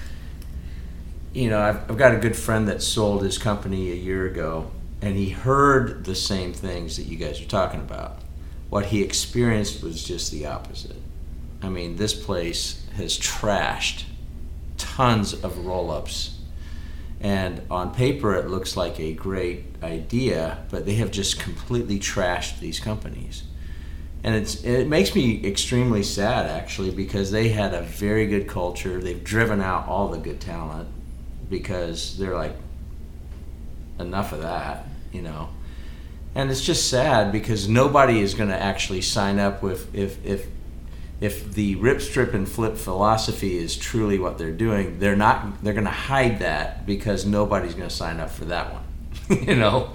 you 1.33 1.49
know 1.49 1.61
I've, 1.61 1.89
I've 1.89 1.97
got 1.97 2.13
a 2.13 2.17
good 2.17 2.35
friend 2.35 2.67
that 2.67 2.81
sold 2.81 3.23
his 3.23 3.37
company 3.37 3.91
a 3.91 3.95
year 3.95 4.25
ago, 4.25 4.71
and 5.01 5.15
he 5.15 5.29
heard 5.29 6.03
the 6.03 6.15
same 6.15 6.51
things 6.51 6.97
that 6.97 7.03
you 7.03 7.15
guys 7.15 7.41
are 7.41 7.45
talking 7.45 7.79
about. 7.79 8.19
What 8.69 8.87
he 8.87 9.01
experienced 9.01 9.83
was 9.83 10.03
just 10.03 10.31
the 10.31 10.47
opposite. 10.47 10.97
I 11.61 11.69
mean, 11.69 11.95
this 11.95 12.13
place 12.13 12.85
has 12.95 13.17
trashed 13.17 14.03
tons 14.77 15.33
of 15.33 15.65
roll-ups, 15.65 16.37
and 17.21 17.61
on 17.71 17.93
paper 17.93 18.35
it 18.35 18.49
looks 18.49 18.75
like 18.75 18.99
a 18.99 19.13
great 19.13 19.63
idea, 19.81 20.65
but 20.69 20.85
they 20.85 20.95
have 20.95 21.11
just 21.11 21.39
completely 21.39 21.99
trashed 21.99 22.59
these 22.59 22.81
companies 22.81 23.43
and 24.23 24.35
it's 24.35 24.63
it 24.63 24.87
makes 24.87 25.13
me 25.13 25.45
extremely 25.45 26.01
sad 26.01 26.45
actually 26.45 26.91
because 26.91 27.31
they 27.31 27.49
had 27.49 27.73
a 27.73 27.81
very 27.81 28.25
good 28.25 28.47
culture. 28.47 28.99
They've 28.99 29.23
driven 29.23 29.61
out 29.61 29.87
all 29.87 30.07
the 30.07 30.17
good 30.17 30.39
talent 30.39 30.87
because 31.49 32.17
they're 32.17 32.35
like 32.35 32.55
enough 33.99 34.31
of 34.31 34.41
that, 34.41 34.85
you 35.11 35.21
know. 35.21 35.49
And 36.35 36.49
it's 36.49 36.63
just 36.63 36.89
sad 36.89 37.31
because 37.31 37.67
nobody 37.67 38.21
is 38.21 38.33
going 38.33 38.49
to 38.49 38.59
actually 38.59 39.01
sign 39.01 39.39
up 39.39 39.61
with 39.61 39.93
if 39.93 40.25
if 40.25 40.47
if 41.19 41.53
the 41.53 41.75
rip 41.75 42.01
strip 42.01 42.33
and 42.33 42.47
flip 42.47 42.75
philosophy 42.75 43.57
is 43.57 43.75
truly 43.75 44.19
what 44.19 44.37
they're 44.37 44.51
doing, 44.51 44.99
they're 44.99 45.15
not 45.15 45.63
they're 45.63 45.73
going 45.73 45.85
to 45.85 45.91
hide 45.91 46.39
that 46.39 46.85
because 46.85 47.25
nobody's 47.25 47.75
going 47.75 47.89
to 47.89 47.95
sign 47.95 48.19
up 48.19 48.29
for 48.29 48.45
that 48.45 48.73
one. 48.73 48.83
you 49.47 49.55
know, 49.55 49.93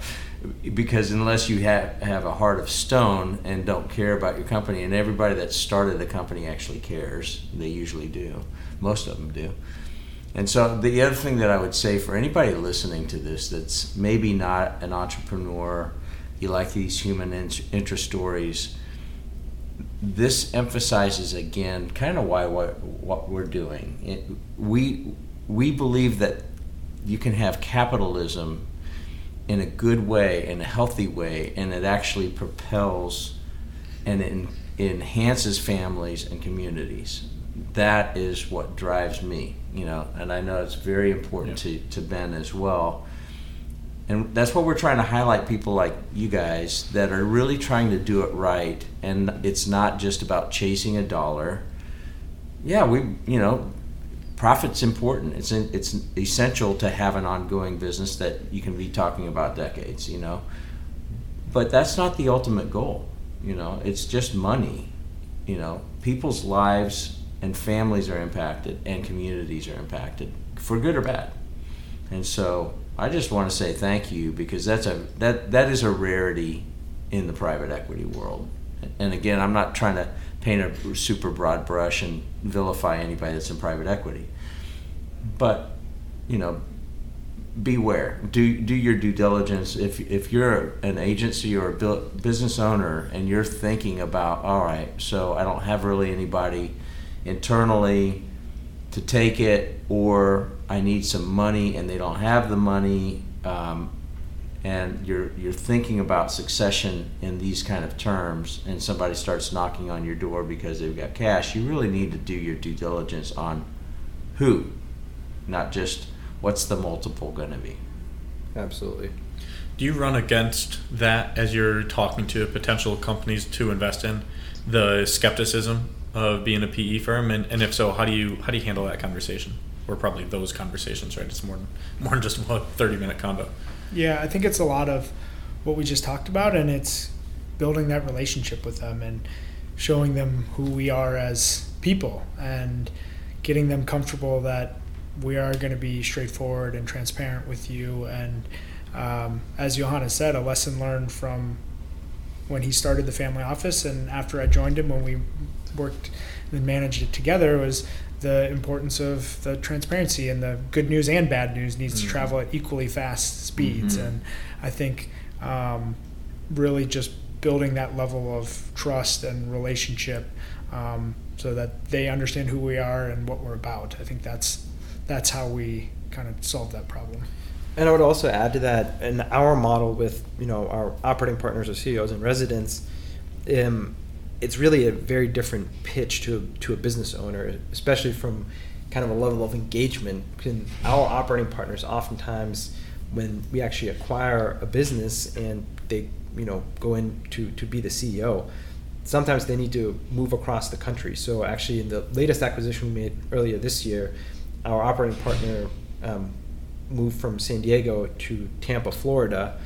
because 0.73 1.11
unless 1.11 1.49
you 1.49 1.59
have 1.59 2.01
have 2.01 2.25
a 2.25 2.33
heart 2.33 2.59
of 2.59 2.69
stone 2.69 3.39
and 3.43 3.65
don't 3.65 3.89
care 3.89 4.17
about 4.17 4.37
your 4.37 4.47
company 4.47 4.83
and 4.83 4.93
everybody 4.93 5.35
that 5.35 5.51
started 5.51 5.99
a 6.01 6.05
company 6.05 6.47
actually 6.47 6.79
cares, 6.79 7.45
they 7.53 7.67
usually 7.67 8.07
do. 8.07 8.45
Most 8.79 9.07
of 9.07 9.17
them 9.17 9.31
do. 9.31 9.53
And 10.35 10.49
so 10.49 10.77
the 10.77 11.01
other 11.01 11.15
thing 11.15 11.37
that 11.37 11.49
I 11.49 11.57
would 11.57 11.75
say 11.75 11.97
for 11.97 12.15
anybody 12.15 12.53
listening 12.53 13.07
to 13.07 13.17
this 13.17 13.49
that's 13.49 13.95
maybe 13.95 14.33
not 14.33 14.81
an 14.81 14.93
entrepreneur, 14.93 15.91
you 16.39 16.49
like 16.49 16.73
these 16.73 17.01
human 17.01 17.33
interest 17.33 18.05
stories, 18.05 18.75
this 20.01 20.53
emphasizes 20.53 21.33
again 21.33 21.89
kind 21.91 22.17
of 22.17 22.25
why 22.25 22.45
what, 22.45 22.79
what 22.79 23.29
we're 23.29 23.45
doing. 23.45 23.99
It, 24.03 24.23
we 24.57 25.13
we 25.47 25.71
believe 25.71 26.19
that 26.19 26.43
you 27.05 27.17
can 27.17 27.33
have 27.33 27.59
capitalism 27.59 28.67
in 29.49 29.59
a 29.59 29.65
good 29.65 30.07
way, 30.07 30.47
in 30.47 30.61
a 30.61 30.63
healthy 30.63 31.07
way, 31.07 31.51
and 31.57 31.73
it 31.73 31.83
actually 31.83 32.29
propels 32.29 33.33
and 34.05 34.21
it 34.21 34.47
enhances 34.77 35.57
families 35.57 36.25
and 36.31 36.39
communities. 36.39 37.25
That 37.73 38.15
is 38.15 38.49
what 38.51 38.75
drives 38.75 39.23
me, 39.23 39.55
you 39.73 39.85
know, 39.85 40.07
and 40.15 40.31
I 40.31 40.41
know 40.41 40.61
it's 40.61 40.75
very 40.75 41.09
important 41.09 41.57
to, 41.59 41.79
to 41.79 41.99
Ben 41.99 42.35
as 42.35 42.53
well. 42.53 43.07
And 44.07 44.33
that's 44.35 44.53
what 44.53 44.65
we're 44.65 44.77
trying 44.77 44.97
to 44.97 45.03
highlight 45.03 45.47
people 45.47 45.73
like 45.73 45.95
you 46.13 46.27
guys 46.27 46.89
that 46.91 47.11
are 47.11 47.23
really 47.23 47.57
trying 47.57 47.89
to 47.89 47.97
do 47.97 48.21
it 48.21 48.31
right. 48.33 48.83
And 49.01 49.43
it's 49.43 49.65
not 49.65 49.97
just 49.97 50.21
about 50.21 50.51
chasing 50.51 50.95
a 50.95 51.03
dollar. 51.03 51.63
Yeah, 52.63 52.85
we, 52.85 52.99
you 53.25 53.39
know, 53.39 53.71
profit's 54.39 54.81
important. 54.81 55.35
It's 55.35 55.51
in, 55.51 55.69
it's 55.73 55.95
essential 56.17 56.73
to 56.75 56.89
have 56.89 57.17
an 57.17 57.25
ongoing 57.25 57.77
business 57.77 58.15
that 58.15 58.39
you 58.51 58.61
can 58.61 58.75
be 58.77 58.87
talking 58.87 59.27
about 59.27 59.55
decades, 59.55 60.09
you 60.09 60.17
know. 60.17 60.41
but 61.51 61.69
that's 61.69 61.97
not 61.97 62.17
the 62.17 62.29
ultimate 62.29 62.71
goal. 62.71 63.07
You 63.43 63.55
know, 63.55 63.81
it's 63.83 64.05
just 64.05 64.33
money. 64.33 64.87
You 65.45 65.57
know, 65.57 65.81
people's 66.01 66.43
lives 66.45 67.19
and 67.41 67.55
families 67.55 68.09
are 68.09 68.21
impacted 68.21 68.79
and 68.85 69.03
communities 69.03 69.67
are 69.67 69.75
impacted 69.75 70.31
for 70.55 70.79
good 70.79 70.95
or 70.95 71.01
bad. 71.01 71.31
And 72.09 72.25
so 72.25 72.73
I 72.97 73.09
just 73.09 73.31
want 73.31 73.49
to 73.49 73.55
say 73.55 73.73
thank 73.73 74.11
you 74.11 74.31
because 74.31 74.63
that's 74.65 74.85
a 74.85 75.05
that 75.17 75.51
that 75.51 75.69
is 75.69 75.83
a 75.83 75.91
rarity 75.91 76.63
in 77.11 77.27
the 77.27 77.33
private 77.33 77.71
equity 77.71 78.05
world. 78.05 78.47
And 78.99 79.13
again, 79.13 79.39
I'm 79.41 79.53
not 79.53 79.75
trying 79.75 79.95
to 79.95 80.07
paint 80.41 80.61
a 80.61 80.95
super 80.95 81.29
broad 81.29 81.65
brush 81.65 82.01
and 82.01 82.23
vilify 82.43 82.97
anybody 82.97 83.33
that's 83.33 83.49
in 83.49 83.57
private 83.57 83.87
equity. 83.87 84.27
But, 85.37 85.71
you 86.27 86.37
know, 86.37 86.61
beware. 87.61 88.19
Do 88.31 88.57
do 88.59 88.73
your 88.73 88.95
due 88.95 89.11
diligence. 89.11 89.75
If 89.75 89.99
if 89.99 90.31
you're 90.31 90.73
an 90.81 90.97
agency 90.97 91.57
or 91.57 91.69
a 91.69 91.95
business 92.21 92.59
owner 92.59 93.09
and 93.13 93.27
you're 93.27 93.43
thinking 93.43 93.99
about, 93.99 94.45
all 94.45 94.63
right, 94.63 94.89
so 94.97 95.33
I 95.33 95.43
don't 95.43 95.63
have 95.63 95.83
really 95.83 96.11
anybody 96.11 96.75
internally 97.25 98.23
to 98.91 99.01
take 99.01 99.39
it, 99.39 99.81
or 99.89 100.51
I 100.69 100.81
need 100.81 101.05
some 101.05 101.27
money 101.27 101.75
and 101.75 101.89
they 101.89 101.97
don't 101.97 102.19
have 102.19 102.49
the 102.49 102.55
money, 102.55 103.23
um, 103.43 103.91
and 104.63 105.07
you're 105.07 105.31
you're 105.33 105.53
thinking 105.53 105.99
about 105.99 106.31
succession 106.31 107.09
in 107.21 107.39
these 107.39 107.63
kind 107.63 107.85
of 107.85 107.97
terms, 107.97 108.61
and 108.67 108.81
somebody 108.81 109.15
starts 109.15 109.51
knocking 109.53 109.89
on 109.89 110.05
your 110.05 110.15
door 110.15 110.43
because 110.43 110.79
they've 110.79 110.95
got 110.95 111.13
cash, 111.13 111.55
you 111.55 111.67
really 111.67 111.89
need 111.89 112.11
to 112.11 112.17
do 112.17 112.33
your 112.33 112.55
due 112.55 112.73
diligence 112.73 113.31
on 113.33 113.65
who, 114.35 114.71
not 115.47 115.71
just 115.71 116.07
what's 116.41 116.65
the 116.65 116.75
multiple 116.75 117.31
going 117.31 117.51
to 117.51 117.57
be. 117.57 117.77
Absolutely. 118.55 119.11
Do 119.77 119.85
you 119.85 119.93
run 119.93 120.15
against 120.15 120.79
that 120.91 121.37
as 121.37 121.53
you're 121.53 121.83
talking 121.83 122.27
to 122.27 122.45
potential 122.47 122.97
companies 122.97 123.45
to 123.45 123.71
invest 123.71 124.03
in 124.03 124.23
the 124.67 125.05
skepticism 125.05 125.89
of 126.13 126.43
being 126.43 126.63
a 126.63 126.67
PE 126.67 126.99
firm, 126.99 127.31
and, 127.31 127.45
and 127.45 127.61
if 127.61 127.73
so, 127.73 127.91
how 127.91 128.03
do 128.03 128.11
you 128.11 128.35
how 128.37 128.51
do 128.51 128.57
you 128.57 128.63
handle 128.63 128.85
that 128.85 128.99
conversation? 128.99 129.53
Or 129.87 129.95
probably 129.95 130.23
those 130.23 130.51
conversations, 130.51 131.17
right? 131.17 131.25
It's 131.25 131.43
more 131.43 131.55
than 131.55 131.67
more 131.99 132.11
than 132.13 132.21
just 132.21 132.37
a 132.37 132.59
thirty 132.59 132.97
minute 132.97 133.17
combo. 133.17 133.49
Yeah, 133.91 134.19
I 134.21 134.27
think 134.27 134.45
it's 134.45 134.59
a 134.59 134.65
lot 134.65 134.89
of 134.89 135.11
what 135.63 135.75
we 135.75 135.83
just 135.83 136.03
talked 136.03 136.29
about, 136.29 136.55
and 136.55 136.69
it's 136.69 137.09
building 137.57 137.87
that 137.89 138.05
relationship 138.05 138.65
with 138.65 138.79
them 138.79 139.01
and 139.01 139.27
showing 139.75 140.15
them 140.15 140.45
who 140.55 140.63
we 140.63 140.89
are 140.89 141.17
as 141.17 141.69
people 141.81 142.23
and 142.39 142.89
getting 143.43 143.69
them 143.69 143.85
comfortable 143.85 144.41
that 144.41 144.75
we 145.21 145.37
are 145.37 145.53
going 145.53 145.71
to 145.71 145.77
be 145.79 146.03
straightforward 146.03 146.75
and 146.75 146.87
transparent 146.87 147.47
with 147.47 147.69
you. 147.69 148.05
And 148.05 148.43
um, 148.93 149.41
as 149.57 149.77
Johannes 149.77 150.13
said, 150.13 150.35
a 150.35 150.41
lesson 150.41 150.79
learned 150.79 151.11
from 151.11 151.57
when 152.47 152.63
he 152.63 152.71
started 152.71 153.05
the 153.05 153.11
family 153.11 153.43
office 153.43 153.85
and 153.85 154.09
after 154.09 154.41
I 154.41 154.47
joined 154.47 154.79
him 154.79 154.89
when 154.89 155.03
we 155.03 155.19
worked 155.77 156.09
and 156.51 156.65
managed 156.65 157.01
it 157.03 157.13
together 157.13 157.57
was 157.57 157.87
the 158.21 158.49
importance 158.49 158.99
of 158.99 159.41
the 159.43 159.57
transparency 159.57 160.29
and 160.29 160.43
the 160.43 160.59
good 160.71 160.89
news 160.89 161.07
and 161.07 161.29
bad 161.29 161.55
news 161.55 161.77
needs 161.77 161.95
mm-hmm. 161.95 162.07
to 162.07 162.11
travel 162.11 162.39
at 162.39 162.53
equally 162.53 162.87
fast 162.87 163.45
speeds. 163.45 163.97
Mm-hmm. 163.97 164.07
And 164.07 164.21
I 164.61 164.69
think 164.69 165.09
um, 165.41 165.95
really 166.49 166.85
just 166.85 167.11
building 167.41 167.75
that 167.75 167.95
level 167.95 168.37
of 168.37 168.71
trust 168.75 169.23
and 169.23 169.51
relationship 169.51 170.29
um, 170.71 171.15
so 171.37 171.53
that 171.53 171.85
they 171.85 172.09
understand 172.09 172.49
who 172.49 172.59
we 172.59 172.77
are 172.77 173.07
and 173.07 173.27
what 173.27 173.39
we're 173.39 173.53
about. 173.53 173.95
I 173.99 174.03
think 174.03 174.21
that's 174.21 174.65
that's 175.07 175.31
how 175.31 175.47
we 175.47 175.89
kind 176.11 176.27
of 176.27 176.43
solve 176.45 176.71
that 176.73 176.87
problem. 176.87 177.23
And 177.77 177.87
I 177.87 177.91
would 177.91 178.01
also 178.01 178.29
add 178.29 178.53
to 178.53 178.59
that, 178.59 179.01
in 179.01 179.21
our 179.21 179.55
model 179.55 179.93
with 179.93 180.27
you 180.39 180.45
know 180.45 180.67
our 180.67 180.93
operating 181.03 181.39
partners 181.39 181.69
or 181.69 181.73
CEOs 181.73 182.11
in 182.11 182.19
residence, 182.19 182.87
um, 183.57 183.95
it's 184.41 184.57
really 184.57 184.87
a 184.87 184.91
very 184.91 185.27
different 185.27 185.67
pitch 185.83 186.21
to 186.21 186.51
to 186.61 186.73
a 186.73 186.77
business 186.77 187.13
owner, 187.13 187.59
especially 187.71 188.13
from 188.13 188.45
kind 188.91 189.03
of 189.03 189.11
a 189.11 189.13
level 189.13 189.43
of 189.43 189.53
engagement. 189.53 190.23
And 190.45 190.67
our 190.83 191.07
operating 191.07 191.51
partners 191.51 191.83
oftentimes, 191.83 192.75
when 193.11 193.43
we 193.51 193.61
actually 193.61 193.89
acquire 193.89 194.57
a 194.61 194.65
business 194.65 195.35
and 195.35 195.65
they 195.89 196.09
you 196.35 196.45
know 196.45 196.63
go 196.79 196.95
in 196.95 197.21
to 197.31 197.51
to 197.51 197.65
be 197.65 197.81
the 197.81 197.89
CEO, 197.89 198.49
sometimes 199.03 199.45
they 199.45 199.55
need 199.55 199.73
to 199.73 199.99
move 200.11 200.33
across 200.33 200.69
the 200.69 200.77
country. 200.77 201.15
So 201.15 201.43
actually, 201.43 201.81
in 201.81 201.89
the 201.89 202.01
latest 202.13 202.41
acquisition 202.41 202.93
we 202.93 203.01
made 203.01 203.17
earlier 203.31 203.57
this 203.57 203.85
year, 203.85 204.15
our 204.65 204.81
operating 204.81 205.19
partner 205.21 205.67
um, 206.03 206.33
moved 206.89 207.19
from 207.19 207.39
San 207.39 207.61
Diego 207.61 208.07
to 208.07 208.49
Tampa, 208.61 208.91
Florida, 208.91 209.59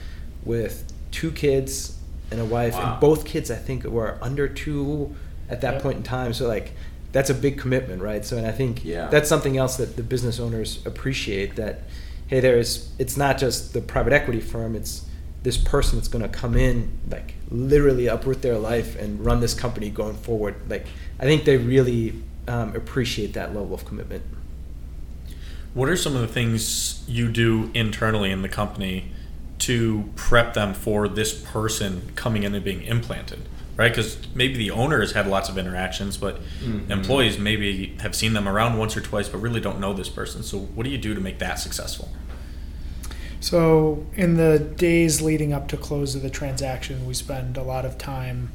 with 0.43 0.91
two 1.11 1.31
kids 1.31 1.99
and 2.33 2.41
a 2.41 2.45
wife, 2.45 2.73
wow. 2.73 2.93
and 2.93 3.01
both 3.01 3.25
kids 3.25 3.49
I 3.49 3.55
think 3.55 3.85
were 3.85 4.17
under 4.21 4.47
two 4.47 5.15
at 5.49 5.61
that 5.61 5.81
point 5.81 5.97
in 5.97 6.03
time. 6.03 6.33
So 6.33 6.47
like 6.47 6.73
that's 7.11 7.29
a 7.29 7.33
big 7.33 7.57
commitment, 7.57 8.01
right? 8.01 8.25
So 8.25 8.37
and 8.37 8.45
I 8.45 8.51
think 8.51 8.83
yeah. 8.83 9.07
that's 9.07 9.29
something 9.29 9.57
else 9.57 9.77
that 9.77 9.95
the 9.95 10.03
business 10.03 10.39
owners 10.39 10.85
appreciate 10.85 11.55
that 11.55 11.81
hey, 12.27 12.39
there's 12.39 12.91
it's 12.97 13.15
not 13.15 13.37
just 13.37 13.73
the 13.73 13.81
private 13.81 14.13
equity 14.13 14.39
firm, 14.39 14.75
it's 14.75 15.05
this 15.43 15.57
person 15.57 15.97
that's 15.97 16.07
going 16.07 16.23
to 16.23 16.29
come 16.29 16.55
in 16.55 16.97
like 17.09 17.35
literally 17.51 18.07
uproot 18.07 18.41
their 18.41 18.57
life 18.57 18.97
and 18.97 19.23
run 19.23 19.39
this 19.39 19.53
company 19.53 19.89
going 19.89 20.15
forward. 20.15 20.55
Like 20.69 20.87
I 21.19 21.23
think 21.23 21.45
they 21.45 21.57
really 21.57 22.23
um, 22.47 22.75
appreciate 22.75 23.33
that 23.33 23.53
level 23.53 23.73
of 23.73 23.85
commitment. 23.85 24.23
What 25.73 25.89
are 25.89 25.97
some 25.97 26.15
of 26.15 26.21
the 26.21 26.27
things 26.27 27.03
you 27.07 27.31
do 27.31 27.71
internally 27.73 28.31
in 28.31 28.41
the 28.41 28.49
company 28.49 29.11
to 29.65 30.09
prep 30.15 30.53
them 30.53 30.73
for 30.73 31.07
this 31.07 31.33
person 31.33 32.11
coming 32.15 32.43
in 32.43 32.53
and 32.55 32.63
being 32.63 32.81
implanted 32.83 33.47
right? 33.75 33.89
Because 33.89 34.17
maybe 34.35 34.55
the 34.55 34.71
owner 34.71 34.99
has 34.99 35.13
had 35.13 35.27
lots 35.27 35.49
of 35.49 35.57
interactions 35.57 36.17
but 36.17 36.39
mm-hmm. 36.63 36.91
employees 36.91 37.37
maybe 37.37 37.95
have 38.01 38.15
seen 38.15 38.33
them 38.33 38.47
around 38.47 38.77
once 38.77 38.95
or 38.95 39.01
twice 39.01 39.27
but 39.29 39.39
really 39.39 39.59
don't 39.59 39.79
know 39.79 39.93
this 39.93 40.09
person. 40.09 40.43
So 40.43 40.59
what 40.59 40.83
do 40.83 40.89
you 40.89 40.97
do 40.97 41.13
to 41.13 41.21
make 41.21 41.39
that 41.39 41.59
successful? 41.59 42.09
So 43.39 44.05
in 44.13 44.35
the 44.35 44.59
days 44.59 45.21
leading 45.21 45.53
up 45.53 45.67
to 45.69 45.77
close 45.77 46.15
of 46.15 46.21
the 46.21 46.29
transaction 46.29 47.05
we 47.05 47.13
spend 47.13 47.57
a 47.57 47.63
lot 47.63 47.85
of 47.85 47.97
time 47.97 48.51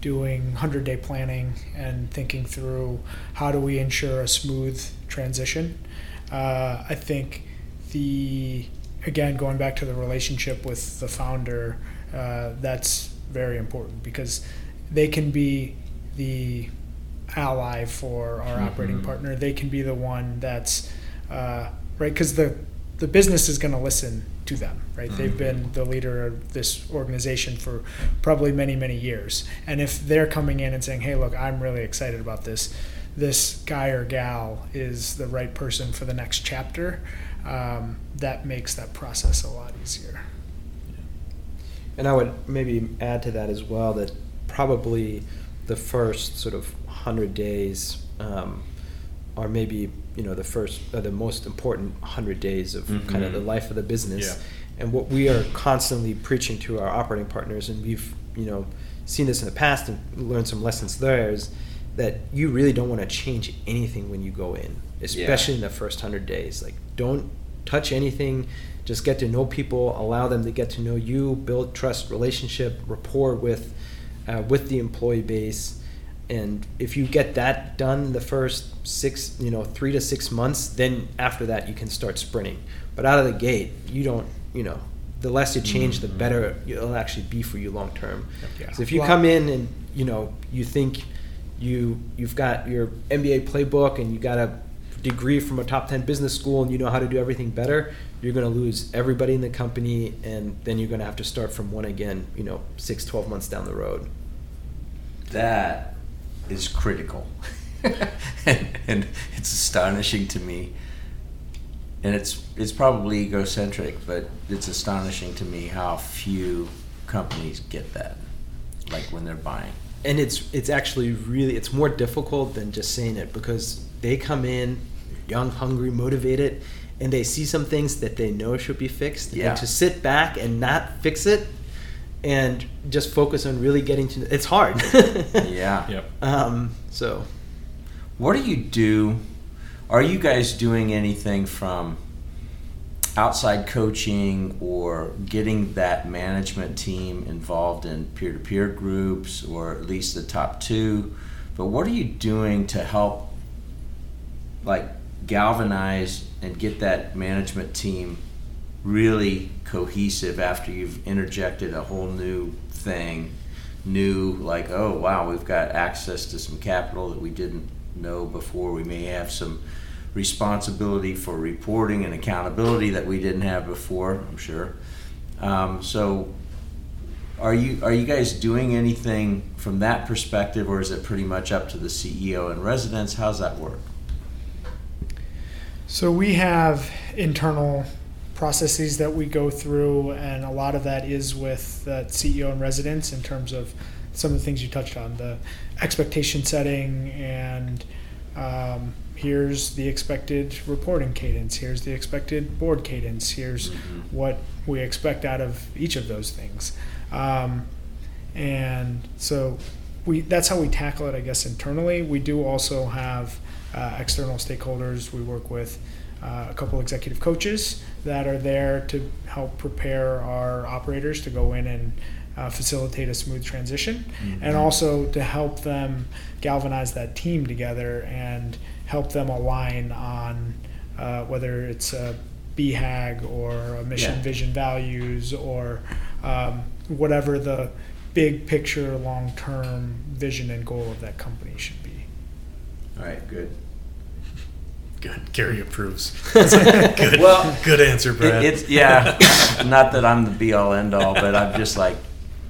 doing 0.00 0.46
100 0.46 0.84
day 0.84 0.96
planning 0.96 1.54
and 1.76 2.10
thinking 2.10 2.44
through 2.44 2.98
how 3.34 3.52
do 3.52 3.60
we 3.60 3.78
ensure 3.78 4.22
a 4.22 4.28
smooth 4.28 4.82
transition. 5.06 5.78
Uh, 6.30 6.82
i 6.88 6.94
think 6.94 7.42
the 7.90 8.66
again, 9.06 9.36
going 9.36 9.58
back 9.58 9.76
to 9.76 9.84
the 9.84 9.94
relationship 9.94 10.64
with 10.64 11.00
the 11.00 11.08
founder, 11.08 11.78
uh, 12.14 12.52
that's 12.60 13.08
very 13.30 13.56
important 13.56 14.02
because 14.02 14.46
they 14.90 15.08
can 15.08 15.30
be 15.30 15.74
the 16.16 16.68
ally 17.34 17.84
for 17.84 18.42
our 18.42 18.56
mm-hmm. 18.56 18.66
operating 18.66 19.02
partner. 19.02 19.34
They 19.34 19.52
can 19.52 19.68
be 19.68 19.82
the 19.82 19.94
one 19.94 20.38
that's 20.40 20.92
uh, 21.30 21.70
right 21.98 22.12
because 22.12 22.36
the 22.36 22.56
the 22.98 23.08
business 23.08 23.48
is 23.48 23.58
going 23.58 23.72
to 23.72 23.80
listen 23.80 24.24
to 24.46 24.56
them. 24.56 24.80
Right, 24.94 25.08
mm-hmm. 25.08 25.16
they've 25.16 25.36
been 25.36 25.72
the 25.72 25.84
leader 25.84 26.26
of 26.26 26.52
this 26.52 26.90
organization 26.92 27.56
for 27.56 27.82
probably 28.20 28.52
many 28.52 28.76
many 28.76 28.96
years, 28.96 29.48
and 29.66 29.80
if 29.80 30.06
they're 30.06 30.26
coming 30.26 30.60
in 30.60 30.74
and 30.74 30.84
saying, 30.84 31.00
"Hey, 31.00 31.14
look, 31.14 31.34
I'm 31.34 31.60
really 31.60 31.82
excited 31.82 32.20
about 32.20 32.44
this," 32.44 32.74
this 33.16 33.62
guy 33.66 33.88
or 33.88 34.04
gal 34.04 34.66
is 34.74 35.16
the 35.16 35.26
right 35.26 35.54
person 35.54 35.92
for 35.92 36.04
the 36.04 36.14
next 36.14 36.40
chapter 36.40 37.00
um, 37.44 37.96
that 38.16 38.46
makes 38.46 38.74
that 38.74 38.92
process 38.92 39.44
a 39.44 39.48
lot 39.48 39.72
easier. 39.82 40.20
And 41.96 42.08
I 42.08 42.12
would 42.14 42.48
maybe 42.48 42.88
add 43.00 43.22
to 43.24 43.30
that 43.32 43.50
as 43.50 43.62
well 43.62 43.92
that 43.94 44.12
probably 44.48 45.22
the 45.66 45.76
first 45.76 46.38
sort 46.38 46.54
of 46.54 46.74
hundred 46.86 47.34
days 47.34 48.04
um, 48.18 48.62
are 49.36 49.48
maybe 49.48 49.90
you 50.16 50.22
know 50.22 50.34
the 50.34 50.44
first 50.44 50.80
uh, 50.94 51.00
the 51.00 51.10
most 51.10 51.46
important 51.46 52.00
hundred 52.02 52.40
days 52.40 52.74
of 52.74 52.84
mm-hmm. 52.84 53.08
kind 53.08 53.24
of 53.24 53.32
the 53.32 53.40
life 53.40 53.70
of 53.70 53.76
the 53.76 53.82
business. 53.82 54.26
Yeah. 54.26 54.44
And 54.78 54.92
what 54.92 55.08
we 55.08 55.28
are 55.28 55.44
constantly 55.52 56.14
preaching 56.14 56.58
to 56.60 56.80
our 56.80 56.88
operating 56.88 57.26
partners, 57.26 57.68
and 57.68 57.82
we've 57.82 58.14
you 58.36 58.46
know 58.46 58.66
seen 59.04 59.26
this 59.26 59.42
in 59.42 59.46
the 59.46 59.54
past 59.54 59.88
and 59.88 60.00
learned 60.16 60.48
some 60.48 60.62
lessons 60.62 60.98
there, 60.98 61.30
is 61.30 61.50
that 61.96 62.20
you 62.32 62.48
really 62.48 62.72
don't 62.72 62.88
want 62.88 63.00
to 63.00 63.06
change 63.06 63.54
anything 63.66 64.10
when 64.10 64.22
you 64.22 64.30
go 64.30 64.54
in, 64.54 64.76
especially 65.02 65.54
yeah. 65.54 65.58
in 65.58 65.60
the 65.62 65.70
first 65.70 66.00
hundred 66.00 66.26
days. 66.26 66.62
Like 66.62 66.74
don't 66.96 67.30
touch 67.64 67.92
anything. 67.92 68.46
Just 68.84 69.04
get 69.04 69.18
to 69.20 69.28
know 69.28 69.46
people, 69.46 69.98
allow 70.00 70.26
them 70.26 70.44
to 70.44 70.50
get 70.50 70.70
to 70.70 70.80
know 70.80 70.96
you, 70.96 71.36
build 71.36 71.74
trust, 71.74 72.10
relationship, 72.10 72.80
rapport 72.86 73.34
with 73.34 73.72
uh, 74.26 74.42
with 74.48 74.68
the 74.68 74.78
employee 74.78 75.22
base. 75.22 75.80
And 76.30 76.66
if 76.78 76.96
you 76.96 77.06
get 77.06 77.34
that 77.34 77.76
done 77.76 78.12
the 78.12 78.20
first 78.20 78.86
six, 78.86 79.38
you 79.38 79.50
know, 79.50 79.64
three 79.64 79.92
to 79.92 80.00
six 80.00 80.30
months, 80.30 80.68
then 80.68 81.08
after 81.18 81.46
that 81.46 81.68
you 81.68 81.74
can 81.74 81.88
start 81.88 82.18
sprinting. 82.18 82.62
But 82.96 83.04
out 83.04 83.18
of 83.18 83.26
the 83.26 83.32
gate, 83.32 83.72
you 83.88 84.02
don't, 84.02 84.26
you 84.54 84.62
know, 84.62 84.78
the 85.20 85.30
less 85.30 85.54
you 85.54 85.62
change, 85.62 86.00
the 86.00 86.08
mm-hmm. 86.08 86.18
better 86.18 86.56
it'll 86.66 86.96
actually 86.96 87.24
be 87.24 87.42
for 87.42 87.58
you 87.58 87.70
long 87.70 87.90
term. 87.92 88.28
Yeah. 88.60 88.72
So 88.72 88.82
if 88.82 88.92
you 88.92 89.00
well, 89.00 89.08
come 89.08 89.24
in 89.24 89.48
and 89.48 89.68
you 89.94 90.04
know 90.04 90.34
you 90.52 90.64
think 90.64 91.04
you 91.58 92.00
you've 92.16 92.34
got 92.34 92.68
your 92.68 92.88
MBA 93.10 93.48
playbook 93.48 93.98
and 93.98 94.12
you 94.12 94.18
got 94.18 94.36
to 94.36 94.58
degree 95.02 95.40
from 95.40 95.58
a 95.58 95.64
top 95.64 95.88
10 95.88 96.02
business 96.02 96.34
school 96.34 96.62
and 96.62 96.70
you 96.70 96.78
know 96.78 96.90
how 96.90 96.98
to 96.98 97.08
do 97.08 97.18
everything 97.18 97.50
better, 97.50 97.94
you're 98.20 98.32
going 98.32 98.50
to 98.50 98.58
lose 98.58 98.92
everybody 98.94 99.34
in 99.34 99.40
the 99.40 99.50
company 99.50 100.14
and 100.22 100.56
then 100.64 100.78
you're 100.78 100.88
going 100.88 101.00
to 101.00 101.06
have 101.06 101.16
to 101.16 101.24
start 101.24 101.52
from 101.52 101.72
one 101.72 101.84
again, 101.84 102.26
you 102.36 102.44
know, 102.44 102.60
six, 102.76 103.04
12 103.04 103.28
months 103.28 103.48
down 103.48 103.64
the 103.64 103.74
road. 103.74 104.08
That 105.30 105.94
is 106.48 106.68
critical. 106.68 107.26
and, 108.46 108.68
and 108.86 109.06
it's 109.36 109.52
astonishing 109.52 110.28
to 110.28 110.40
me. 110.40 110.74
And 112.04 112.16
it's 112.16 112.44
it's 112.56 112.72
probably 112.72 113.20
egocentric, 113.20 114.04
but 114.06 114.28
it's 114.48 114.66
astonishing 114.66 115.34
to 115.36 115.44
me 115.44 115.68
how 115.68 115.96
few 115.98 116.68
companies 117.06 117.60
get 117.60 117.94
that. 117.94 118.16
Like 118.90 119.04
when 119.04 119.24
they're 119.24 119.36
buying. 119.36 119.72
and 120.04 120.18
it's 120.18 120.52
it's 120.52 120.68
actually 120.68 121.12
really 121.12 121.56
it's 121.56 121.72
more 121.72 121.88
difficult 121.88 122.54
than 122.54 122.72
just 122.72 122.92
saying 122.92 123.16
it 123.16 123.32
because 123.32 123.86
they 124.00 124.16
come 124.16 124.44
in 124.44 124.80
young 125.28 125.50
hungry 125.50 125.90
motivated 125.90 126.62
and 127.00 127.12
they 127.12 127.22
see 127.24 127.44
some 127.44 127.64
things 127.64 128.00
that 128.00 128.16
they 128.16 128.30
know 128.30 128.56
should 128.56 128.78
be 128.78 128.88
fixed 128.88 129.32
Yeah. 129.32 129.50
and 129.50 129.56
to 129.58 129.66
sit 129.66 130.02
back 130.02 130.36
and 130.36 130.60
not 130.60 131.00
fix 131.00 131.26
it 131.26 131.46
and 132.24 132.64
just 132.90 133.12
focus 133.12 133.46
on 133.46 133.60
really 133.60 133.82
getting 133.82 134.08
to 134.08 134.20
it's 134.34 134.44
hard 134.46 134.80
Yeah. 135.34 135.88
Yep. 135.90 136.10
um, 136.22 136.74
so 136.90 137.24
What 138.18 138.34
do 138.34 138.42
you 138.42 138.56
do? 138.56 139.18
Are 139.90 140.02
you 140.02 140.18
guys 140.18 140.52
doing 140.52 140.92
anything 140.92 141.44
from 141.46 141.96
outside 143.16 143.66
coaching 143.66 144.56
or 144.60 145.10
getting 145.26 145.74
that 145.74 146.08
management 146.08 146.78
team 146.78 147.24
involved 147.28 147.84
in 147.84 148.06
peer 148.14 148.32
to 148.32 148.38
peer 148.38 148.68
groups 148.68 149.44
or 149.44 149.72
at 149.72 149.86
least 149.86 150.14
the 150.14 150.22
top 150.22 150.60
two? 150.60 151.14
But 151.56 151.66
what 151.66 151.86
are 151.86 151.90
you 151.90 152.04
doing 152.04 152.66
to 152.68 152.82
help 152.84 153.28
like 154.64 154.88
galvanize 155.26 156.28
and 156.40 156.58
get 156.58 156.80
that 156.80 157.16
management 157.16 157.74
team 157.74 158.18
really 158.84 159.50
cohesive 159.64 160.40
after 160.40 160.72
you've 160.72 161.06
interjected 161.06 161.74
a 161.74 161.82
whole 161.82 162.08
new 162.08 162.52
thing? 162.70 163.32
New, 163.84 164.34
like, 164.34 164.70
oh 164.70 164.96
wow, 164.96 165.28
we've 165.28 165.44
got 165.44 165.70
access 165.70 166.26
to 166.26 166.38
some 166.38 166.58
capital 166.58 167.10
that 167.10 167.20
we 167.20 167.30
didn't 167.30 167.68
know 167.96 168.24
before. 168.24 168.72
We 168.72 168.84
may 168.84 169.04
have 169.04 169.30
some 169.30 169.60
responsibility 170.14 171.14
for 171.14 171.36
reporting 171.36 172.04
and 172.04 172.14
accountability 172.14 172.90
that 172.90 173.06
we 173.06 173.20
didn't 173.20 173.42
have 173.42 173.66
before. 173.66 174.14
I'm 174.14 174.36
sure. 174.36 174.74
Um, 175.40 175.82
so, 175.82 176.32
are 177.40 177.54
you 177.54 177.84
are 177.84 177.92
you 177.92 178.06
guys 178.06 178.32
doing 178.32 178.76
anything 178.76 179.50
from 179.56 179.80
that 179.80 180.06
perspective, 180.06 180.68
or 180.68 180.80
is 180.80 180.90
it 180.90 181.02
pretty 181.02 181.24
much 181.24 181.50
up 181.50 181.68
to 181.70 181.78
the 181.78 181.88
CEO 181.88 182.52
in 182.52 182.62
residence? 182.62 183.14
How's 183.14 183.40
that 183.40 183.58
work? 183.58 183.80
So 185.92 186.10
we 186.10 186.32
have 186.34 186.90
internal 187.18 187.84
processes 188.34 188.96
that 188.96 189.12
we 189.12 189.26
go 189.26 189.50
through, 189.50 190.12
and 190.12 190.42
a 190.42 190.50
lot 190.50 190.74
of 190.74 190.84
that 190.84 191.04
is 191.04 191.34
with 191.34 191.84
the 191.84 192.06
CEO 192.08 192.50
in 192.50 192.58
residence 192.58 193.12
in 193.12 193.22
terms 193.22 193.52
of 193.52 193.74
some 194.14 194.32
of 194.32 194.38
the 194.38 194.42
things 194.42 194.62
you 194.62 194.70
touched 194.70 194.96
on, 194.96 195.18
the 195.18 195.36
expectation 195.82 196.44
setting, 196.44 197.10
and 197.10 197.84
um, 198.36 198.94
here's 199.16 199.74
the 199.74 199.86
expected 199.86 200.58
reporting 200.66 201.12
cadence, 201.12 201.56
here's 201.56 201.82
the 201.82 201.92
expected 201.92 202.58
board 202.58 202.84
cadence, 202.84 203.32
here's 203.32 203.70
what 204.10 204.38
we 204.66 204.80
expect 204.80 205.26
out 205.26 205.42
of 205.42 205.76
each 205.76 205.96
of 205.96 206.08
those 206.08 206.30
things. 206.30 206.74
Um, 207.12 207.66
and 208.34 209.06
so 209.18 209.58
we 210.06 210.22
that's 210.22 210.48
how 210.48 210.58
we 210.58 210.68
tackle 210.68 211.06
it, 211.08 211.14
I 211.14 211.20
guess, 211.20 211.44
internally. 211.44 212.00
We 212.00 212.18
do 212.18 212.42
also 212.42 212.86
have 212.86 213.38
uh, 213.74 213.96
external 213.98 214.36
stakeholders. 214.36 215.12
We 215.12 215.22
work 215.22 215.50
with 215.50 215.78
uh, 216.22 216.48
a 216.50 216.54
couple 216.54 216.80
executive 216.80 217.20
coaches 217.20 217.82
that 218.04 218.26
are 218.26 218.38
there 218.38 218.84
to 218.88 219.10
help 219.26 219.58
prepare 219.58 220.20
our 220.20 220.66
operators 220.66 221.20
to 221.22 221.30
go 221.30 221.52
in 221.54 221.66
and 221.66 221.92
uh, 222.36 222.48
facilitate 222.48 223.08
a 223.08 223.14
smooth 223.14 223.44
transition, 223.44 224.04
and 224.40 224.56
also 224.56 225.06
to 225.12 225.22
help 225.22 225.60
them 225.62 226.06
galvanize 226.40 226.94
that 226.94 227.14
team 227.14 227.46
together 227.46 228.02
and 228.08 228.56
help 228.86 229.12
them 229.12 229.28
align 229.28 229.92
on 229.92 230.54
uh, 230.98 231.24
whether 231.24 231.62
it's 231.66 231.92
a 231.92 232.14
BHAG 232.56 233.28
or 233.30 233.52
a 233.76 233.84
mission, 233.84 234.14
Yeah. 234.16 234.22
vision, 234.22 234.52
values, 234.52 235.34
or 235.34 235.80
um, 236.22 236.62
whatever 236.88 237.38
the 237.38 237.70
big 238.14 238.46
picture, 238.46 238.96
long 238.96 239.32
term 239.36 239.96
vision 240.12 240.50
and 240.50 240.64
goal 240.64 240.90
of 240.90 241.00
that 241.00 241.18
company 241.18 241.52
should 241.58 241.82
be. 241.82 241.91
All 242.98 243.04
right, 243.04 243.26
good. 243.28 243.50
Good. 245.00 245.32
Gary 245.32 245.60
approves. 245.60 246.12
good. 246.32 247.18
Well, 247.20 247.56
good 247.64 247.80
answer, 247.80 248.10
It, 248.12 248.18
Brad. 248.18 248.44
it's 248.44 248.68
yeah, 248.68 249.18
not 249.66 249.92
that 249.92 250.04
I'm 250.04 250.24
the 250.24 250.30
be 250.30 250.52
all 250.52 250.72
end 250.72 250.94
all, 250.94 251.14
but 251.14 251.34
I'm 251.34 251.58
just 251.58 251.76
like, 251.76 251.96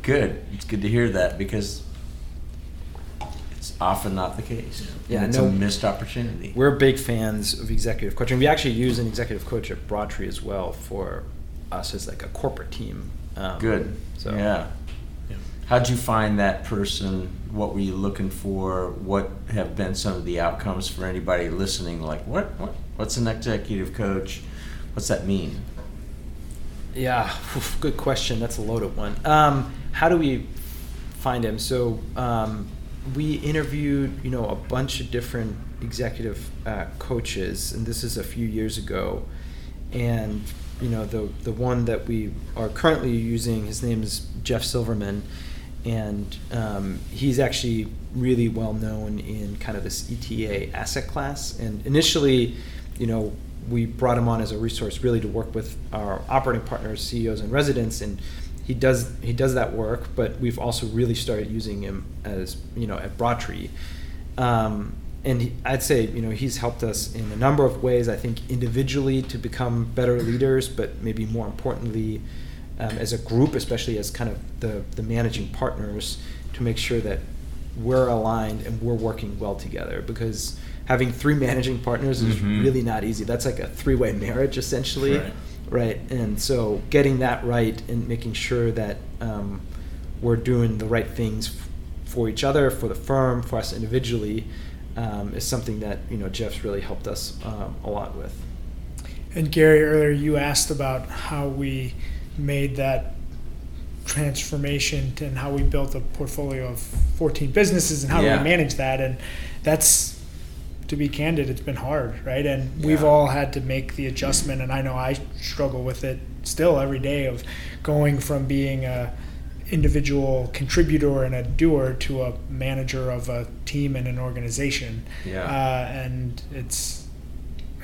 good. 0.03 0.45
It's 0.53 0.66
good 0.66 0.82
to 0.82 0.88
hear 0.88 1.09
that 1.11 1.38
because 1.38 1.82
it's 3.53 3.72
often 3.80 4.14
not 4.14 4.36
the 4.36 4.43
case. 4.43 4.86
Yeah, 5.09 5.20
and 5.20 5.28
it's 5.28 5.38
no. 5.38 5.47
a 5.47 5.51
missed 5.51 5.84
opportunity. 5.84 6.53
we're 6.55 6.76
big 6.76 6.99
fans 6.99 7.59
of 7.59 7.70
executive 7.70 8.16
coaching 8.16 8.38
we 8.38 8.47
actually 8.47 8.72
use 8.72 8.99
an 8.99 9.07
executive 9.07 9.47
coach 9.47 9.70
at 9.70 9.86
broadtree 9.86 10.26
as 10.28 10.40
well 10.40 10.72
for 10.72 11.24
us 11.70 11.93
as 11.93 12.07
like 12.09 12.22
a 12.22 12.28
corporate 12.28 12.70
team 12.70 13.11
um, 13.36 13.59
Good. 13.59 13.97
so 14.16 14.30
yeah. 14.34 14.68
How'd 15.67 15.89
you 15.89 15.97
find 15.97 16.39
that 16.39 16.65
person? 16.65 17.31
What 17.51 17.73
were 17.73 17.81
you 17.81 17.95
looking 17.95 18.31
for? 18.31 18.91
What 18.91 19.31
have 19.51 19.77
been 19.77 19.95
some 19.95 20.15
of 20.15 20.25
the 20.25 20.41
outcomes 20.41 20.89
for 20.89 21.07
anybody 21.07 21.49
listening? 21.49 22.03
Like, 22.03 22.27
what, 22.27 22.59
what, 22.59 22.75
what's 22.97 23.17
an 23.17 23.27
executive 23.27 23.95
coach? 23.95 24.43
What's 24.95 25.09
that 25.09 25.27
mean? 25.27 25.63
Yeah, 26.95 27.35
good 27.81 27.97
question. 27.97 28.41
That's 28.41 28.59
a 28.59 28.63
loaded 28.63 28.97
one. 28.97 29.17
Um, 29.25 29.73
how 29.93 30.09
do 30.09 30.17
we 30.17 30.47
find 31.21 31.45
him? 31.45 31.59
So 31.59 32.01
um, 32.17 32.69
we 33.15 33.35
interviewed, 33.37 34.21
you 34.23 34.31
know, 34.31 34.47
a 34.47 34.55
bunch 34.55 35.01
of 35.01 35.11
different 35.11 35.57
executive 35.81 36.51
uh, 36.67 36.87
coaches, 36.99 37.73
and 37.73 37.87
this 37.87 38.05
is 38.05 38.19
a 38.19 38.25
few 38.25 38.47
years 38.47 38.77
ago. 38.77 39.25
And 39.93 40.43
you 40.81 40.89
know, 40.89 41.05
the 41.05 41.29
the 41.45 41.53
one 41.53 41.85
that 41.87 42.07
we 42.07 42.33
are 42.57 42.69
currently 42.69 43.13
using, 43.13 43.67
his 43.67 43.83
name 43.83 44.03
is 44.03 44.27
Jeff 44.43 44.65
Silverman, 44.65 45.23
and 45.85 46.37
um, 46.53 47.01
he's 47.11 47.39
actually 47.39 47.89
really 48.14 48.49
well 48.49 48.72
known 48.72 49.18
in 49.18 49.57
kind 49.57 49.76
of 49.76 49.85
this 49.85 50.11
ETA 50.11 50.74
asset 50.76 51.09
class. 51.09 51.59
And 51.59 51.85
initially, 51.87 52.57
you 52.99 53.07
know, 53.07 53.33
we 53.68 53.87
brought 53.87 54.18
him 54.18 54.28
on 54.28 54.41
as 54.41 54.53
a 54.53 54.59
resource 54.59 55.03
really 55.03 55.20
to 55.20 55.28
work 55.28 55.55
with 55.55 55.76
our 55.93 56.22
operating 56.28 56.66
partners, 56.66 57.03
CEOs, 57.03 57.41
and 57.41 57.51
residents, 57.51 58.01
and 58.01 58.20
he 58.64 58.74
does 58.74 59.11
he 59.22 59.33
does 59.33 59.55
that 59.55 59.72
work. 59.72 60.14
But 60.14 60.39
we've 60.41 60.59
also 60.59 60.87
really 60.87 61.14
started 61.14 61.51
using 61.51 61.83
him 61.83 62.05
as 62.24 62.57
you 62.76 62.87
know 62.87 62.99
at 62.99 63.16
Broadtree, 63.16 63.70
um, 64.37 64.95
and 65.24 65.53
I'd 65.64 65.83
say 65.83 66.07
you 66.07 66.22
know 66.22 66.30
he's 66.30 66.59
helped 66.59 66.83
us 66.83 67.14
in 67.14 67.30
a 67.33 67.37
number 67.37 67.64
of 67.64 67.83
ways. 67.83 68.09
I 68.09 68.16
think 68.16 68.39
individually 68.51 69.22
to 69.22 69.39
become 69.39 69.85
better 69.95 70.20
leaders, 70.20 70.68
but 70.68 71.03
maybe 71.03 71.26
more 71.26 71.47
importantly, 71.47 72.20
um, 72.79 72.91
as 72.99 73.12
a 73.12 73.18
group, 73.18 73.55
especially 73.55 73.99
as 73.99 74.11
kind 74.11 74.31
of 74.31 74.39
the 74.61 74.83
the 74.97 75.03
managing 75.03 75.49
partners, 75.49 76.18
to 76.55 76.62
make 76.62 76.79
sure 76.79 77.01
that 77.01 77.18
we're 77.77 78.09
aligned 78.09 78.66
and 78.66 78.81
we're 78.83 78.95
working 78.95 79.39
well 79.39 79.55
together 79.55 80.03
because 80.03 80.59
having 80.87 81.11
three 81.12 81.35
managing 81.35 81.79
partners 81.79 82.20
is 82.23 82.37
Mhm. 82.37 82.62
really 82.62 82.83
not 82.83 83.03
easy. 83.05 83.25
That's 83.25 83.47
like 83.47 83.61
a 83.61 83.68
three-way 83.68 84.12
marriage 84.12 84.59
essentially, 84.59 85.16
Right. 85.16 85.33
right? 85.70 86.01
And 86.11 86.39
so 86.41 86.83
getting 86.91 87.20
that 87.20 87.43
right 87.47 87.81
and 87.89 88.07
making 88.09 88.35
sure 88.35 88.70
that 88.73 88.99
um, 89.23 89.61
we're 90.20 90.37
doing 90.37 90.79
the 90.79 90.85
right 90.85 91.09
things 91.09 91.47
f- 91.49 91.68
for 92.05 92.29
each 92.29 92.45
other, 92.45 92.68
for 92.70 92.89
the 92.89 92.95
firm, 92.95 93.41
for 93.43 93.59
us 93.59 93.73
individually, 93.73 94.45
um, 94.97 95.33
is 95.35 95.45
something 95.45 95.81
that 95.81 96.01
you 96.11 96.18
know 96.18 96.29
Jeff's 96.29 96.62
really 96.64 96.81
helped 96.83 97.07
us 97.09 97.39
um, 97.45 97.75
a 97.85 97.89
lot 97.89 98.14
with. 98.18 98.35
And 99.35 99.51
Gary, 99.51 99.83
earlier 99.83 100.11
you 100.11 100.37
asked 100.37 100.70
about 100.70 101.09
how 101.09 101.47
we 101.49 101.95
made 102.39 102.76
that 102.76 103.14
transformation 104.05 105.12
and 105.20 105.39
how 105.39 105.51
we 105.51 105.62
built 105.62 105.95
a 105.95 106.01
portfolio 106.01 106.68
of 106.68 106.78
14 106.80 107.51
businesses 107.53 108.03
and 108.03 108.12
how 108.12 108.20
Yeah. 108.20 108.37
do 108.39 108.43
we 108.45 108.51
manage 108.51 108.74
that. 108.74 109.01
And 109.01 109.16
that's, 109.62 110.18
to 110.89 110.97
be 110.97 111.09
candid, 111.09 111.49
it's 111.49 111.61
been 111.61 111.76
hard, 111.76 112.14
right? 112.26 112.45
And 112.45 112.85
we've 112.85 113.05
all 113.05 113.28
had 113.28 113.53
to 113.55 113.61
make 113.61 113.97
the 113.97 114.07
adjustment. 114.07 114.61
And 114.61 114.72
I 114.72 114.83
know 114.83 114.95
I 114.95 115.16
struggle 115.41 115.83
with 115.83 116.05
it 116.05 116.18
still 116.43 116.78
every 116.80 116.99
day 116.99 117.26
of 117.26 117.43
going 117.83 118.18
from 118.18 118.47
being 118.47 118.85
a 118.85 119.12
individual 119.70 120.51
contributor 120.53 121.22
and 121.24 121.35
a 121.35 121.43
doer 121.43 121.95
to 122.01 122.22
a 122.22 122.35
manager 122.51 123.11
of 123.11 123.28
a 123.30 123.47
team 123.64 123.97
and 123.97 124.07
an 124.07 124.18
organization. 124.18 125.03
Yeah. 125.24 125.45
Uh, 125.45 125.89
and 125.91 126.43
it's 126.53 127.02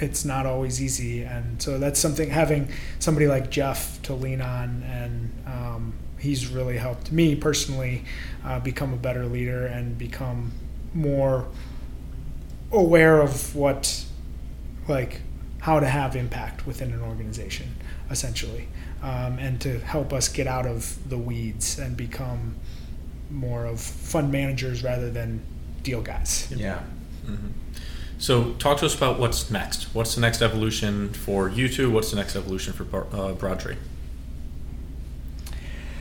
it's 0.01 0.24
not 0.24 0.46
always 0.46 0.82
easy, 0.82 1.22
and 1.22 1.61
so 1.61 1.78
that's 1.78 1.99
something 1.99 2.30
having 2.30 2.68
somebody 2.99 3.26
like 3.26 3.51
Jeff 3.51 4.01
to 4.03 4.14
lean 4.14 4.40
on, 4.40 4.82
and 4.84 5.32
um, 5.46 5.94
he's 6.18 6.49
really 6.49 6.76
helped 6.76 7.12
me 7.12 7.34
personally 7.34 8.05
uh, 8.44 8.61
become 8.61 8.92
a 8.92 8.96
better 8.96 9.26
leader 9.26 9.66
and 9.66 9.99
become 9.99 10.53
more 10.94 11.46
aware 12.72 13.20
of 13.20 13.55
what 13.55 14.05
like 14.88 15.20
how 15.61 15.80
to 15.80 15.86
have 15.86 16.16
impact 16.16 16.66
within 16.66 16.92
an 16.92 17.01
organization, 17.03 17.74
essentially, 18.11 18.68
um, 19.03 19.38
and 19.38 19.61
to 19.61 19.78
help 19.80 20.12
us 20.12 20.28
get 20.28 20.46
out 20.46 20.66
of 20.66 21.09
the 21.09 21.18
weeds 21.18 21.78
and 21.78 21.96
become 21.96 22.57
more 23.30 23.66
of 23.66 23.80
fund 23.80 24.32
managers 24.32 24.82
rather 24.82 25.11
than 25.11 25.42
deal 25.82 26.01
guys. 26.01 26.49
Yeah. 26.55 26.80
So, 28.19 28.53
talk 28.55 28.79
to 28.79 28.87
us 28.87 28.97
about 28.97 29.19
what's 29.21 29.51
next. 29.51 29.95
What's 29.95 30.14
the 30.14 30.21
next 30.21 30.43
evolution 30.43 31.12
for 31.12 31.49
you 31.49 31.69
two? 31.69 31.91
What's 31.91 32.11
the 32.11 32.16
next 32.16 32.35
evolution 32.35 32.73
for 32.73 33.07
uh, 33.12 33.33
Broadtree? 33.33 33.77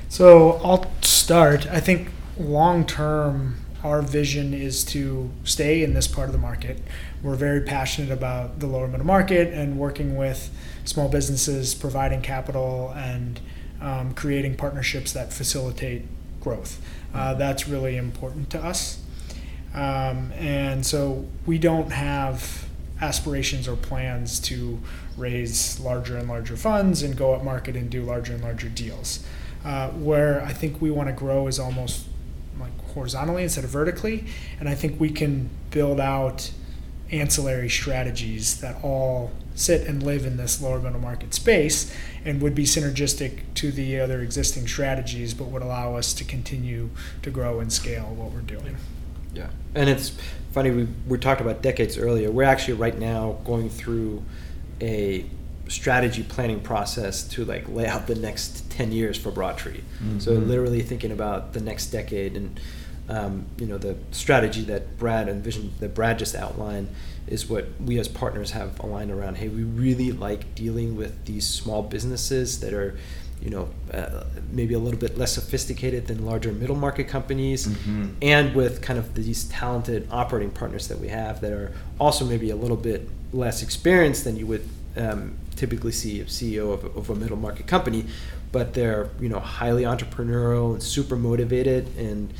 So 0.10 0.54
I'll 0.64 0.90
start. 1.02 1.68
I 1.68 1.80
think 1.80 2.10
long 2.40 2.86
term, 2.86 3.58
our 3.84 4.02
vision 4.02 4.54
is 4.54 4.84
to 4.86 5.30
stay 5.44 5.84
in 5.84 5.94
this 5.94 6.08
part 6.08 6.28
of 6.28 6.34
the 6.34 6.40
market. 6.40 6.82
We're 7.22 7.36
very 7.36 7.62
passionate 7.62 8.12
about 8.12 8.60
the 8.60 8.68
lower 8.68 8.88
middle 8.88 9.06
market 9.06 9.54
and 9.54 9.78
working 9.78 10.16
with 10.16 10.50
small 10.86 11.10
businesses, 11.10 11.76
providing 11.76 12.22
capital, 12.22 12.94
and 12.96 13.40
um, 13.82 14.14
creating 14.14 14.56
partnerships 14.56 15.12
that 15.14 15.34
facilitate 15.34 16.04
growth. 16.40 16.82
Uh, 17.14 17.34
that's 17.34 17.68
really 17.68 17.98
important 17.98 18.50
to 18.52 18.64
us. 18.64 19.04
Um, 19.74 20.32
and 20.34 20.86
so 20.86 21.26
we 21.46 21.58
don't 21.58 21.92
have 21.92 22.68
aspirations 23.00 23.68
or 23.68 23.76
plans 23.76 24.40
to 24.40 24.80
raise 25.18 25.80
larger 25.80 26.18
and 26.18 26.28
larger 26.28 26.56
funds 26.56 27.04
and 27.04 27.16
go 27.16 27.34
up 27.34 27.44
market 27.44 27.76
and 27.76 27.90
do 27.90 28.04
larger 28.04 28.34
and 28.34 28.44
larger 28.44 28.70
deals. 28.70 29.26
Uh, 29.66 29.90
where 29.90 30.42
I 30.44 30.54
think 30.54 30.82
we 30.82 30.92
want 30.92 31.10
to 31.10 31.14
grow 31.14 31.48
is 31.48 31.60
almost 31.60 32.08
like 32.60 32.72
horizontally 32.94 33.44
instead 33.44 33.64
of 33.64 33.70
vertically, 33.70 34.26
and 34.60 34.70
I 34.70 34.76
think 34.76 35.00
we 35.00 35.10
can 35.10 35.50
build 35.72 36.00
out 36.00 36.52
ancillary 37.12 37.70
strategies 37.70 38.60
that 38.62 38.84
all 38.84 39.32
sit 39.56 39.88
and 39.88 40.04
live 40.04 40.26
in 40.26 40.38
this 40.38 40.62
lower 40.62 40.80
middle 40.80 41.00
market 41.00 41.34
space 41.34 41.94
and 42.24 42.42
would 42.42 42.54
be 42.54 42.64
synergistic 42.64 43.42
to 43.56 43.72
the 43.72 44.00
other 44.00 44.22
existing 44.22 44.68
strategies, 44.68 45.34
but 45.34 45.46
would 45.48 45.64
allow 45.64 45.96
us 45.96 46.14
to 46.14 46.24
continue 46.24 46.90
to 47.24 47.32
grow 47.32 47.60
and 47.60 47.74
scale 47.74 48.14
what 48.16 48.32
we're 48.32 48.42
doing. 48.42 48.78
Yeah, 49.34 49.48
and 49.76 49.90
it's 49.90 50.12
funny 50.52 50.72
we 50.72 50.88
we 51.08 51.18
talked 51.18 51.42
about 51.42 51.62
decades 51.62 51.98
earlier. 51.98 52.32
We're 52.32 52.44
actually 52.44 52.76
right 52.76 52.98
now 52.98 53.38
going 53.46 53.70
through 53.70 54.24
a 54.82 55.26
strategy 55.68 56.24
planning 56.24 56.62
process 56.62 57.24
to 57.28 57.44
like 57.44 57.68
lay 57.68 57.86
out 57.86 58.08
the 58.08 58.16
next 58.16 58.70
10 58.72 58.92
years 58.94 59.18
for 59.18 59.32
Broadtree. 59.32 59.82
So 60.20 60.32
Mhm. 60.32 60.48
literally 60.48 60.82
thinking 60.82 61.12
about 61.12 61.52
the 61.54 61.60
next 61.60 61.88
decade 61.88 62.38
and 62.38 62.60
um, 63.10 63.46
you 63.58 63.66
know 63.66 63.78
the 63.78 63.96
strategy 64.12 64.62
that 64.64 64.98
Brad 64.98 65.28
and 65.30 65.44
vision 65.44 65.72
that 65.80 65.94
Brad 65.96 66.20
just 66.20 66.36
outlined 66.36 66.90
is 67.28 67.50
what 67.50 67.68
we 67.84 68.00
as 68.00 68.08
partners 68.08 68.52
have 68.52 68.80
aligned 68.80 69.12
around. 69.12 69.36
Hey, 69.38 69.48
we 69.50 69.64
really 69.64 70.12
like 70.12 70.56
dealing 70.56 70.96
with 70.96 71.26
these 71.26 71.46
small 71.48 71.84
businesses 71.84 72.60
that 72.62 72.74
are 72.74 72.98
you 73.42 73.50
know 73.50 73.70
uh, 73.94 74.24
maybe 74.52 74.74
a 74.74 74.80
little 74.80 75.00
bit 75.00 75.18
less 75.18 75.34
sophisticated 75.34 76.08
than 76.08 76.26
larger 76.26 76.52
middle 76.52 76.76
market 76.76 77.08
companies 77.08 77.68
Mhm. 77.68 78.10
and 78.22 78.56
with 78.56 78.82
kind 78.82 78.98
of 79.00 79.14
these 79.14 79.44
talented 79.46 80.08
operating 80.12 80.50
partners 80.52 80.88
that 80.88 81.00
we 81.00 81.08
have 81.10 81.40
that 81.42 81.52
are 81.54 81.72
also 82.00 82.26
maybe 82.26 82.50
a 82.50 82.56
little 82.56 82.78
bit 82.78 83.08
less 83.34 83.62
experienced 83.62 84.24
than 84.24 84.36
you 84.38 84.48
would 84.48 84.68
um, 84.98 85.34
typically 85.56 85.92
see 85.92 86.20
a 86.22 86.26
CEO 86.26 86.74
of, 86.74 86.84
a- 86.84 86.90
of 87.00 87.10
a 87.12 87.16
middle 87.16 87.38
market 87.38 87.68
company, 87.68 88.06
but 88.52 88.74
they're 88.74 89.10
you 89.20 89.30
know 89.30 89.40
highly 89.40 89.84
entrepreneurial 89.84 90.74
and 90.74 90.82
super 90.82 91.16
motivated, 91.16 91.88
and 91.98 92.34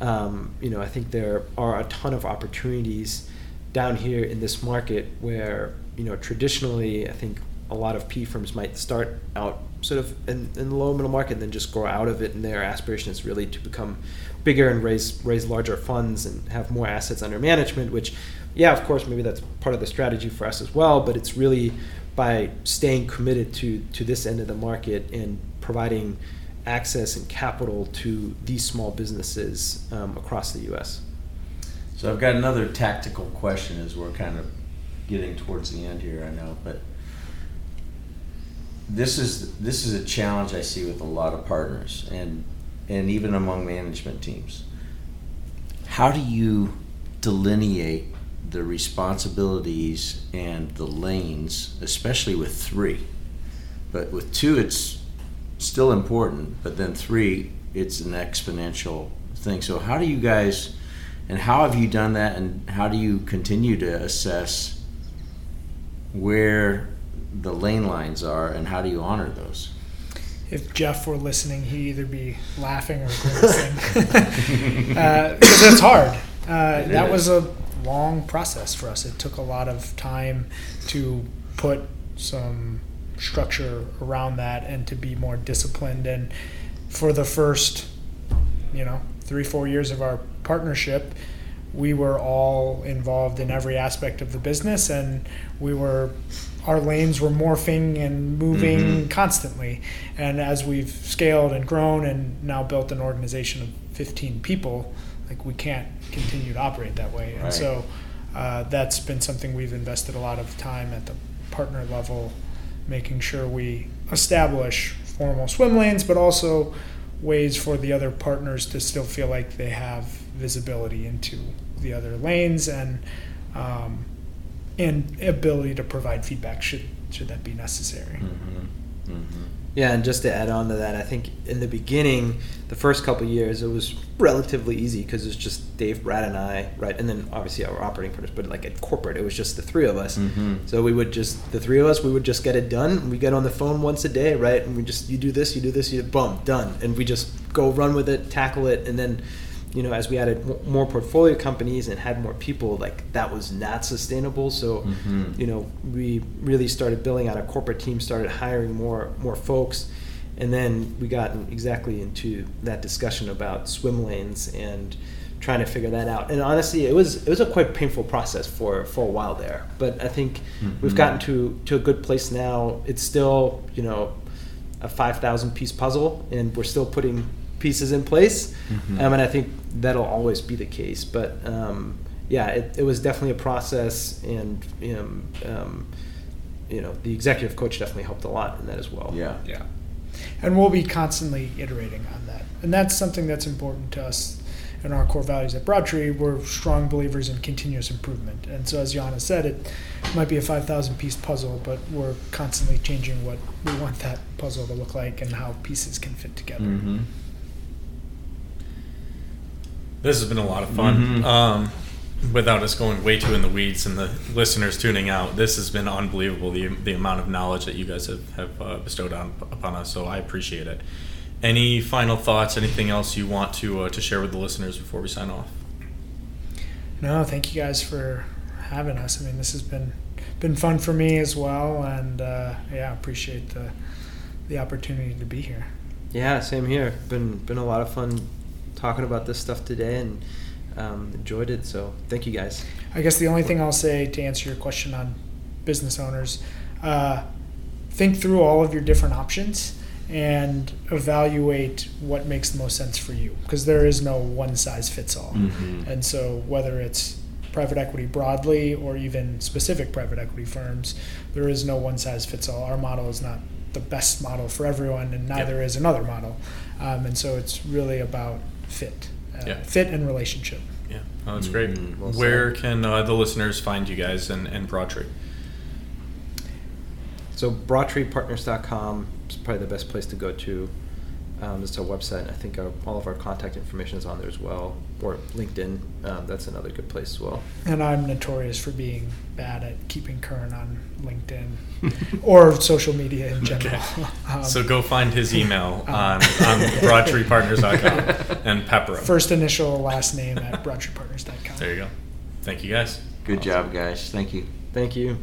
um, 0.00 0.50
you 0.60 0.70
know 0.70 0.80
I 0.80 0.86
think 0.88 1.10
there 1.12 1.42
are 1.56 1.78
a 1.78 1.84
ton 1.84 2.12
of 2.14 2.24
opportunities 2.24 3.28
down 3.72 3.94
here 3.96 4.24
in 4.24 4.40
this 4.40 4.62
market 4.62 5.06
where 5.20 5.74
you 5.96 6.02
know 6.04 6.16
traditionally 6.16 7.08
I 7.08 7.12
think 7.12 7.40
a 7.70 7.74
lot 7.76 7.94
of 7.94 8.08
PE 8.08 8.24
firms 8.24 8.54
might 8.54 8.76
start 8.76 9.20
out 9.36 9.62
sort 9.82 9.98
of 9.98 10.28
in, 10.28 10.50
in 10.56 10.68
the 10.70 10.74
low 10.74 10.92
middle 10.92 11.10
market 11.10 11.34
and 11.34 11.42
then 11.42 11.50
just 11.50 11.72
grow 11.72 11.86
out 11.86 12.08
of 12.08 12.22
it. 12.22 12.34
And 12.34 12.44
their 12.44 12.62
aspiration 12.62 13.10
is 13.10 13.24
really 13.24 13.46
to 13.46 13.58
become 13.60 13.98
bigger 14.44 14.68
and 14.68 14.82
raise 14.82 15.22
raise 15.24 15.46
larger 15.46 15.76
funds 15.76 16.26
and 16.26 16.48
have 16.48 16.70
more 16.70 16.86
assets 16.86 17.22
under 17.22 17.38
management 17.38 17.92
which 17.92 18.14
yeah 18.54 18.72
of 18.72 18.82
course 18.84 19.06
maybe 19.06 19.22
that's 19.22 19.40
part 19.60 19.74
of 19.74 19.80
the 19.80 19.86
strategy 19.86 20.28
for 20.28 20.46
us 20.46 20.60
as 20.60 20.74
well 20.74 21.00
but 21.00 21.16
it's 21.16 21.36
really 21.36 21.72
by 22.16 22.50
staying 22.64 23.06
committed 23.06 23.52
to 23.52 23.80
to 23.92 24.02
this 24.04 24.26
end 24.26 24.40
of 24.40 24.46
the 24.46 24.54
market 24.54 25.10
and 25.12 25.38
providing 25.60 26.16
access 26.66 27.16
and 27.16 27.28
capital 27.28 27.86
to 27.86 28.34
these 28.44 28.64
small 28.64 28.90
businesses 28.90 29.86
um, 29.92 30.16
across 30.16 30.52
the 30.52 30.72
US 30.74 31.02
So 31.96 32.10
I've 32.10 32.18
got 32.20 32.34
another 32.34 32.66
tactical 32.66 33.26
question 33.34 33.78
as 33.80 33.96
we're 33.96 34.12
kind 34.12 34.38
of 34.38 34.46
getting 35.06 35.36
towards 35.36 35.72
the 35.72 35.84
end 35.84 36.00
here, 36.00 36.24
I 36.24 36.30
know, 36.34 36.56
but 36.64 36.80
this 38.94 39.18
is 39.18 39.56
this 39.58 39.86
is 39.86 39.94
a 39.94 40.04
challenge 40.04 40.52
I 40.52 40.62
see 40.62 40.84
with 40.84 41.00
a 41.00 41.04
lot 41.04 41.32
of 41.32 41.46
partners 41.46 42.08
and 42.10 42.44
and 42.88 43.08
even 43.08 43.34
among 43.34 43.64
management 43.64 44.20
teams. 44.20 44.64
How 45.86 46.10
do 46.10 46.20
you 46.20 46.72
delineate 47.20 48.06
the 48.48 48.64
responsibilities 48.64 50.26
and 50.32 50.72
the 50.72 50.86
lanes, 50.86 51.78
especially 51.80 52.34
with 52.34 52.60
three? 52.60 53.06
But 53.92 54.10
with 54.10 54.32
two 54.32 54.58
it's 54.58 55.00
still 55.58 55.92
important, 55.92 56.62
but 56.62 56.76
then 56.76 56.94
three 56.94 57.52
it's 57.74 58.00
an 58.00 58.12
exponential 58.12 59.10
thing. 59.36 59.62
So 59.62 59.78
how 59.78 59.98
do 59.98 60.04
you 60.04 60.16
guys 60.16 60.74
and 61.28 61.38
how 61.38 61.62
have 61.62 61.76
you 61.76 61.86
done 61.86 62.14
that 62.14 62.36
and 62.36 62.68
how 62.68 62.88
do 62.88 62.96
you 62.96 63.20
continue 63.20 63.76
to 63.76 64.02
assess 64.02 64.82
where 66.12 66.89
the 67.32 67.52
lane 67.52 67.86
lines 67.86 68.22
are 68.22 68.48
and 68.48 68.68
how 68.68 68.82
do 68.82 68.88
you 68.88 69.02
honor 69.02 69.28
those? 69.30 69.70
If 70.50 70.74
Jeff 70.74 71.06
were 71.06 71.16
listening, 71.16 71.62
he'd 71.62 71.90
either 71.90 72.06
be 72.06 72.36
laughing 72.58 73.02
or 73.02 73.08
grimacing. 73.22 73.76
Because 74.88 75.72
it's 75.72 75.80
hard. 75.80 76.08
Uh, 76.48 76.82
It 76.84 76.88
that 76.92 77.06
is. 77.06 77.12
was 77.12 77.28
a 77.28 77.54
long 77.84 78.26
process 78.26 78.74
for 78.74 78.88
us. 78.88 79.04
It 79.04 79.18
took 79.18 79.36
a 79.36 79.42
lot 79.42 79.68
of 79.68 79.94
time 79.96 80.46
to 80.88 81.24
put 81.56 81.80
some 82.16 82.80
structure 83.18 83.86
around 84.02 84.36
that 84.38 84.64
and 84.64 84.86
to 84.88 84.94
be 84.96 85.14
more 85.14 85.36
disciplined. 85.36 86.06
And 86.06 86.32
for 86.88 87.12
the 87.12 87.24
first, 87.24 87.86
you 88.74 88.84
know, 88.84 89.00
three, 89.20 89.44
four 89.44 89.68
years 89.68 89.90
of 89.92 90.02
our 90.02 90.18
partnership, 90.42 91.14
we 91.72 91.94
were 91.94 92.18
all 92.18 92.82
involved 92.82 93.38
in 93.38 93.50
every 93.50 93.76
aspect 93.76 94.20
of 94.20 94.32
the 94.32 94.38
business 94.38 94.90
and 94.90 95.28
we 95.60 95.72
were 95.72 96.10
our 96.66 96.80
lanes 96.80 97.20
were 97.20 97.30
morphing 97.30 97.98
and 97.98 98.38
moving 98.38 98.78
Mhm. 99.06 99.10
constantly. 99.10 99.80
And 100.18 100.40
as 100.40 100.64
we've 100.64 100.90
scaled 100.90 101.52
and 101.52 101.66
grown 101.66 102.04
and 102.04 102.42
now 102.44 102.62
built 102.62 102.92
an 102.92 103.00
organization 103.00 103.62
of 103.62 103.68
15 103.96 104.40
people 104.40 104.92
like 105.28 105.44
we 105.46 105.54
can't 105.54 105.86
continue 106.10 106.52
to 106.52 106.58
operate 106.58 106.96
that 106.96 107.12
way. 107.12 107.36
And 107.40 107.52
so 107.52 107.84
uh, 108.34 108.64
that's 108.64 108.98
been 109.00 109.20
something 109.20 109.54
we've 109.54 109.72
invested 109.72 110.14
a 110.14 110.18
lot 110.18 110.38
of 110.38 110.56
time 110.58 110.92
at 110.92 111.06
the 111.06 111.12
partner 111.50 111.84
level 111.90 112.32
making 112.88 113.20
sure 113.20 113.46
we 113.46 113.86
establish 114.12 114.90
formal 115.18 115.46
swim 115.48 115.76
lanes 115.76 116.02
but 116.04 116.16
also 116.16 116.72
ways 117.20 117.56
for 117.56 117.76
the 117.76 117.92
other 117.92 118.10
partners 118.10 118.66
to 118.66 118.80
still 118.80 119.04
feel 119.04 119.26
like 119.28 119.56
they 119.56 119.68
have 119.70 120.04
visibility 120.36 121.06
into 121.06 121.36
the 121.80 121.92
other 121.92 122.16
lanes. 122.16 122.66
And 122.68 123.00
um, 123.54 124.04
and 124.84 125.20
ability 125.22 125.74
to 125.76 125.84
provide 125.84 126.24
feedback 126.24 126.62
should 126.62 126.82
should 127.10 127.28
that 127.28 127.42
be 127.42 127.52
necessary. 127.52 128.16
Mm-hmm. 128.16 129.12
Mm-hmm. 129.12 129.44
Yeah, 129.74 129.92
and 129.92 130.02
just 130.02 130.22
to 130.22 130.34
add 130.34 130.48
on 130.50 130.68
to 130.68 130.74
that, 130.74 130.96
I 130.96 131.02
think 131.02 131.30
in 131.46 131.60
the 131.60 131.68
beginning, 131.68 132.40
the 132.68 132.74
first 132.74 133.04
couple 133.04 133.24
of 133.24 133.32
years, 133.32 133.62
it 133.62 133.68
was 133.68 133.94
relatively 134.18 134.76
easy 134.76 135.02
because 135.02 135.26
it's 135.26 135.36
just 135.36 135.76
Dave, 135.76 136.02
Brad, 136.02 136.24
and 136.24 136.36
I, 136.36 136.70
right? 136.76 136.98
And 136.98 137.08
then 137.08 137.28
obviously 137.32 137.64
our 137.64 137.80
operating 137.80 138.10
partners, 138.10 138.32
but 138.34 138.46
like 138.46 138.64
at 138.64 138.80
corporate, 138.80 139.16
it 139.16 139.22
was 139.22 139.36
just 139.36 139.54
the 139.54 139.62
three 139.62 139.86
of 139.86 139.96
us. 139.96 140.18
Mhm. 140.18 140.68
So 140.68 140.82
we 140.82 140.92
would 140.92 141.12
just, 141.12 141.52
the 141.52 141.60
three 141.60 141.78
of 141.78 141.86
us, 141.86 142.02
we 142.02 142.10
would 142.10 142.24
just 142.24 142.42
get 142.42 142.56
it 142.56 142.68
done. 142.68 143.10
We 143.10 143.18
get 143.18 143.32
on 143.32 143.44
the 143.44 143.50
phone 143.50 143.80
once 143.80 144.04
a 144.04 144.08
day, 144.08 144.34
right? 144.34 144.60
And 144.62 144.76
we 144.76 144.82
just, 144.82 145.08
you 145.08 145.16
do 145.18 145.30
this, 145.30 145.54
you 145.54 145.62
do 145.62 145.70
this, 145.70 145.92
you 145.92 146.02
boom, 146.02 146.40
done. 146.44 146.74
And 146.82 146.96
we 146.96 147.04
just 147.04 147.30
go 147.52 147.70
run 147.70 147.94
with 147.94 148.08
it, 148.08 148.28
tackle 148.28 148.66
it. 148.66 148.88
And 148.88 148.98
then, 148.98 149.22
you 149.72 149.82
know, 149.84 149.92
as 149.92 150.08
we 150.10 150.18
added 150.18 150.66
more 150.66 150.84
portfolio 150.86 151.34
companies 151.36 151.86
and 151.88 151.98
had 151.98 152.20
more 152.22 152.34
people, 152.34 152.76
like 152.76 153.12
that 153.12 153.32
was 153.32 153.52
not 153.52 153.84
sustainable. 153.84 154.50
So, 154.50 154.84
Mhm. 155.06 155.38
you 155.38 155.46
know, 155.46 155.66
we 155.92 156.22
really 156.42 156.66
started 156.68 157.02
building 157.02 157.28
out 157.28 157.36
a 157.36 157.42
corporate 157.42 157.78
team, 157.78 158.00
started 158.00 158.30
hiring 158.30 158.74
more 158.74 159.10
more 159.22 159.36
folks, 159.36 159.86
and 160.36 160.52
then 160.52 160.96
we 161.00 161.06
got 161.06 161.32
exactly 161.52 162.00
into 162.02 162.46
that 162.64 162.82
discussion 162.82 163.28
about 163.28 163.68
swim 163.68 164.04
lanes 164.04 164.52
and 164.56 164.96
trying 165.38 165.60
to 165.60 165.66
figure 165.66 165.88
that 165.90 166.06
out. 166.08 166.30
And 166.30 166.42
honestly, 166.42 166.86
it 166.86 166.94
was 166.94 167.16
it 167.24 167.28
was 167.28 167.40
a 167.40 167.46
quite 167.46 167.72
painful 167.72 168.02
process 168.04 168.46
for 168.48 168.84
for 168.84 169.02
a 169.04 169.10
while 169.10 169.34
there. 169.36 169.66
But 169.78 170.02
I 170.02 170.08
think 170.08 170.40
we've 170.82 170.92
Mhm. 170.92 170.96
gotten 170.96 171.18
to 171.20 171.58
to 171.66 171.76
a 171.76 171.78
good 171.78 172.02
place 172.02 172.32
now. 172.32 172.80
It's 172.86 173.02
still 173.02 173.60
you 173.76 173.82
know 173.84 174.10
a 174.82 174.88
five 174.88 175.20
thousand 175.20 175.52
piece 175.54 175.70
puzzle, 175.72 176.26
and 176.32 176.56
we're 176.56 176.64
still 176.64 176.86
putting 176.86 177.26
pieces 177.60 177.92
in 177.92 178.02
place. 178.02 178.54
Mhm. 178.68 179.00
Um, 179.00 179.12
and 179.12 179.22
I 179.22 179.26
think 179.26 179.48
that'll 179.74 180.04
always 180.04 180.40
be 180.40 180.56
the 180.56 180.66
case. 180.66 181.04
But 181.04 181.38
um, 181.44 181.98
yeah, 182.28 182.48
it, 182.48 182.78
it 182.78 182.82
was 182.82 183.00
definitely 183.00 183.30
a 183.30 183.42
process, 183.42 184.22
and 184.24 184.64
um, 184.82 185.28
um, 185.46 185.86
you 186.68 186.80
know, 186.80 186.92
the 187.02 187.12
executive 187.12 187.56
coach 187.56 187.78
definitely 187.78 188.04
helped 188.04 188.24
a 188.24 188.28
lot 188.28 188.58
in 188.60 188.66
that 188.66 188.78
as 188.78 188.90
well. 188.90 189.12
Yeah. 189.14 189.36
Yeah. 189.46 189.62
And 190.42 190.58
we'll 190.58 190.70
be 190.70 190.82
constantly 190.82 191.50
iterating 191.58 192.06
on 192.14 192.26
that. 192.26 192.42
And 192.62 192.72
that's 192.72 192.96
something 192.96 193.26
that's 193.26 193.46
important 193.46 193.92
to 193.92 194.04
us 194.04 194.40
and 194.82 194.94
our 194.94 195.04
core 195.06 195.22
values 195.22 195.54
at 195.54 195.64
Broadtree. 195.64 196.10
We're 196.10 196.42
strong 196.44 196.88
believers 196.88 197.28
in 197.28 197.38
continuous 197.38 197.90
improvement. 197.90 198.46
And 198.46 198.68
so, 198.68 198.80
as 198.80 198.94
Johannes 198.94 199.24
said, 199.24 199.46
it 199.46 199.72
might 200.14 200.28
be 200.28 200.36
a 200.36 200.42
5,000 200.42 200.96
piece 200.96 201.16
puzzle, 201.16 201.60
but 201.64 201.78
we're 201.92 202.14
constantly 202.30 202.78
changing 202.78 203.24
what 203.24 203.38
we 203.64 203.74
want 203.78 203.98
that 204.00 204.20
puzzle 204.38 204.66
to 204.66 204.72
look 204.72 204.94
like 204.94 205.20
and 205.20 205.32
how 205.32 205.54
pieces 205.62 205.98
can 205.98 206.14
fit 206.14 206.34
together. 206.36 206.64
Mm-hmm. 206.64 206.98
This 210.02 210.20
has 210.20 210.28
been 210.28 210.38
a 210.38 210.46
lot 210.46 210.62
of 210.62 210.70
fun. 210.70 211.22
Mhm. 211.22 211.24
Um, 211.24 211.72
without 212.32 212.62
us 212.62 212.74
going 212.74 213.02
way 213.02 213.18
too 213.18 213.34
in 213.34 213.42
the 213.42 213.48
weeds 213.48 213.86
and 213.86 213.96
the 213.98 214.10
listeners 214.34 214.76
tuning 214.78 215.08
out, 215.08 215.36
this 215.36 215.56
has 215.56 215.70
been 215.70 215.88
unbelievable 215.88 216.50
the, 216.50 216.66
the 216.68 216.92
amount 216.92 217.20
of 217.20 217.28
knowledge 217.28 217.64
that 217.64 217.74
you 217.74 217.84
guys 217.84 218.06
have, 218.06 218.32
have 218.34 218.60
uh, 218.62 218.76
bestowed 218.78 219.12
on 219.12 219.32
upon 219.50 219.74
us. 219.74 219.92
So 219.92 220.04
I 220.06 220.18
appreciate 220.18 220.66
it. 220.66 220.80
Any 221.42 221.80
final 221.80 222.16
thoughts? 222.16 222.56
Anything 222.56 222.90
else 222.90 223.16
you 223.16 223.26
want 223.26 223.54
to 223.54 223.82
uh, 223.84 223.88
to 223.90 224.00
share 224.00 224.20
with 224.20 224.32
the 224.32 224.38
listeners 224.38 224.76
before 224.78 225.00
we 225.00 225.08
sign 225.08 225.30
off? 225.30 225.48
No, 227.00 227.24
thank 227.24 227.54
you 227.54 227.62
guys 227.62 227.82
for 227.82 228.24
having 228.68 228.98
us. 228.98 229.20
I 229.20 229.24
mean, 229.24 229.38
this 229.38 229.52
has 229.52 229.62
been 229.62 229.92
been 230.38 230.54
fun 230.56 230.78
for 230.78 230.92
me 230.92 231.18
as 231.18 231.34
well, 231.36 231.82
and 231.82 232.20
uh, 232.20 232.54
yeah, 232.72 232.92
appreciate 232.92 233.50
the 233.50 233.70
the 234.48 234.58
opportunity 234.58 235.14
to 235.14 235.24
be 235.24 235.40
here. 235.40 235.66
Yeah, 236.12 236.40
same 236.40 236.66
here. 236.66 236.94
Been 237.08 237.38
been 237.38 237.56
a 237.58 237.64
lot 237.64 237.80
of 237.80 237.90
fun 237.92 238.28
talking 238.80 239.04
about 239.04 239.26
this 239.26 239.38
stuff 239.38 239.64
today, 239.64 240.00
and 240.00 240.22
um, 240.76 241.10
enjoyed 241.14 241.50
it. 241.50 241.66
So 241.66 241.92
thank 242.08 242.26
you 242.26 242.32
guys. 242.32 242.64
I 242.94 243.02
guess 243.02 243.18
the 243.18 243.28
only 243.28 243.42
thing 243.42 243.60
I'll 243.60 243.72
say 243.72 244.06
to 244.06 244.22
answer 244.22 244.48
your 244.48 244.58
question 244.58 244.94
on 244.94 245.14
business 245.64 245.98
owners, 245.98 246.42
uh, 246.82 247.24
think 247.90 248.16
through 248.16 248.40
all 248.40 248.64
of 248.64 248.72
your 248.72 248.82
different 248.82 249.14
options 249.14 249.76
and 250.08 250.72
evaluate 250.90 251.88
what 252.00 252.26
makes 252.26 252.50
the 252.50 252.58
most 252.58 252.76
sense 252.76 252.98
for 252.98 253.12
you 253.12 253.36
because 253.42 253.64
there 253.66 253.86
is 253.86 254.02
no 254.02 254.16
one 254.18 254.56
size 254.56 254.88
fits 254.88 255.16
all. 255.16 255.32
Mhm. 255.34 255.86
And 255.86 256.04
so, 256.04 256.42
whether 256.48 256.80
it's 256.80 257.16
private 257.52 257.78
equity 257.78 258.06
broadly 258.06 258.74
or 258.74 258.96
even 258.96 259.40
specific 259.40 259.92
private 259.92 260.18
equity 260.18 260.44
firms, 260.44 260.94
there 261.34 261.48
is 261.48 261.64
no 261.64 261.76
one 261.76 261.98
size 261.98 262.24
fits 262.24 262.48
all. 262.48 262.64
Our 262.64 262.76
model 262.76 263.08
is 263.08 263.20
not 263.22 263.40
the 263.72 263.80
best 263.80 264.22
model 264.22 264.48
for 264.48 264.66
everyone, 264.66 265.12
and 265.14 265.28
neither 265.28 265.62
is 265.62 265.76
another 265.76 266.02
model. 266.02 266.36
Um, 266.80 267.06
and 267.06 267.16
so, 267.16 267.36
it's 267.36 267.64
really 267.66 268.00
about 268.00 268.40
fit, 268.70 269.08
uh, 269.34 269.42
Yeah. 269.46 269.62
fit 269.62 269.88
and 269.88 270.06
relationship. 270.06 270.60
Yeah, 270.88 271.00
oh, 271.26 271.34
that's 271.34 271.48
great. 271.48 271.70
Mhm. 271.70 271.98
Well 271.98 272.12
Where 272.12 272.50
can 272.52 272.84
uh, 272.84 273.02
the 273.02 273.12
listeners 273.14 273.60
find 273.60 273.88
you 273.88 273.96
guys 273.96 274.30
and, 274.30 274.46
and 274.48 274.66
Broadtree? 274.66 275.06
So 277.36 277.50
broadtreepartners.com 277.50 279.06
is 279.28 279.36
probably 279.36 279.64
the 279.64 279.70
best 279.70 279.88
place 279.88 280.06
to 280.06 280.16
go 280.16 280.32
to. 280.32 280.68
Um, 281.42 281.62
it's 281.62 281.78
our 281.78 281.84
website. 281.84 282.28
I 282.28 282.32
think 282.34 282.58
our, 282.58 282.70
all 282.86 282.98
of 282.98 283.06
our 283.06 283.14
contact 283.14 283.56
information 283.56 283.96
is 283.96 284.04
on 284.04 284.18
there 284.18 284.28
as 284.28 284.38
well, 284.38 284.76
or 285.00 285.14
LinkedIn. 285.34 285.78
Um, 286.04 286.26
that's 286.26 286.46
another 286.48 286.68
good 286.70 286.88
place 286.88 287.10
as 287.14 287.20
well. 287.20 287.42
And 287.64 287.82
I'm 287.82 288.06
notorious 288.06 288.58
for 288.62 288.70
being 288.72 289.08
bad 289.36 289.64
at 289.64 289.88
keeping 289.88 290.20
current 290.20 290.52
on 290.52 290.78
LinkedIn 291.00 292.22
or 292.22 292.60
social 292.60 292.94
media 292.94 293.34
in 293.34 293.44
general. 293.44 293.80
Um, 294.28 294.44
So 294.44 294.62
go 294.62 294.82
find 294.82 295.12
his 295.14 295.34
email 295.34 295.84
Um, 295.88 295.94
on, 295.94 296.20
on 296.22 296.60
broadtreepartners.com 296.84 298.38
and 298.44 298.66
pepper 298.66 298.96
him. 298.96 299.04
First 299.04 299.30
initial, 299.32 299.78
last 299.80 300.14
name 300.14 300.38
at 300.38 300.62
broadtreepartners.com. 300.62 301.56
There 301.56 301.70
you 301.70 301.76
go. 301.82 301.88
Thank 302.42 302.62
you 302.62 302.70
guys. 302.70 303.00
Good 303.24 303.42
job, 303.42 303.72
guys. 303.72 304.10
Thank 304.10 304.32
you. 304.34 304.46
Thank 304.72 304.94
you. 304.94 305.18